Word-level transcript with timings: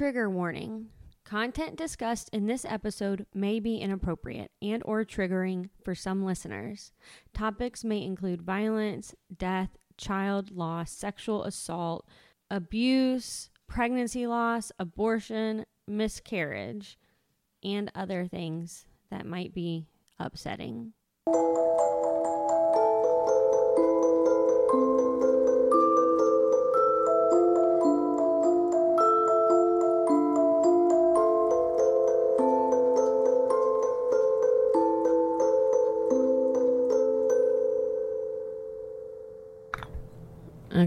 Trigger 0.00 0.30
warning. 0.30 0.86
Content 1.26 1.76
discussed 1.76 2.30
in 2.32 2.46
this 2.46 2.64
episode 2.64 3.26
may 3.34 3.60
be 3.60 3.76
inappropriate 3.76 4.50
and 4.62 4.82
or 4.86 5.04
triggering 5.04 5.68
for 5.84 5.94
some 5.94 6.24
listeners. 6.24 6.92
Topics 7.34 7.84
may 7.84 8.02
include 8.02 8.40
violence, 8.40 9.14
death, 9.36 9.76
child 9.98 10.52
loss, 10.52 10.90
sexual 10.90 11.44
assault, 11.44 12.08
abuse, 12.50 13.50
pregnancy 13.66 14.26
loss, 14.26 14.72
abortion, 14.78 15.66
miscarriage, 15.86 16.98
and 17.62 17.92
other 17.94 18.26
things 18.26 18.86
that 19.10 19.26
might 19.26 19.52
be 19.52 19.86
upsetting. 20.18 20.94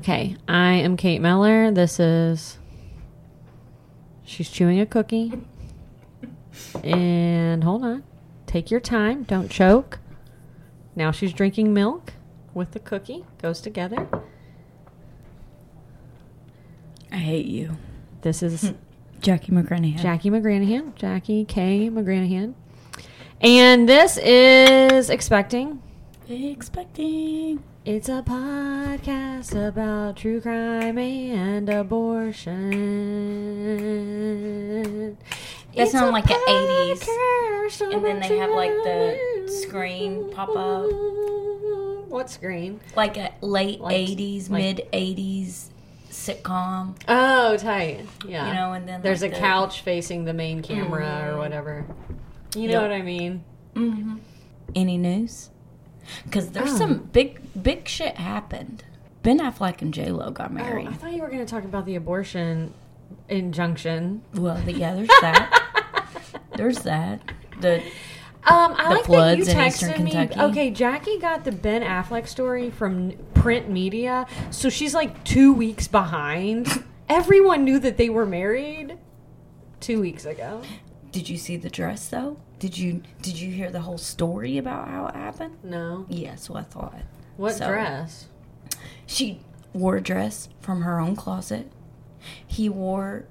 Okay, 0.04 0.36
I 0.50 0.74
am 0.74 0.98
Kate 0.98 1.22
Meller. 1.22 1.72
This 1.72 1.98
is. 1.98 2.58
She's 4.26 4.50
chewing 4.50 4.82
a 4.82 4.86
cookie. 4.86 5.32
And 6.84 7.64
hold 7.64 7.86
on. 7.86 8.04
Take 8.46 8.70
your 8.70 8.82
time. 8.82 9.24
Don't 9.24 9.50
choke. 9.50 10.00
Now 10.94 11.12
she's 11.12 11.32
drinking 11.32 11.74
milk 11.74 12.12
with 12.54 12.72
the 12.72 12.82
cookie. 12.82 13.24
Goes 13.42 13.62
together. 13.62 14.10
I 17.10 17.16
hate 17.16 17.46
you. 17.46 17.78
This 18.24 18.44
is 18.44 18.72
hmm. 18.72 18.76
Jackie 19.22 19.54
McGranahan. 19.54 20.02
Jackie 20.02 20.32
McGranahan. 20.32 20.96
Jackie 20.96 21.46
K. 21.46 21.90
McGranahan. 21.90 22.56
And 23.40 23.88
this 23.88 24.18
is 24.18 25.10
Expecting. 25.10 25.82
Expecting. 26.30 27.62
It's 27.86 28.08
a 28.08 28.24
podcast 28.26 29.54
about 29.68 30.16
true 30.16 30.40
crime 30.40 30.98
and 30.98 31.68
abortion. 31.70 32.70
That 35.76 35.82
It's 35.84 35.92
sound 35.92 36.14
like 36.14 36.30
a 36.30 36.34
80s, 36.34 37.00
podcast 37.02 37.94
and 37.94 38.06
then 38.06 38.20
they 38.22 38.38
have, 38.38 38.52
like, 38.52 38.72
the 38.72 39.52
screen 39.66 40.32
pop 40.32 40.50
up. 40.56 40.90
What 42.10 42.30
screen? 42.30 42.80
Like 42.96 43.18
a 43.18 43.32
late 43.42 43.82
Like- 43.82 43.96
80s, 43.96 44.50
like- 44.50 44.62
mid 44.64 44.88
80s 44.94 45.72
sitcom. 46.10 46.96
Oh, 47.08 47.58
tight. 47.58 48.06
Yeah. 48.26 48.48
You 48.48 48.54
know, 48.54 48.72
and 48.74 48.88
then, 48.88 49.02
there's 49.02 49.22
like, 49.24 49.32
a 49.32 49.36
the- 49.36 49.40
couch 49.42 49.82
facing 49.82 50.24
the 50.26 50.34
main 50.34 50.62
camera 50.62 51.28
or 51.28 51.34
Mhm. 51.34 51.38
whatever. 51.40 51.86
You 52.56 52.68
know 52.70 52.82
Yep. 52.82 52.82
what 52.84 52.92
I 52.92 53.02
mean? 53.02 53.44
hmm 53.76 54.16
Any 54.76 54.98
news? 54.98 55.50
Because 56.26 56.50
there's 56.52 56.74
Oh. 56.74 56.78
some 56.78 56.98
big, 57.12 57.40
big 57.62 57.88
shit 57.88 58.18
happened. 58.18 58.84
Ben 59.22 59.40
Affleck 59.40 59.82
and 59.82 59.94
J 59.94 60.12
Lo 60.12 60.32
got 60.32 60.52
Oh, 60.52 60.54
married. 60.54 60.88
I 60.88 60.92
thought 60.94 61.14
you 61.14 61.22
were 61.22 61.28
going 61.30 61.46
to 61.46 61.50
talk 61.50 61.64
about 61.64 61.86
the 61.86 61.96
abortion 61.96 62.74
injunction. 63.30 64.22
Well, 64.34 64.56
the, 64.66 64.74
yeah, 64.74 64.94
there's 64.96 65.08
that. 65.22 65.64
there's 66.58 66.80
that. 66.80 67.22
The 67.62 67.78
Um, 68.46 68.76
I 68.78 68.90
The 68.90 68.96
like 68.96 69.06
floods 69.06 69.46
that 69.48 69.56
you 69.56 69.62
texted 69.62 70.04
me. 70.04 70.12
Kentucky. 70.12 70.40
Okay, 70.42 70.72
Jackie 70.72 71.18
got 71.18 71.46
the 71.46 71.52
Ben 71.54 71.82
Affleck 71.82 72.28
story 72.28 72.70
from 72.70 73.14
print 73.34 73.70
media, 73.70 74.28
so 74.52 74.70
she's 74.70 74.94
like 74.94 75.24
two 75.24 75.54
weeks 75.54 75.88
behind. 75.88 76.84
Everyone 77.10 77.64
knew 77.64 77.80
that 77.80 77.96
they 77.98 78.10
were 78.10 78.26
married 78.26 78.98
two 79.80 80.02
weeks 80.02 80.26
ago. 80.26 80.62
Did 81.14 81.30
you 81.30 81.38
see 81.38 81.56
the 81.56 81.70
dress 81.70 82.10
though? 82.10 82.36
Did 82.60 82.78
you 82.78 83.02
did 83.22 83.40
you 83.40 83.52
hear 83.52 83.72
the 83.72 83.82
whole 83.82 83.98
story 83.98 84.58
about 84.58 84.90
how 84.90 85.08
it 85.08 85.16
happened? 85.16 85.58
No, 85.64 86.06
Yes, 86.10 86.50
what 86.50 86.60
I 86.60 86.64
thought. 86.64 86.96
what 87.38 87.56
So- 87.56 87.68
dress? 87.70 88.28
She 89.06 89.40
wore 89.74 89.96
a 89.98 90.02
dress 90.02 90.50
from 90.60 90.82
her 90.82 91.00
own 91.00 91.16
closet. 91.16 91.72
He 92.46 92.68
wore 92.68 93.26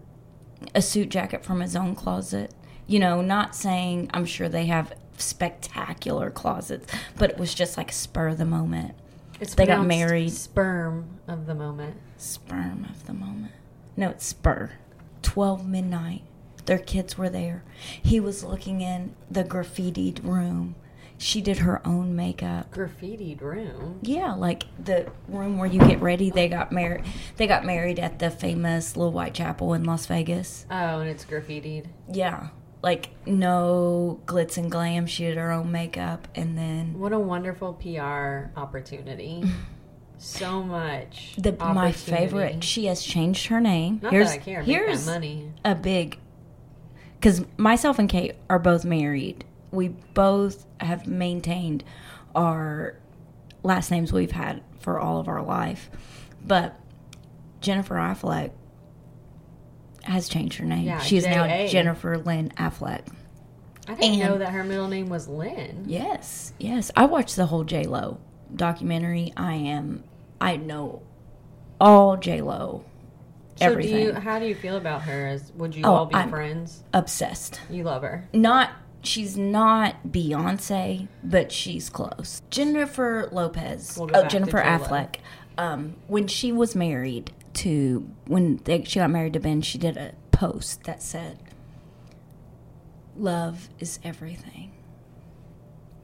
a 0.75 0.81
suit 0.83 1.09
jacket 1.11 1.45
from 1.45 1.61
his 1.61 1.75
own 1.77 1.95
closet. 1.95 2.55
You 2.87 2.99
know, 2.99 3.21
not 3.21 3.55
saying 3.55 4.11
I'm 4.15 4.27
sure 4.27 4.49
they 4.49 4.67
have 4.67 4.93
spectacular 5.17 6.31
closets, 6.31 6.93
but 7.17 7.31
it 7.31 7.39
was 7.39 7.55
just 7.55 7.77
like 7.77 7.91
spur 7.93 8.29
of 8.29 8.39
the 8.39 8.45
moment. 8.45 8.95
It's 9.41 9.55
They 9.55 9.67
got 9.67 9.87
married. 9.87 10.31
Sperm 10.33 11.19
of 11.27 11.47
the 11.47 11.55
moment. 11.55 11.97
Sperm 12.17 12.87
of 12.89 13.07
the 13.07 13.13
moment. 13.15 13.53
No, 13.97 14.11
it's 14.11 14.27
spur. 14.27 14.71
12 15.23 15.67
midnight. 15.67 16.23
Their 16.67 16.79
kids 16.79 17.19
were 17.19 17.29
there. 17.31 17.65
He 18.03 18.21
was 18.21 18.45
looking 18.45 18.81
in 18.81 19.15
the 19.31 19.45
graffitied 19.45 20.23
room. 20.25 20.77
She 21.19 21.41
did 21.41 21.59
her 21.59 21.87
own 21.87 22.17
makeup. 22.17 22.73
Graffitied 22.73 23.41
room. 23.43 24.01
Yeah, 24.03 24.35
like 24.35 24.65
the 24.83 25.11
room 25.29 25.57
where 25.59 25.69
you 25.69 25.79
get 25.79 26.01
ready. 26.01 26.31
They 26.31 26.49
got 26.49 26.73
married. 26.73 27.05
They 27.37 27.47
got 27.47 27.65
married 27.65 28.01
at 28.01 28.19
the 28.19 28.29
famous 28.31 28.97
Little 28.97 29.13
White 29.13 29.35
Chapel 29.35 29.75
in 29.75 29.85
Las 29.85 30.07
Vegas. 30.07 30.67
Oh, 30.71 30.99
and 31.01 31.09
it's 31.09 31.25
graffitied. 31.25 31.87
Yeah, 32.13 32.49
like 32.83 33.11
no 33.25 34.21
glitz 34.27 34.57
and 34.59 34.71
glam. 34.71 35.07
She 35.07 35.25
did 35.25 35.37
her 35.37 35.53
own 35.53 35.71
makeup, 35.71 36.27
and 36.35 36.59
then 36.59 36.99
What 36.99 37.13
a 37.13 37.21
wonderful 37.21 37.75
PR 37.75 38.59
opportunity. 38.59 39.45
so 40.19 40.63
much. 40.63 41.35
the 41.39 41.53
my 41.53 41.93
favorite. 41.93 42.65
She 42.65 42.87
has 42.87 43.03
changed 43.03 43.47
her 43.47 43.61
name. 43.61 44.01
Not 44.03 44.13
here's 44.13 44.31
that 44.31 44.41
I 44.41 44.43
care. 44.43 44.63
Here's 44.63 45.07
money. 45.07 45.53
a 45.65 45.75
big 45.77 46.19
because 47.23 47.45
myself 47.57 48.01
and 48.01 48.09
Kate 48.09 48.35
are 48.51 48.59
both 48.59 48.85
married. 48.85 49.45
We 49.71 49.89
both 49.89 50.67
have 50.81 51.07
maintained 51.07 51.85
our 52.35 52.99
last 53.63 53.93
names 53.93 54.13
we've 54.13 54.33
had 54.33 54.61
for 54.81 54.99
all 54.99 55.21
of 55.21 55.29
our 55.29 55.41
life, 55.41 55.89
but 56.45 56.77
Jennifer 57.61 57.95
Affleck 57.95 58.51
has 60.03 60.29
changed 60.29 60.59
her 60.59 60.65
name. 60.67 60.85
Yeah, 60.85 60.99
She's 60.99 61.25
now 61.25 61.47
J.A.. 61.47 61.69
Jennifer 61.69 62.19
Lynn 62.19 62.51
Affleck. 62.57 63.07
I 63.87 63.95
didn't 63.95 64.21
and- 64.21 64.31
know 64.31 64.39
that 64.39 64.51
her 64.51 64.65
middle 64.65 64.89
name 64.89 65.09
was 65.09 65.29
Lynn. 65.29 65.85
Yes, 65.87 66.53
yes. 66.59 66.91
I 66.97 67.05
watched 67.05 67.37
the 67.37 67.47
whole 67.47 67.63
J 67.63 67.85
Lo 67.85 68.19
documentary. 68.55 69.33
I 69.37 69.55
am. 69.55 70.03
I 70.41 70.57
know 70.57 71.03
all 71.81 72.17
J 72.17 72.41
Lo. 72.43 72.85
So 73.57 73.75
do 73.77 73.87
you? 73.87 74.13
How 74.13 74.39
do 74.39 74.47
you 74.47 74.55
feel 74.55 74.77
about 74.77 75.03
her? 75.03 75.27
As 75.27 75.53
would 75.57 75.75
you 75.75 75.85
Oh, 75.85 75.95
all 75.95 76.07
be 76.07 76.15
I'm- 76.15 76.31
friends? 76.31 76.83
Obsessed. 76.93 77.61
You 77.71 77.85
love 77.85 78.03
her. 78.03 78.29
not 78.33 78.71
she's 79.05 79.37
not 79.37 79.97
Beyonce, 80.07 81.09
but 81.25 81.51
she's 81.53 81.91
close. 81.91 82.41
Jennifer 82.51 83.29
Lopez. 83.33 83.97
We'll 83.99 84.11
oh, 84.15 84.27
Jennifer 84.27 84.61
Affleck. 84.61 85.17
Um, 85.59 85.97
when 86.07 86.29
she 86.29 86.53
was 86.53 86.75
married 86.75 87.33
to 87.55 88.09
when 88.27 88.57
they, 88.65 88.85
she 88.85 88.99
got 89.01 89.11
married 89.11 89.35
to 89.35 89.41
Ben, 89.41 89.61
she 89.61 89.77
did 89.77 89.97
a 89.97 90.15
post 90.31 90.85
that 90.85 91.03
said, 91.03 91.39
"Love 93.17 93.69
is 93.79 93.99
everything. 94.03 94.73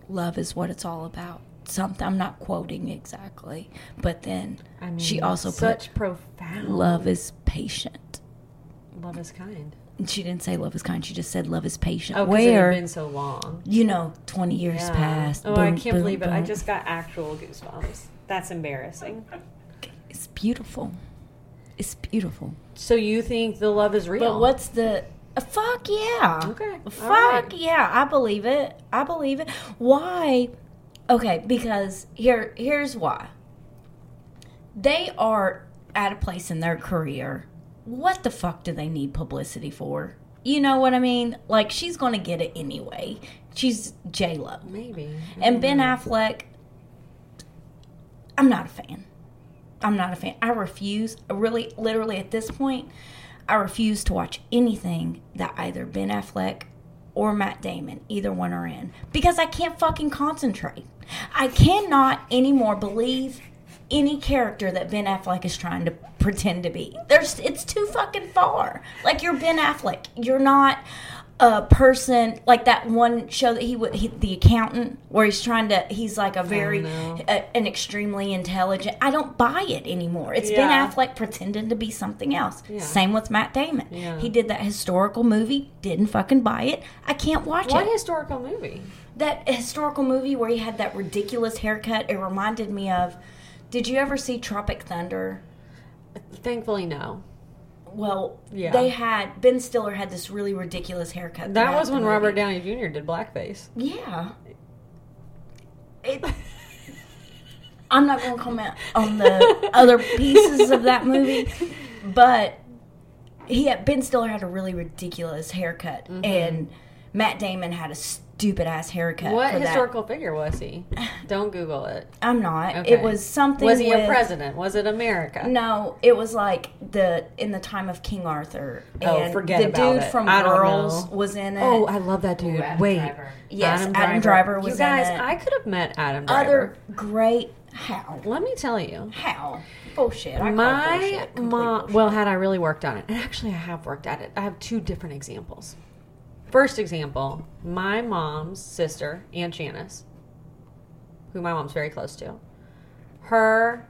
Love 0.09 0.37
is 0.37 0.55
what 0.55 0.69
it's 0.71 0.85
all 0.85 1.05
about." 1.05 1.41
Something 1.71 2.07
I'm 2.07 2.19
not 2.19 2.39
quoting 2.39 2.89
exactly, 2.89 3.71
but 3.99 4.23
then 4.23 4.59
I 4.81 4.87
mean, 4.91 4.99
she 4.99 5.21
also 5.21 5.51
such 5.51 5.89
put, 5.93 5.95
profound 5.95 6.69
"Love 6.69 7.07
is 7.07 7.33
patient." 7.45 8.21
Love 9.03 9.19
is 9.19 9.31
kind. 9.33 9.77
She 10.07 10.23
didn't 10.23 10.43
say 10.43 10.57
love 10.57 10.75
is 10.77 10.83
kind. 10.83 11.05
She 11.05 11.13
just 11.13 11.31
said 11.31 11.47
love 11.47 11.67
is 11.67 11.77
patient. 11.77 12.19
Oh, 12.19 12.25
because 12.27 12.45
it 12.45 12.51
Where 12.53 12.73
had 12.73 12.79
been 12.81 12.89
so 12.89 13.09
long. 13.09 13.63
you 13.67 13.85
know, 13.85 14.13
20 14.27 14.55
years 14.55 14.81
Yeah. 14.83 14.93
past. 14.95 15.43
Oh, 15.45 15.55
I 15.57 15.73
can't 15.73 15.83
boom, 15.83 15.93
believe 16.03 16.23
it! 16.23 16.29
I 16.31 16.41
just 16.41 16.67
got 16.67 16.85
actual 16.87 17.37
goosebumps. 17.37 18.05
That's 18.29 18.51
embarrassing. 18.51 19.25
It's 20.09 20.27
beautiful. 20.29 20.93
It's 21.77 21.95
beautiful. 21.97 22.55
So 22.75 22.95
you 22.95 23.23
think 23.23 23.59
the 23.59 23.71
love 23.71 23.95
is 23.95 24.09
real? 24.09 24.21
But 24.21 24.41
what's 24.41 24.69
the. 24.69 25.05
uh, 25.37 25.41
fuck 25.41 25.87
yeah. 25.89 26.41
Okay, 26.45 26.79
Fuck 26.91 27.09
right. 27.11 27.53
yeah. 27.55 27.91
I 27.93 28.05
believe 28.05 28.45
it. 28.47 28.81
I 28.93 29.05
believe 29.05 29.41
it. 29.41 29.51
Why? 29.79 30.49
Okay, 31.11 31.43
because 31.47 32.07
here 32.15 32.53
here's 32.57 32.97
why. 32.97 33.29
They 34.77 35.11
are 35.17 35.67
at 35.95 36.13
a 36.13 36.17
place 36.17 36.51
in 36.51 36.61
their 36.61 36.77
career. 36.77 37.47
What 37.85 38.23
the 38.23 38.31
fuck 38.31 38.63
do 38.65 38.73
they 38.73 38.89
need 38.89 39.15
publicity 39.15 39.71
for? 39.71 40.17
You 40.45 40.61
know 40.61 40.79
what 40.79 40.95
I 40.95 40.99
mean? 40.99 41.37
Like 41.49 41.71
she's 41.71 41.97
going 41.97 42.13
to 42.13 42.19
get 42.19 42.41
it 42.41 42.53
anyway. 42.55 43.19
She's 43.55 43.95
J 44.11 44.37
Lo. 44.37 44.59
Maybe. 44.69 45.17
And 45.41 45.61
Ben 45.61 45.79
Affleck, 45.79 46.43
I'm 48.37 48.49
not 48.49 48.67
a 48.67 48.69
fan. 48.69 49.05
I'm 49.83 49.97
not 49.97 50.13
a 50.13 50.17
fan. 50.17 50.35
I 50.43 50.51
refuse, 50.51 51.17
really, 51.31 51.73
literally 51.77 52.19
at 52.19 52.31
this 52.31 52.51
point, 52.51 52.91
I 53.49 53.55
refuse 53.55 54.05
to 54.05 54.13
watch 54.13 54.41
anything 54.53 55.23
that 55.35 55.55
either 55.57 55.87
Ben 55.87 56.11
Affleck 56.11 56.65
or 57.15 57.33
Matt 57.33 57.61
Damon, 57.63 58.01
either 58.09 58.33
one 58.33 58.53
are 58.53 58.67
in, 58.67 58.93
because 59.13 59.39
I 59.39 59.47
can't 59.47 59.79
fucking 59.79 60.11
concentrate. 60.11 60.87
I 61.35 61.49
cannot 61.49 62.21
anymore 62.31 62.77
believe 62.77 63.41
any 63.91 64.19
character 64.19 64.71
that 64.71 64.91
Ben 64.91 65.07
Affleck 65.07 65.45
is 65.45 65.57
trying 65.57 65.85
to 65.87 65.91
pretend 66.19 66.63
to 66.65 66.71
be. 66.71 66.97
There's 67.09 67.39
it's 67.41 67.65
too 67.65 67.87
fucking 67.87 68.29
far. 68.29 68.83
Like 69.05 69.23
you're 69.23 69.35
Ben 69.35 69.59
Affleck. 69.59 70.07
You're 70.17 70.39
not 70.39 70.79
a 71.41 71.63
person 71.63 72.41
like 72.47 72.65
that 72.65 72.89
one 72.89 73.29
show 73.29 73.55
that 73.55 73.63
he 73.63 73.77
would 73.77 73.95
he, 73.95 74.09
the 74.09 74.33
accountant 74.33 74.99
where 75.09 75.25
he's 75.25 75.41
trying 75.41 75.69
to 75.69 75.79
he's 75.89 76.19
like 76.19 76.35
a 76.35 76.43
very 76.43 76.85
an 76.85 77.65
extremely 77.67 78.33
intelligent 78.35 78.97
i 79.01 79.09
don't 79.09 79.39
buy 79.39 79.63
it 79.63 79.87
anymore 79.87 80.35
It's 80.35 80.51
Yeah. 80.51 80.67
ben 80.67 80.91
affleck 80.91 81.15
pretending 81.15 81.69
to 81.69 81.77
be 81.77 81.93
something 81.93 82.35
else 82.35 82.65
Yeah. 82.69 82.81
same 82.81 83.13
with 83.13 83.31
matt 83.31 83.55
damon 83.55 83.87
Yeah. 83.93 84.19
he 84.19 84.29
did 84.29 84.49
that 84.49 84.63
historical 84.63 85.23
movie 85.23 85.71
didn't 85.81 86.09
fucking 86.09 86.41
buy 86.41 86.63
it 86.65 86.83
i 87.07 87.15
can't 87.15 87.45
watch 87.47 87.71
What 87.71 87.83
it 87.83 87.87
what 87.87 87.93
historical 87.93 88.41
movie? 88.41 88.83
that 89.17 89.49
historical 89.49 90.03
movie 90.03 90.35
where 90.35 90.51
he 90.51 90.59
had 90.59 90.77
that 90.79 90.97
ridiculous 90.97 91.59
haircut 91.59 92.11
it 92.11 92.17
reminded 92.19 92.69
me 92.69 92.91
of 92.91 93.15
did 93.71 93.87
you 93.87 93.97
ever 93.97 94.17
see 94.17 94.39
tropic 94.39 94.83
thunder 94.83 95.41
Thankfully, 96.43 96.85
no. 96.87 97.23
Well 97.95 98.39
Yeah. 98.53 98.73
they 98.73 98.89
had 98.89 99.41
ben 99.41 99.61
stiller 99.61 99.93
had 99.95 100.11
this 100.11 100.31
really 100.31 100.55
ridiculous 100.55 101.13
haircut 101.13 101.55
That 101.55 101.75
was 101.75 101.91
when. 101.91 102.05
Robert 102.05 102.33
Downey 102.33 102.61
Jr. 102.61 102.89
did 102.89 103.07
blackface. 103.07 103.69
Yeah. 103.77 104.31
It, 106.05 106.25
I'm 107.91 108.07
not 108.07 108.21
going 108.21 108.37
to 108.37 108.43
comment 108.43 108.75
on 108.95 109.19
the 109.19 109.71
other 109.73 109.99
pieces 109.99 110.71
of 110.71 110.83
that 110.85 111.07
movie, 111.07 111.51
but 112.05 112.59
he 113.47 113.65
had, 113.65 113.85
Ben 113.85 114.03
Stiller 114.03 114.29
had 114.29 114.43
a 114.43 114.47
really 114.47 114.75
ridiculous 114.75 115.51
haircut, 115.53 116.05
Mm-hmm. 116.07 116.25
and 116.25 116.71
Matt 117.15 117.39
Damon 117.39 117.73
had 117.73 117.91
a 117.91 117.95
stupid 118.39 118.69
ass 118.69 118.91
haircut. 118.91 119.33
What 119.33 119.53
for 119.53 119.59
that. 119.59 119.67
historical 119.69 120.05
figure 120.05 120.33
was 120.33 120.61
he? 120.61 120.85
Don't 121.27 121.51
Google 121.51 121.87
it. 121.87 122.07
I'm 122.23 122.41
not. 122.41 122.77
Okay. 122.77 122.93
It 122.93 123.03
was 123.03 123.25
something. 123.25 123.67
Was 123.67 123.81
he 123.81 123.91
a 123.91 124.07
president? 124.07 124.57
Was 124.57 124.77
it 124.77 124.87
America? 124.87 125.47
No, 125.49 125.97
it 126.03 126.17
was 126.17 126.35
like 126.35 126.69
the 126.93 127.27
in 127.37 127.51
the 127.51 127.59
time 127.59 127.89
of 127.89 128.03
King 128.05 128.27
Arthur. 128.27 128.85
Oh, 129.03 129.17
And 129.23 129.33
forget 129.33 129.61
the 129.61 129.69
about 129.69 129.93
dude 129.95 130.03
it. 130.05 130.11
from 130.13 130.29
I 130.29 130.43
don't 130.43 130.57
Girls 130.57 131.09
was 131.09 131.35
in 131.35 131.57
it. 131.57 131.63
Oh, 131.63 131.87
I 131.87 131.99
love 131.99 132.23
that 132.23 132.39
dude. 132.39 132.55
Ooh, 132.61 132.63
Adam 132.63 132.81
Wait. 132.81 132.99
Driver. 132.99 133.33
Yes, 133.51 133.91
Adam 133.95 134.21
Driver 134.21 134.61
was 134.61 134.75
You 134.75 134.79
guys, 134.79 135.09
in 135.09 135.15
it. 135.15 135.21
I 135.21 135.35
could 135.35 135.53
have 135.55 135.67
met 135.67 135.95
Adam 135.99 136.27
Driver. 136.27 136.41
other 136.41 136.77
great. 136.95 137.53
How? 137.73 138.21
Let 138.25 138.43
me 138.43 138.55
tell 138.57 138.79
you. 138.79 139.11
How? 139.15 139.61
Bullshit. 139.97 140.41
I 140.41 140.51
My 140.51 141.01
mom. 141.41 141.81
bullshit. 141.81 141.95
Well, 141.95 142.11
had 142.11 142.29
I 142.29 142.35
really 142.35 142.59
worked 142.59 142.85
on 142.85 142.97
it, 142.99 143.05
and 143.09 143.17
actually, 143.19 143.51
I 143.51 143.57
have 143.57 143.85
worked 143.85 144.07
at 144.07 144.21
it. 144.21 144.31
I 144.37 144.43
have 144.43 144.59
two 144.61 144.81
different 144.81 145.15
examples. 145.17 145.75
First 146.51 146.79
example: 146.79 147.47
my 147.63 148.01
mom's 148.01 148.63
sister, 148.63 149.25
Aunt 149.35 149.55
Janice, 149.55 150.05
who 151.33 151.43
my 151.43 151.53
mom's 151.53 151.73
very 151.73 151.91
close 151.91 152.17
to. 152.17 152.35
Her 153.21 153.87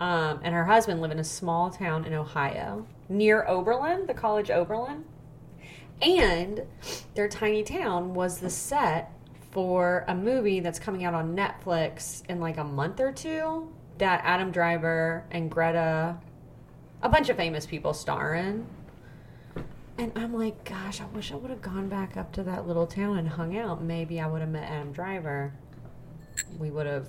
um, 0.00 0.40
and 0.42 0.54
her 0.54 0.64
husband 0.64 1.00
live 1.00 1.10
in 1.10 1.18
a 1.18 1.24
small 1.24 1.70
town 1.70 2.04
in 2.04 2.14
Ohio 2.14 2.86
near 3.08 3.46
Oberlin, 3.46 4.06
the 4.06 4.14
college 4.14 4.50
Oberlin, 4.50 5.04
and 6.02 6.62
their 7.14 7.28
tiny 7.28 7.62
town 7.62 8.14
was 8.14 8.38
the 8.38 8.50
set 8.50 9.12
for 9.50 10.04
a 10.08 10.14
movie 10.14 10.60
that's 10.60 10.78
coming 10.78 11.04
out 11.04 11.14
on 11.14 11.36
Netflix 11.36 12.22
in 12.28 12.40
like 12.40 12.58
a 12.58 12.64
month 12.64 13.00
or 13.00 13.12
two 13.12 13.72
that 13.98 14.20
Adam 14.24 14.50
Driver 14.50 15.24
and 15.30 15.50
Greta, 15.50 16.16
a 17.02 17.08
bunch 17.08 17.28
of 17.28 17.36
famous 17.36 17.66
people 17.66 17.92
star 17.92 18.34
in. 18.34 18.66
And 19.98 20.12
I'm 20.14 20.32
like, 20.32 20.64
gosh, 20.64 21.00
I 21.00 21.06
wish 21.06 21.32
I 21.32 21.34
would 21.34 21.50
have 21.50 21.60
gone 21.60 21.88
back 21.88 22.16
up 22.16 22.32
to 22.34 22.44
that 22.44 22.68
little 22.68 22.86
town 22.86 23.18
and 23.18 23.28
hung 23.28 23.58
out. 23.58 23.82
Maybe 23.82 24.20
I 24.20 24.28
would 24.28 24.40
have 24.40 24.50
met 24.50 24.70
Adam 24.70 24.92
Driver. 24.92 25.52
We 26.56 26.70
would 26.70 26.86
have 26.86 27.08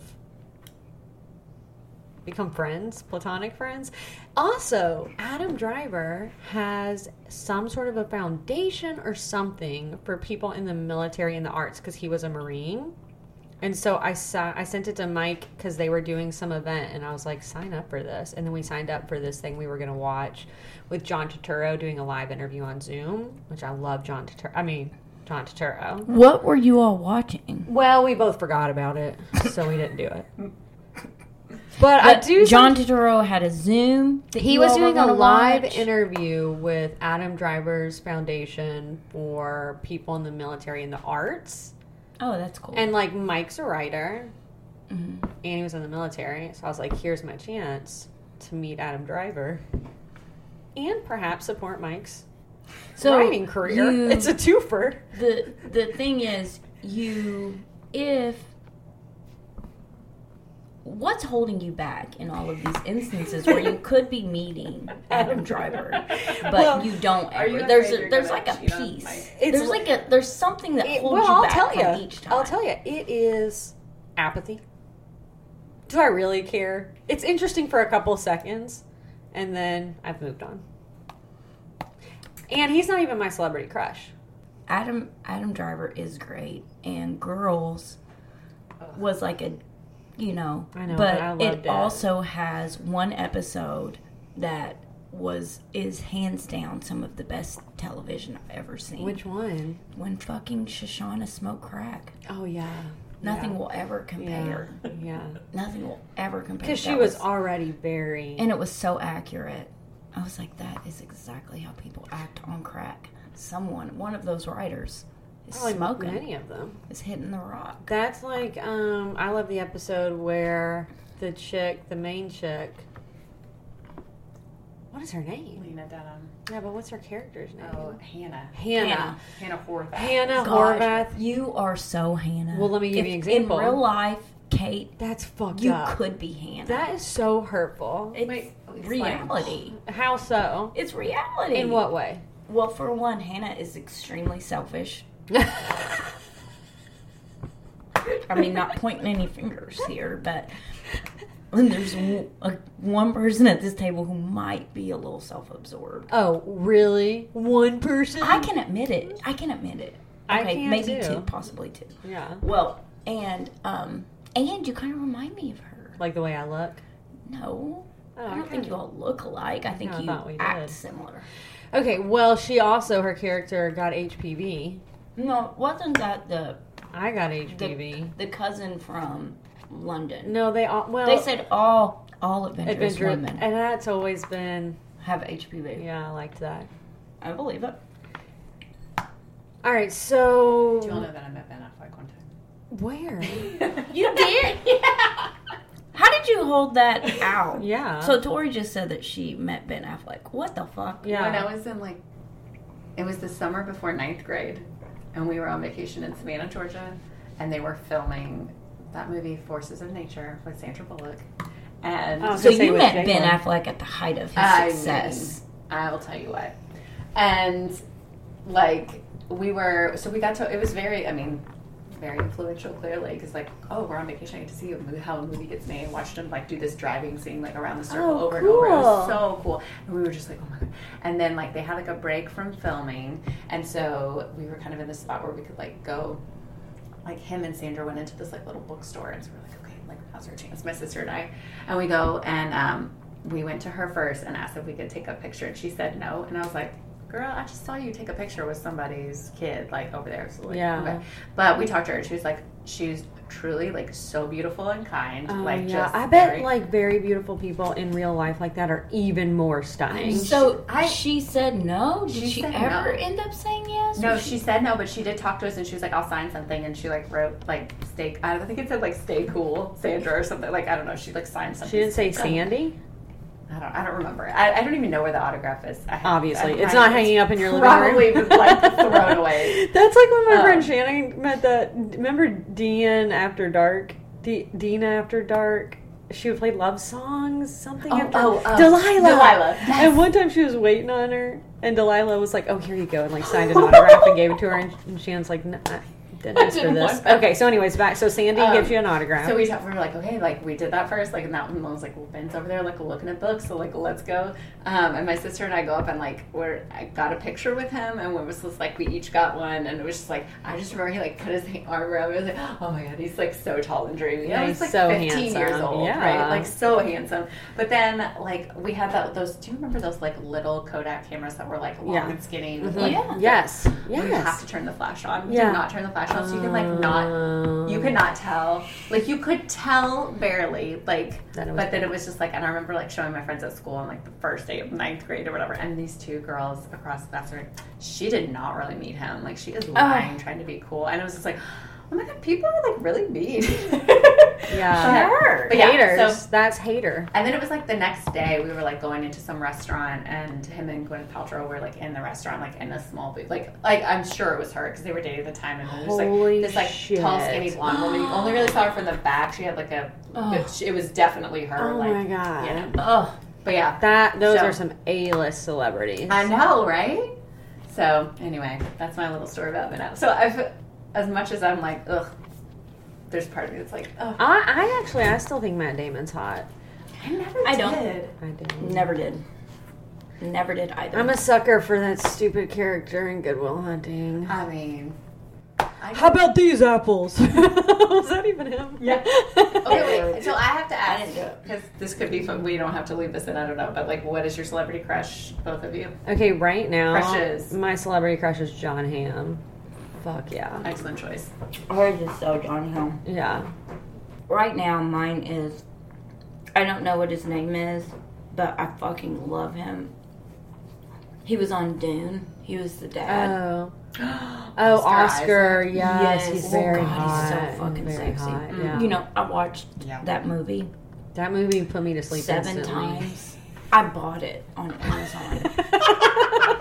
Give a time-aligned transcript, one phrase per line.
[2.25, 3.91] become friends, platonic friends.
[4.35, 10.73] Also, Adam Driver has some sort of a foundation or something for people in the
[10.73, 12.93] military and the arts because he was a Marine.
[13.61, 16.93] And so I saw, I sent it to Mike because they were doing some event,
[16.93, 18.33] and I was like, sign up for this.
[18.33, 20.47] And then we signed up for this thing we were going to watch
[20.87, 24.51] with John Turturro doing a live interview on Zoom, which I love John Turturro.
[24.55, 24.91] I mean,
[25.25, 26.05] John Turturro.
[26.05, 27.65] What were you all watching?
[27.67, 29.19] Well, we both forgot about it,
[29.51, 30.25] so we didn't do it.
[31.81, 32.45] But, I do.
[32.45, 34.23] John Turturro had a Zoom.
[34.35, 35.77] He was doing a live watch.
[35.77, 41.73] interview with Adam Driver's foundation for people in the military and the arts.
[42.21, 42.73] Oh, that's cool.
[42.77, 44.29] And like Mike's a writer,
[44.89, 45.21] Mhm.
[45.23, 46.51] and he was in the military.
[46.53, 48.07] So I was like, here's my chance
[48.39, 49.59] to meet Adam Driver
[50.77, 52.25] and perhaps support Mike's
[52.95, 53.91] so writing career.
[53.91, 54.97] you- it's a twofer.
[55.19, 57.59] the the thing is, you
[57.93, 58.35] if
[60.99, 65.43] what's holding you back in all of these instances where you could be meeting Adam
[65.43, 65.89] Driver,
[66.43, 67.59] but Well, you don't are ever.
[67.59, 69.31] you there's a, there's like a piece.
[69.41, 71.69] It's there's like- like a there's something that It- holds well, you I'll back tell
[71.71, 72.05] from you.
[72.05, 72.33] each time.
[72.33, 72.75] I'll tell you.
[72.85, 73.73] It is
[74.17, 74.59] apathy.
[75.87, 76.93] Do I really care?
[77.07, 78.83] It's interesting for a couple seconds,
[79.33, 80.59] and then I've moved on.
[82.51, 84.09] And he's not even my celebrity crush.
[84.67, 87.97] Adam Adam Driver is great, and Girls
[88.97, 89.53] was like a,
[90.21, 91.67] you know, I know, but but I it, it.
[91.67, 93.97] also has one episode
[94.37, 94.77] that
[95.11, 99.03] was is hands down some of the best television I've ever seen.
[99.03, 99.79] Which one?
[99.95, 102.83] when fucking Shoshanna smoked crack, Oh yeah,
[103.21, 103.57] nothing Yeah.
[103.57, 104.69] will ever compare.
[105.01, 105.27] yeah.
[105.53, 106.67] Nothing will ever compare.
[106.67, 108.35] Because she That was already very.
[108.37, 109.71] and it was so accurate.
[110.15, 113.09] I was like, that is exactly how people act on crack.
[113.35, 115.05] Someone, one of those writers,
[115.51, 116.77] probably smoking, many of them.
[116.89, 117.85] is hitting the rock.
[117.87, 120.87] That's like um I love the episode where
[121.19, 122.73] the chick, the main chick.
[124.91, 125.61] What is her name?
[125.63, 126.27] Lena Dunham.
[126.51, 127.65] Yeah, but what's her character's name?
[127.75, 128.49] Oh, Hannah.
[128.53, 129.17] Hannah.
[129.39, 129.93] Hannah Horvath.
[129.93, 130.47] Hannah Gosh,
[130.79, 131.19] Horvath.
[131.19, 132.55] You are so Hannah.
[132.59, 133.59] Well, let me give If you an example.
[133.59, 134.17] In real life,
[134.49, 135.95] Kate, That's fucked you up.
[135.95, 136.67] could be Hannah.
[136.67, 138.13] That is so hurtful.
[138.15, 138.53] it's Wait,
[138.83, 139.73] reality.
[139.87, 140.71] How so?
[140.75, 141.55] It's reality.
[141.57, 142.21] In what way?
[142.49, 145.05] Well, for one, Hannah is extremely selfish.
[148.29, 150.49] I mean, not pointing any fingers here, but
[151.51, 151.95] there's
[152.77, 156.09] one person at this table who might be a little self-absorbed.
[156.11, 157.29] oh, really?
[157.33, 158.21] One person?
[158.23, 159.19] I can admit it.
[159.25, 159.95] I can admit it.
[160.27, 161.01] I Okay, can maybe too.
[161.01, 161.85] two, possibly two.
[162.07, 162.35] Yeah.
[162.41, 164.05] Well, and um,
[164.35, 165.91] and you kind of remind me of her.
[165.99, 166.73] Like the way I look.
[167.29, 167.83] No,
[168.17, 169.65] Oh, I don't think you all look alike.
[169.65, 170.69] I think I you we act did.
[170.75, 171.23] similar.
[171.73, 174.79] Okay, well, she also her character got HPV.
[175.25, 176.57] No, wasn't that the
[176.93, 178.17] I got the, HPV.
[178.17, 179.35] the cousin from
[179.71, 180.31] London.
[180.33, 184.75] No, they all well They said all all adventurous adventure, women and that's always been
[185.01, 185.83] have HPV.
[185.85, 186.65] yeah, I liked that.
[187.21, 187.73] I believe it.
[189.63, 192.79] All right, so Do you all know that I met Ben Affleck one time?
[192.79, 193.21] where?
[193.93, 194.57] You did?
[194.65, 195.31] yeah.
[195.93, 197.61] How did you hold that out?
[197.63, 197.99] Yeah.
[198.01, 200.31] So Tori just said that she met Ben Affleck.
[200.31, 201.05] What the fuck?
[201.05, 201.23] yeah.
[201.23, 201.99] When I was in like,
[202.97, 204.61] it was the summer before ninth grade,
[205.15, 206.93] and we were on vacation in Savannah, Georgia,
[207.39, 208.51] and they were filming
[208.93, 211.19] that movie Forces of Nature with Sandra Bullock.
[211.83, 213.31] And I So gonna you met Jake Ben Long.
[213.39, 215.41] Affleck at the height of his I success.
[215.69, 216.55] mean, I will tell you what.
[217.15, 217.79] And
[218.47, 220.51] like we were, so we got to.
[220.51, 221.07] It was very.
[221.07, 221.41] I mean,
[221.99, 222.73] very influential.
[222.75, 224.37] Clearly, because like, oh, we're on vacation.
[224.37, 225.91] I get to see how a movie gets made.
[225.91, 228.65] Watched him like do this driving scene like around the circle Oh, over and over.
[228.65, 229.61] It was so cool.
[229.87, 230.69] And we were just like, oh my god.
[231.03, 234.73] And then like they had like a break from filming, and so we were kind
[234.73, 236.19] of in this spot where we could like go.
[237.05, 239.73] Like him and Sandra went into this like little bookstore, and so we're like, okay,
[239.87, 240.63] like how's our chance?
[240.65, 241.31] My sister and I,
[241.67, 242.91] and we go and um,
[243.25, 245.69] we went to her first and asked if we could take a picture, and she
[245.69, 246.23] said no.
[246.27, 246.73] And I was like,
[247.09, 250.29] girl, I just saw you take a picture with somebody's kid like over there.
[250.29, 250.81] So like, Yeah.
[250.81, 250.99] okay.
[251.35, 254.85] But we talked to her, and she was like, she's truly like so beautiful and
[254.85, 255.27] kind.
[255.29, 258.55] Oh, like yeah, just I bet very- like very beautiful people in real life like
[258.55, 260.15] that are even more stunning.
[260.17, 262.05] So I- she said no.
[262.07, 262.97] Did She she, ever no.
[262.99, 263.99] end up saying yes?
[263.99, 265.93] No, Or she said no, but she did talk to us, and she was like,
[265.93, 268.93] "I'll sign something," and she like wrote like "stay." I don't think it said like
[268.95, 270.51] "stay cool," Sandra or something.
[270.51, 270.95] Like I don't know.
[270.95, 271.71] She like signed something.
[271.71, 272.79] she didn't say Sandy.
[273.51, 273.75] I don't.
[273.75, 274.29] I don't remember.
[274.29, 275.79] I, I don't even know where the autograph is.
[275.89, 278.27] I Obviously, it's not hanging up in your living Probably room.
[278.29, 279.69] been like thrown away.
[279.73, 281.71] That's like when my Um, friend Shannon met that.
[281.75, 283.95] Remember Dean After Dark?
[284.21, 285.77] D- Dean After Dark.
[286.11, 288.57] She would play love songs, something Oh, after oh, oh.
[288.57, 289.09] Delilah.
[289.09, 289.69] Delilah, yes.
[289.85, 292.87] And one time she was waiting on her, and Delilah was like, "Oh, here you
[292.87, 295.45] go," and like signed an autograph and gave it to her, and, and Shannon's like,
[295.45, 295.59] "No,
[296.19, 297.95] I didn't I ask for this." Okay, so anyways, back.
[297.97, 299.27] So Sandy Um, gives you an autograph.
[299.27, 301.49] So we, talked, we were like, okay, like we did that first, like, and that
[301.49, 304.33] one was like, well, Ben's over there, like, looking at books, so like, let's go.
[304.65, 307.55] Um, and my sister and I go up and like, we're, I got a picture
[307.55, 310.09] with him, and it was just like, we each got one, and it was just
[310.09, 312.71] like, I just remember he like put his arm around me, I was like, oh
[312.71, 314.27] my god, he's like so tall and dreamy.
[314.27, 315.99] Yeah, he's like so 15 years old, Yeah.
[315.99, 316.29] right?
[316.29, 317.27] Like so handsome.
[317.55, 319.35] But then like we had that those.
[319.35, 322.09] Do you remember those like little Kodak cameras that were like long Yeah.
[322.09, 322.59] and skinny?
[322.59, 322.75] Mhm.
[322.75, 323.15] like, Yeah.
[323.17, 323.67] Yes.
[323.89, 325.31] You have to turn the flash on.
[325.31, 325.47] Yeah.
[325.47, 327.07] Do not turn the flash so you can like not
[327.69, 327.83] you um.
[327.83, 328.67] could not tell.
[328.89, 330.81] Like you could tell barely.
[330.87, 333.11] Like That it was but then it was just like and I remember like showing
[333.11, 335.77] my friends at school on like the first day of ninth grade or whatever, and
[335.77, 337.47] these two girls across the classroom,
[337.79, 339.23] she did not really meet him.
[339.23, 340.87] Like she is lying, trying to be cool.
[340.87, 341.37] And it was just like,
[341.91, 343.43] Oh my god, people are like really mean.
[344.51, 345.07] Yeah.
[345.09, 345.45] Sure.
[345.47, 346.17] But yeah, Haters.
[346.21, 347.07] so- That's hater.
[347.13, 350.07] and then it was like the next day we were like going into some restaurant
[350.07, 353.29] and him and Gwyneth Paltrow were like in the restaurant like in a small booth
[353.29, 355.69] like like I'm sure it was her because they were dating at the time and
[355.69, 358.71] then there's Holy like this like tall skinny blonde woman you only really saw her
[358.71, 360.33] from the back she had like a Oh.
[360.61, 362.45] it was definitely her Oh like my god.
[362.45, 366.07] yeah Oh, but yeah That those So- are some A-list celebrities.
[366.09, 367.11] I know right
[367.71, 369.97] so anyway that's my little story about Ben Affleck.
[369.97, 370.51] so I've
[370.93, 372.07] as much as I'm like ugh
[373.09, 376.11] there's part of me that's like ugh I, I actually I still think Matt Damon's
[376.11, 376.45] hot.
[377.05, 377.73] I never I don't.
[377.73, 378.65] did I do.
[378.67, 379.23] never did.
[380.21, 380.99] Never did either.
[380.99, 384.27] I'm a sucker for that stupid character in Good Will Hunting.
[384.29, 384.93] I mean
[385.81, 387.17] I How about these apples?
[387.19, 388.77] Was that even him?
[388.81, 389.03] Yeah.
[389.69, 390.23] Okay, wait.
[390.23, 391.39] So I have to I ask it.
[391.43, 392.43] because this could be fun.
[392.43, 393.37] We don't have to leave this in.
[393.37, 395.87] I don't know, but like, what is your celebrity crush, both of you?
[396.07, 397.53] Okay, right now Crushes.
[397.53, 399.37] my celebrity crush is John Hamm.
[400.03, 400.61] Fuck yeah.
[400.65, 401.29] Excellent choice.
[401.69, 403.01] Hers is so Johnny Home.
[403.05, 403.45] Yeah.
[404.27, 405.63] Right now, mine is.
[406.55, 407.83] I don't know what his name is,
[408.35, 409.89] but I fucking love him.
[411.23, 412.25] He was on Dune.
[412.41, 413.29] He was the dad.
[413.29, 413.71] Oh.
[414.61, 415.61] Oh, Oscar.
[415.61, 415.75] Isaac.
[415.75, 416.27] Yes, Yes.
[416.33, 417.31] he's Oh, very God, hot.
[417.49, 418.29] he's so fucking very sexy.
[418.29, 418.63] hot, Mm.
[418.63, 418.79] Yeah.
[418.81, 420.03] You know, I watched Yeah.
[420.03, 420.67] that movie
[421.13, 422.73] that movie put me to sleep seven instantly.
[422.99, 423.37] times.
[423.71, 425.39] I bought it on Amazon.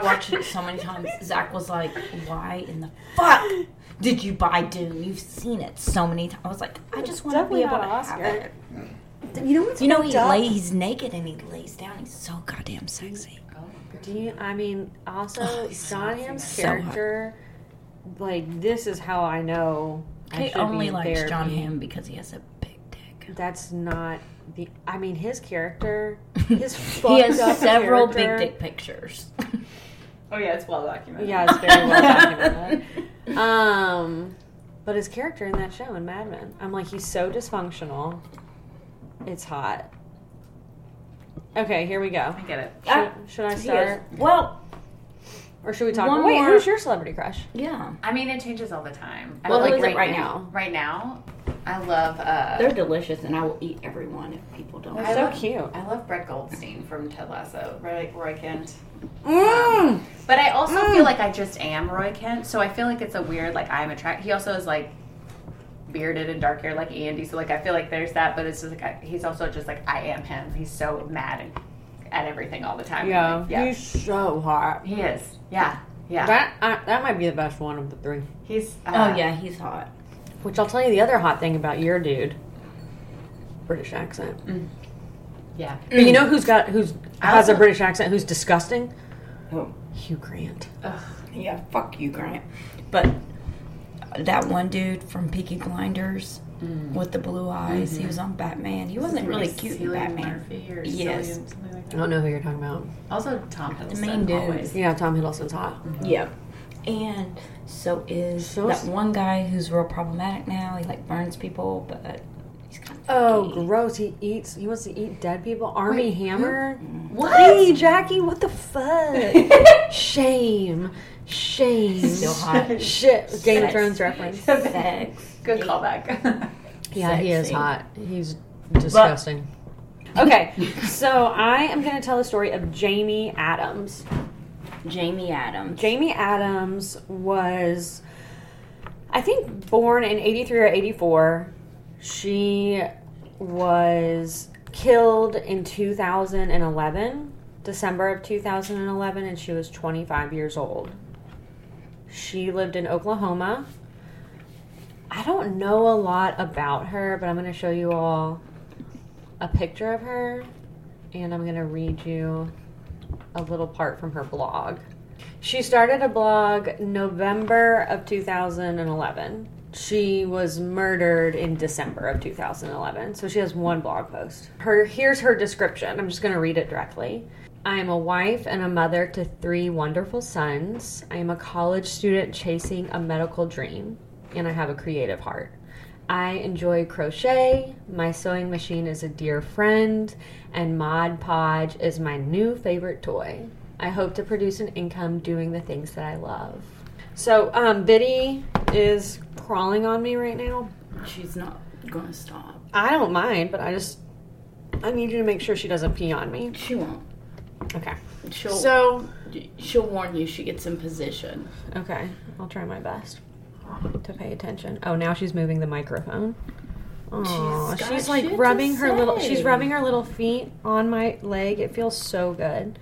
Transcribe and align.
I 0.00 0.04
watched 0.04 0.32
it 0.32 0.44
so 0.44 0.62
many 0.62 0.78
times. 0.78 1.08
Zach 1.22 1.52
was 1.52 1.68
like, 1.68 1.90
"Why 2.26 2.64
in 2.68 2.80
the 2.80 2.90
fuck 3.16 3.42
did 4.00 4.22
you 4.22 4.32
buy 4.32 4.62
Dune? 4.62 5.02
You've 5.04 5.18
seen 5.18 5.60
it 5.60 5.78
so 5.78 6.06
many 6.06 6.28
times." 6.28 6.42
I 6.44 6.48
was 6.48 6.60
like, 6.60 6.78
"I 6.92 7.02
just 7.02 7.24
want 7.24 7.36
to 7.36 7.54
be 7.54 7.62
able 7.62 7.78
to 7.78 7.86
not 7.86 8.06
have 8.06 8.20
it." 8.20 8.52
You 9.42 9.54
know 9.54 9.62
what's 9.64 9.80
You 9.82 9.88
know, 9.88 10.02
he 10.02 10.12
fucked 10.12 10.24
up? 10.24 10.30
lay, 10.30 10.46
he's 10.48 10.72
naked 10.72 11.12
and 11.12 11.26
he 11.26 11.34
lays 11.50 11.76
down. 11.76 11.98
He's 11.98 12.12
so 12.14 12.42
goddamn 12.46 12.86
sexy. 12.88 13.40
Do 14.02 14.12
you? 14.12 14.34
I 14.38 14.52
mean, 14.54 14.90
also 15.06 15.40
Oh, 15.42 15.66
he's 15.68 15.78
so 15.78 15.96
John 15.96 16.18
Hamm's 16.18 16.44
so 16.46 16.62
character. 16.62 17.34
like 18.18 18.60
this 18.60 18.86
is 18.86 18.98
how 18.98 19.24
I 19.24 19.40
know. 19.42 20.04
I 20.30 20.36
Kate 20.36 20.52
should 20.52 20.60
only 20.60 20.84
be 20.86 20.88
in 20.88 20.94
likes 20.94 21.20
John 21.22 21.46
therapy. 21.48 21.56
Hamm 21.56 21.78
because 21.78 22.06
he 22.06 22.16
has 22.16 22.32
a 22.34 22.40
big 22.60 22.78
dick. 22.90 23.34
That's 23.34 23.72
not 23.72 24.20
the. 24.54 24.68
I 24.86 24.98
mean, 24.98 25.14
his 25.16 25.40
character. 25.40 26.18
His 26.48 26.76
he 26.76 27.20
has 27.20 27.40
up 27.40 27.56
several 27.56 28.06
character- 28.08 28.38
big 28.38 28.50
dick 28.52 28.58
pictures. 28.58 29.26
Oh 30.32 30.38
yeah, 30.38 30.54
it's 30.54 30.66
well 30.66 30.84
documented. 30.84 31.28
Yeah, 31.28 31.44
it's 31.48 31.58
very 31.58 31.88
well 31.88 32.02
documented. 32.02 32.86
Um, 33.38 34.34
but 34.84 34.96
his 34.96 35.06
character 35.06 35.46
in 35.46 35.52
that 35.52 35.72
show 35.72 35.94
in 35.94 36.04
Mad 36.04 36.28
Men, 36.30 36.52
I'm 36.60 36.72
like, 36.72 36.88
he's 36.88 37.06
so 37.06 37.30
dysfunctional. 37.30 38.20
It's 39.26 39.44
hot. 39.44 39.92
Okay, 41.56 41.86
here 41.86 42.00
we 42.00 42.10
go. 42.10 42.34
I 42.36 42.42
get 42.48 42.58
it. 42.58 42.72
Should, 42.84 42.92
Ah, 42.92 43.12
should 43.28 43.44
I 43.44 43.54
start? 43.54 44.02
Well, 44.18 44.60
Or 45.64 45.72
should 45.72 45.86
we 45.86 45.92
talk? 45.92 46.08
One 46.08 46.24
Wait, 46.24 46.34
more- 46.40 46.50
who's 46.50 46.66
your 46.66 46.78
celebrity 46.78 47.12
crush? 47.12 47.40
Yeah. 47.54 47.92
I 48.02 48.12
mean, 48.12 48.28
it 48.28 48.40
changes 48.42 48.70
all 48.72 48.82
the 48.82 48.90
time. 48.90 49.40
I 49.44 49.50
Well, 49.50 49.60
like 49.60 49.70
who 49.70 49.76
is 49.78 49.82
it 49.82 49.86
right, 49.88 49.96
right 49.96 50.10
now. 50.10 50.16
now? 50.16 50.48
Right 50.52 50.72
now, 50.72 51.22
I 51.66 51.78
love. 51.78 52.20
Uh, 52.20 52.58
They're 52.58 52.70
delicious, 52.70 53.24
and 53.24 53.34
I 53.34 53.42
will 53.42 53.56
eat 53.60 53.78
every 53.82 54.06
one 54.06 54.34
if 54.34 54.40
people 54.56 54.78
don't. 54.80 54.96
They're 54.96 55.06
I 55.06 55.14
so 55.14 55.22
love, 55.22 55.34
cute. 55.34 55.70
I 55.74 55.86
love 55.86 56.06
Brett 56.06 56.28
Goldstein 56.28 56.82
from 56.84 57.08
Ted 57.08 57.30
Lasso. 57.30 57.78
Roy, 57.82 58.10
Roy 58.14 58.34
Kent. 58.36 58.74
Mm. 59.24 60.00
But 60.26 60.38
I 60.38 60.50
also 60.50 60.80
feel 60.92 61.04
like 61.04 61.20
I 61.20 61.30
just 61.30 61.60
am 61.60 61.90
Roy 61.90 62.12
Kent, 62.14 62.46
so 62.46 62.60
I 62.60 62.68
feel 62.68 62.86
like 62.86 63.00
it's 63.00 63.14
a 63.14 63.22
weird 63.22 63.54
like 63.54 63.70
I'm 63.70 63.90
attracted. 63.90 64.24
He 64.24 64.32
also 64.32 64.52
is 64.52 64.66
like 64.66 64.90
bearded 65.92 66.28
and 66.28 66.40
dark 66.40 66.60
hair 66.62 66.74
like 66.74 66.90
Andy, 66.92 67.24
so 67.24 67.36
like 67.36 67.50
I 67.50 67.60
feel 67.60 67.72
like 67.72 67.88
there's 67.90 68.12
that, 68.12 68.34
but 68.36 68.46
it's 68.46 68.60
just 68.60 68.72
like 68.72 68.82
I, 68.82 68.98
he's 69.02 69.24
also 69.24 69.48
just 69.50 69.66
like 69.66 69.88
I 69.88 70.00
am 70.06 70.22
him. 70.22 70.52
He's 70.54 70.70
so 70.70 71.06
mad 71.10 71.40
and, 71.40 71.52
at 72.12 72.26
everything 72.26 72.64
all 72.64 72.76
the 72.76 72.84
time. 72.84 73.08
Yeah, 73.08 73.36
Like, 73.36 73.50
yeah, 73.50 73.64
he's 73.66 74.04
so 74.04 74.40
hot. 74.40 74.86
he 74.86 75.00
is. 75.02 75.38
Yeah, 75.54 75.78
yeah. 76.08 76.26
That 76.26 76.52
uh, 76.60 76.84
that 76.86 77.02
might 77.02 77.18
be 77.18 77.26
the 77.26 77.36
best 77.36 77.60
one 77.60 77.78
of 77.78 77.88
the 77.90 77.96
three. 77.96 78.22
he's. 78.44 78.74
Uh, 78.86 78.92
Oh 79.12 79.16
yeah, 79.16 79.34
he's 79.34 79.58
hot. 79.58 79.88
Which 80.42 80.58
I'll 80.58 80.66
tell 80.66 80.82
you 80.82 80.90
the 80.90 81.00
other 81.00 81.18
hot 81.18 81.40
thing 81.40 81.56
about 81.56 81.78
your 81.78 81.98
dude. 81.98 82.34
British 83.66 83.92
accent. 83.94 84.38
yeah. 85.56 85.76
But 85.88 86.00
you 86.04 86.12
know 86.12 86.26
who's 86.28 86.44
got 86.44 86.68
who's 86.68 86.92
I 87.22 87.26
has 87.26 87.48
a 87.48 87.52
also- 87.52 87.56
British 87.56 87.80
accent 87.80 88.10
who's 88.10 88.24
disgusting? 88.24 88.92
Oh. 89.52 89.72
Hugh 89.94 90.16
Grant. 90.16 90.66
Yeah, 91.32 91.60
fuck 91.70 92.00
you, 92.00 92.10
Grant. 92.10 92.42
But 92.90 93.14
that 94.18 94.46
one 94.48 94.68
dude 94.68 95.04
from 95.04 95.28
Peaky 95.28 95.56
Blinders 95.56 96.40
Mm. 96.62 96.92
with 96.92 97.12
the 97.12 97.18
blue 97.18 97.48
eyes, 97.50 97.96
he 97.96 98.06
was 98.06 98.16
mm-hmm. 98.16 98.24
on 98.26 98.32
Batman. 98.36 98.88
He 98.88 98.98
wasn't 98.98 99.26
really 99.28 99.48
cute 99.48 99.80
in 99.80 99.90
Batman. 99.92 100.38
Murphy 100.38 100.66
or 100.72 100.82
Yes. 100.84 101.38
Cillian- 101.38 101.74
like 101.74 101.94
I 101.94 101.96
don't 101.96 102.10
know 102.10 102.20
who 102.20 102.28
you're 102.28 102.40
talking 102.40 102.58
about. 102.58 102.86
Also, 103.10 103.42
Tom 103.50 103.74
Hiddleston. 103.76 103.94
The 103.96 104.00
main 104.06 104.24
dude. 104.26 104.36
always. 104.40 104.74
Yeah, 104.74 104.94
Tom 104.94 105.14
Hiddleston's 105.20 105.52
hot. 105.52 105.84
Mm-hmm. 105.86 106.04
Yeah. 106.06 106.28
And 106.86 107.38
so 107.66 108.04
is 108.08 108.46
So 108.46 108.66
that 108.68 108.82
is- 108.82 108.88
one 108.88 109.12
guy 109.12 109.46
who's 109.46 109.70
real 109.70 109.84
problematic 109.84 110.46
now. 110.46 110.76
He 110.76 110.84
like 110.84 111.06
burns 111.08 111.36
people, 111.36 111.86
but 111.88 112.20
he's 112.68 112.78
kind 112.78 112.98
of 113.00 113.04
Oh, 113.08 113.44
freaky. 113.50 113.66
gross! 113.66 113.96
He 113.96 114.14
eats. 114.20 114.54
He 114.54 114.66
wants 114.66 114.84
to 114.84 114.98
eat 114.98 115.20
dead 115.20 115.42
people. 115.44 115.68
Armie 115.74 116.10
Hammer. 116.12 116.74
What? 117.10 117.36
Hey, 117.36 117.72
Jackie, 117.72 118.20
what 118.20 118.40
the 118.40 118.48
fuck? 118.48 119.92
Shame, 119.92 120.90
shame. 121.26 122.00
Still 122.00 122.34
hot. 122.34 122.80
Shit. 122.80 123.40
Game 123.44 123.64
of 123.64 123.70
Thrones 123.70 124.00
reference. 124.00 124.40
Sex. 124.42 125.36
Good 125.42 125.60
callback. 125.60 126.50
Yeah, 126.94 127.16
he 127.16 127.32
is 127.32 127.50
hot. 127.50 127.84
He's 127.96 128.36
disgusting. 128.72 129.46
okay, 130.16 130.54
so 130.84 131.26
I 131.26 131.62
am 131.64 131.82
going 131.82 131.96
to 131.96 132.00
tell 132.00 132.16
the 132.16 132.22
story 132.22 132.52
of 132.52 132.62
Jaymie 132.66 133.34
Adams. 133.36 134.04
Jaymie 134.86 135.30
Adams. 135.30 135.80
Jaymie 135.80 136.14
Adams 136.14 136.98
was, 137.08 138.02
I 139.10 139.20
think, 139.22 139.68
born 139.68 140.04
in 140.04 140.18
83 140.18 140.58
or 140.58 140.66
84. 140.66 141.52
She 142.00 142.80
was 143.40 144.50
killed 144.70 145.36
in 145.36 145.64
2011, 145.64 147.32
December 147.64 148.08
of 148.10 148.22
2011, 148.22 149.24
and 149.24 149.36
she 149.38 149.50
was 149.52 149.68
25 149.70 150.32
years 150.32 150.56
old. 150.56 150.90
She 152.14 152.52
lived 152.52 152.76
in 152.76 152.86
Oklahoma. 152.86 153.66
I 155.10 155.24
don't 155.24 155.56
know 155.56 155.88
a 155.88 155.98
lot 155.98 156.36
about 156.38 156.86
her, 156.86 157.18
but 157.18 157.28
I'm 157.28 157.34
going 157.34 157.44
to 157.44 157.52
show 157.52 157.70
you 157.70 157.90
all 157.90 158.40
a 159.40 159.48
picture 159.48 159.92
of 159.92 160.00
her, 160.00 160.44
and 161.12 161.34
I'm 161.34 161.42
going 161.42 161.56
to 161.56 161.64
read 161.64 162.06
you 162.06 162.52
a 163.34 163.42
little 163.42 163.66
part 163.66 163.98
from 163.98 164.12
her 164.12 164.22
blog. 164.22 164.78
She 165.40 165.60
started 165.60 166.02
a 166.02 166.08
blog 166.08 166.78
November 166.78 167.80
of 167.88 168.06
2011. 168.06 169.48
She 169.72 170.24
was 170.24 170.60
murdered 170.60 171.34
in 171.34 171.56
December 171.56 172.06
of 172.06 172.20
2011. 172.20 173.16
So 173.16 173.26
she 173.26 173.40
has 173.40 173.56
one 173.56 173.80
blog 173.80 174.12
post. 174.12 174.50
Her 174.58 174.84
here's 174.84 175.18
her 175.18 175.34
description. 175.34 175.98
I'm 175.98 176.08
just 176.08 176.22
going 176.22 176.32
to 176.32 176.40
read 176.40 176.58
it 176.58 176.70
directly. 176.70 177.26
I 177.66 177.78
am 177.78 177.88
a 177.88 177.96
wife 177.96 178.46
and 178.46 178.60
a 178.60 178.68
mother 178.68 179.06
to 179.06 179.24
three 179.24 179.70
wonderful 179.70 180.20
sons. 180.20 181.02
I 181.10 181.16
am 181.16 181.30
a 181.30 181.36
college 181.36 181.86
student 181.86 182.34
chasing 182.34 182.90
a 182.90 183.00
medical 183.00 183.46
dream, 183.46 183.96
and 184.34 184.46
I 184.46 184.52
have 184.52 184.68
a 184.68 184.74
creative 184.74 185.20
heart. 185.20 185.50
I 186.06 186.32
enjoy 186.32 186.84
crochet. 186.84 187.74
My 187.90 188.12
sewing 188.12 188.50
machine 188.50 188.86
is 188.86 189.02
a 189.02 189.08
dear 189.08 189.40
friend, 189.40 190.14
and 190.52 190.76
Mod 190.76 191.20
Podge 191.20 191.76
is 191.76 191.98
my 191.98 192.18
new 192.18 192.54
favorite 192.54 193.02
toy. 193.02 193.46
I 193.80 193.88
hope 193.88 194.14
to 194.16 194.24
produce 194.24 194.60
an 194.60 194.68
income 194.68 195.20
doing 195.20 195.50
the 195.50 195.62
things 195.62 195.92
that 195.92 196.04
I 196.04 196.16
love. 196.16 196.62
So, 197.14 197.50
um, 197.54 197.86
Biddy 197.86 198.44
is 198.74 199.20
crawling 199.40 199.86
on 199.86 200.02
me 200.02 200.16
right 200.16 200.36
now. 200.36 200.68
She's 201.06 201.34
not 201.34 201.62
gonna 201.86 202.12
stop. 202.12 202.60
I 202.74 202.90
don't 202.90 203.12
mind, 203.12 203.50
but 203.50 203.60
I 203.60 203.72
just 203.72 204.00
I 204.82 204.90
need 204.90 205.10
you 205.10 205.16
to 205.16 205.24
make 205.24 205.40
sure 205.40 205.56
she 205.56 205.68
doesn't 205.68 205.94
pee 205.94 206.12
on 206.12 206.30
me. 206.30 206.50
She 206.52 206.74
won't. 206.74 207.13
Okay. 207.74 207.94
She'll 208.30 208.52
So, 208.56 209.08
she'll 209.58 209.86
warn 209.86 210.14
you. 210.16 210.26
She 210.26 210.44
gets 210.44 210.66
in 210.66 210.76
position. 210.76 211.48
okay, 211.76 212.08
I'll 212.40 212.48
try 212.48 212.64
my 212.64 212.80
best 212.80 213.20
to 214.04 214.12
pay 214.12 214.32
attention. 214.32 214.78
Oh, 214.84 214.94
now 214.94 215.14
she's 215.14 215.34
moving 215.34 215.60
the 215.60 215.66
microphone. 215.66 216.34
Oh, 217.12 217.74
She's 217.78 217.86
she's, 217.88 218.08
like 218.08 218.24
rubbing 218.32 218.74
her 218.76 218.92
little. 218.92 219.18
She's 219.20 219.42
rubbing 219.42 219.70
her 219.70 219.80
little 219.82 220.02
feet 220.04 220.50
on 220.64 220.90
my 220.90 221.18
leg. 221.22 221.60
It 221.60 221.74
feels 221.74 221.96
so 221.96 222.32
good. 222.34 222.78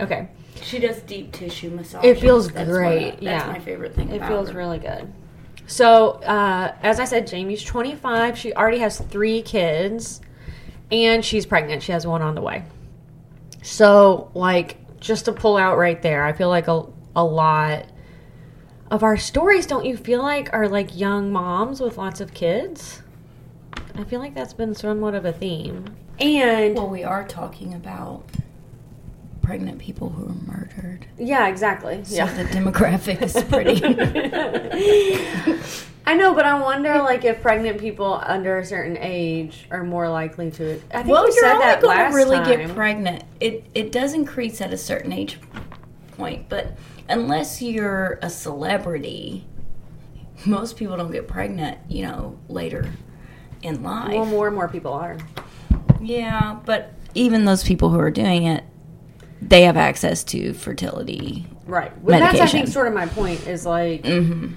Okay, 0.00 0.28
She 0.62 0.78
does 0.78 1.00
deep 1.02 1.32
tissue 1.32 1.70
massage. 1.70 2.04
It 2.04 2.20
feels 2.20 2.48
That's 2.50 2.68
great, 2.68 3.14
What 3.14 3.22
I, 3.22 3.34
that's 3.34 3.46
yeah. 3.46 3.52
my 3.52 3.58
favorite 3.58 3.94
thing. 3.94 4.10
it 4.10 4.16
about 4.16 4.28
feels 4.28 4.50
her. 4.50 4.58
really 4.58 4.78
good. 4.78 5.12
So, 5.66 6.12
uh, 6.22 6.74
as 6.82 6.98
I 7.00 7.04
said, 7.04 7.26
Jaymie's 7.26 7.62
25. 7.64 8.38
She 8.38 8.52
already 8.54 8.78
has 8.78 8.98
three 8.98 9.42
kids, 9.42 10.20
and 10.90 11.24
she's 11.24 11.46
pregnant. 11.46 11.82
She 11.82 11.92
has 11.92 12.06
one 12.06 12.22
on 12.22 12.34
the 12.34 12.40
way. 12.40 12.62
So, 13.62 14.30
like, 14.34 14.76
just 15.00 15.26
to 15.26 15.32
pull 15.32 15.56
out 15.56 15.78
right 15.78 16.00
there, 16.00 16.24
I 16.24 16.32
feel 16.32 16.48
like 16.48 16.68
a, 16.68 16.84
a 17.14 17.24
lot 17.24 17.86
of 18.90 19.02
our 19.02 19.16
stories, 19.16 19.66
don't 19.66 19.84
you 19.84 19.96
feel 19.96 20.22
like, 20.22 20.52
are 20.52 20.68
like 20.68 20.96
young 20.96 21.30
moms 21.30 21.80
with 21.80 21.98
lots 21.98 22.20
of 22.20 22.32
kids? 22.32 23.02
I 23.94 24.04
feel 24.04 24.20
like 24.20 24.34
that's 24.34 24.54
been 24.54 24.74
somewhat 24.74 25.14
of 25.14 25.24
a 25.24 25.32
theme. 25.32 25.96
And 26.20 26.76
Well, 26.76 26.88
we 26.88 27.04
are 27.04 27.26
talking 27.26 27.74
about 27.74 28.24
pregnant 29.48 29.78
people 29.78 30.10
who 30.10 30.26
are 30.26 30.34
murdered. 30.56 31.06
yeah, 31.18 31.48
exactly. 31.48 32.04
So 32.04 32.16
Yeah. 32.16 32.30
the 32.34 32.44
demographic 32.44 33.22
is 33.22 33.32
pretty. 33.44 33.82
I 36.06 36.14
know, 36.14 36.34
but 36.34 36.44
I 36.44 36.60
wonder, 36.60 36.98
like, 36.98 37.24
if 37.24 37.40
pregnant 37.42 37.80
people 37.80 38.20
under 38.24 38.58
a 38.58 38.64
certain 38.66 38.96
age 38.98 39.66
are 39.70 39.82
more 39.84 40.08
likely 40.10 40.50
to. 40.52 40.74
I 40.92 41.02
think 41.02 41.08
well, 41.08 41.24
we 41.24 41.30
you're 41.34 41.44
said 41.44 41.52
only 41.54 41.64
that 41.66 41.80
going 41.82 41.96
last 41.98 42.10
to 42.12 42.16
really 42.16 42.36
time. 42.36 42.66
get 42.68 42.74
pregnant. 42.76 43.24
It 43.40 43.64
it 43.74 43.90
does 43.92 44.12
increase 44.14 44.60
at 44.60 44.72
a 44.72 44.78
certain 44.78 45.12
age 45.12 45.38
point, 46.18 46.48
but 46.50 46.76
unless 47.08 47.60
you're 47.62 48.18
a 48.22 48.28
celebrity, 48.30 49.46
most 50.46 50.76
people 50.76 50.96
don't 50.96 51.10
get 51.12 51.26
pregnant. 51.28 51.78
You 51.88 52.02
know, 52.06 52.38
later 52.48 52.90
in 53.62 53.82
life. 53.82 54.10
Well, 54.12 54.24
more 54.26 54.46
and 54.46 54.54
more 54.56 54.68
people 54.68 54.92
are. 54.92 55.16
Yeah, 56.00 56.58
but 56.64 56.92
even 57.14 57.44
those 57.46 57.64
people 57.64 57.88
who 57.90 57.98
are 57.98 58.10
doing 58.10 58.44
it, 58.44 58.62
they 59.40 59.62
have 59.62 59.76
access 59.76 60.24
to 60.24 60.52
fertility. 60.54 61.46
Right. 61.66 61.96
Well, 62.02 62.18
that's, 62.18 62.40
I 62.40 62.46
think, 62.46 62.68
sort 62.68 62.86
of 62.88 62.94
my 62.94 63.06
point 63.06 63.46
is 63.46 63.64
like 63.66 64.02
Mm-hmm. 64.02 64.54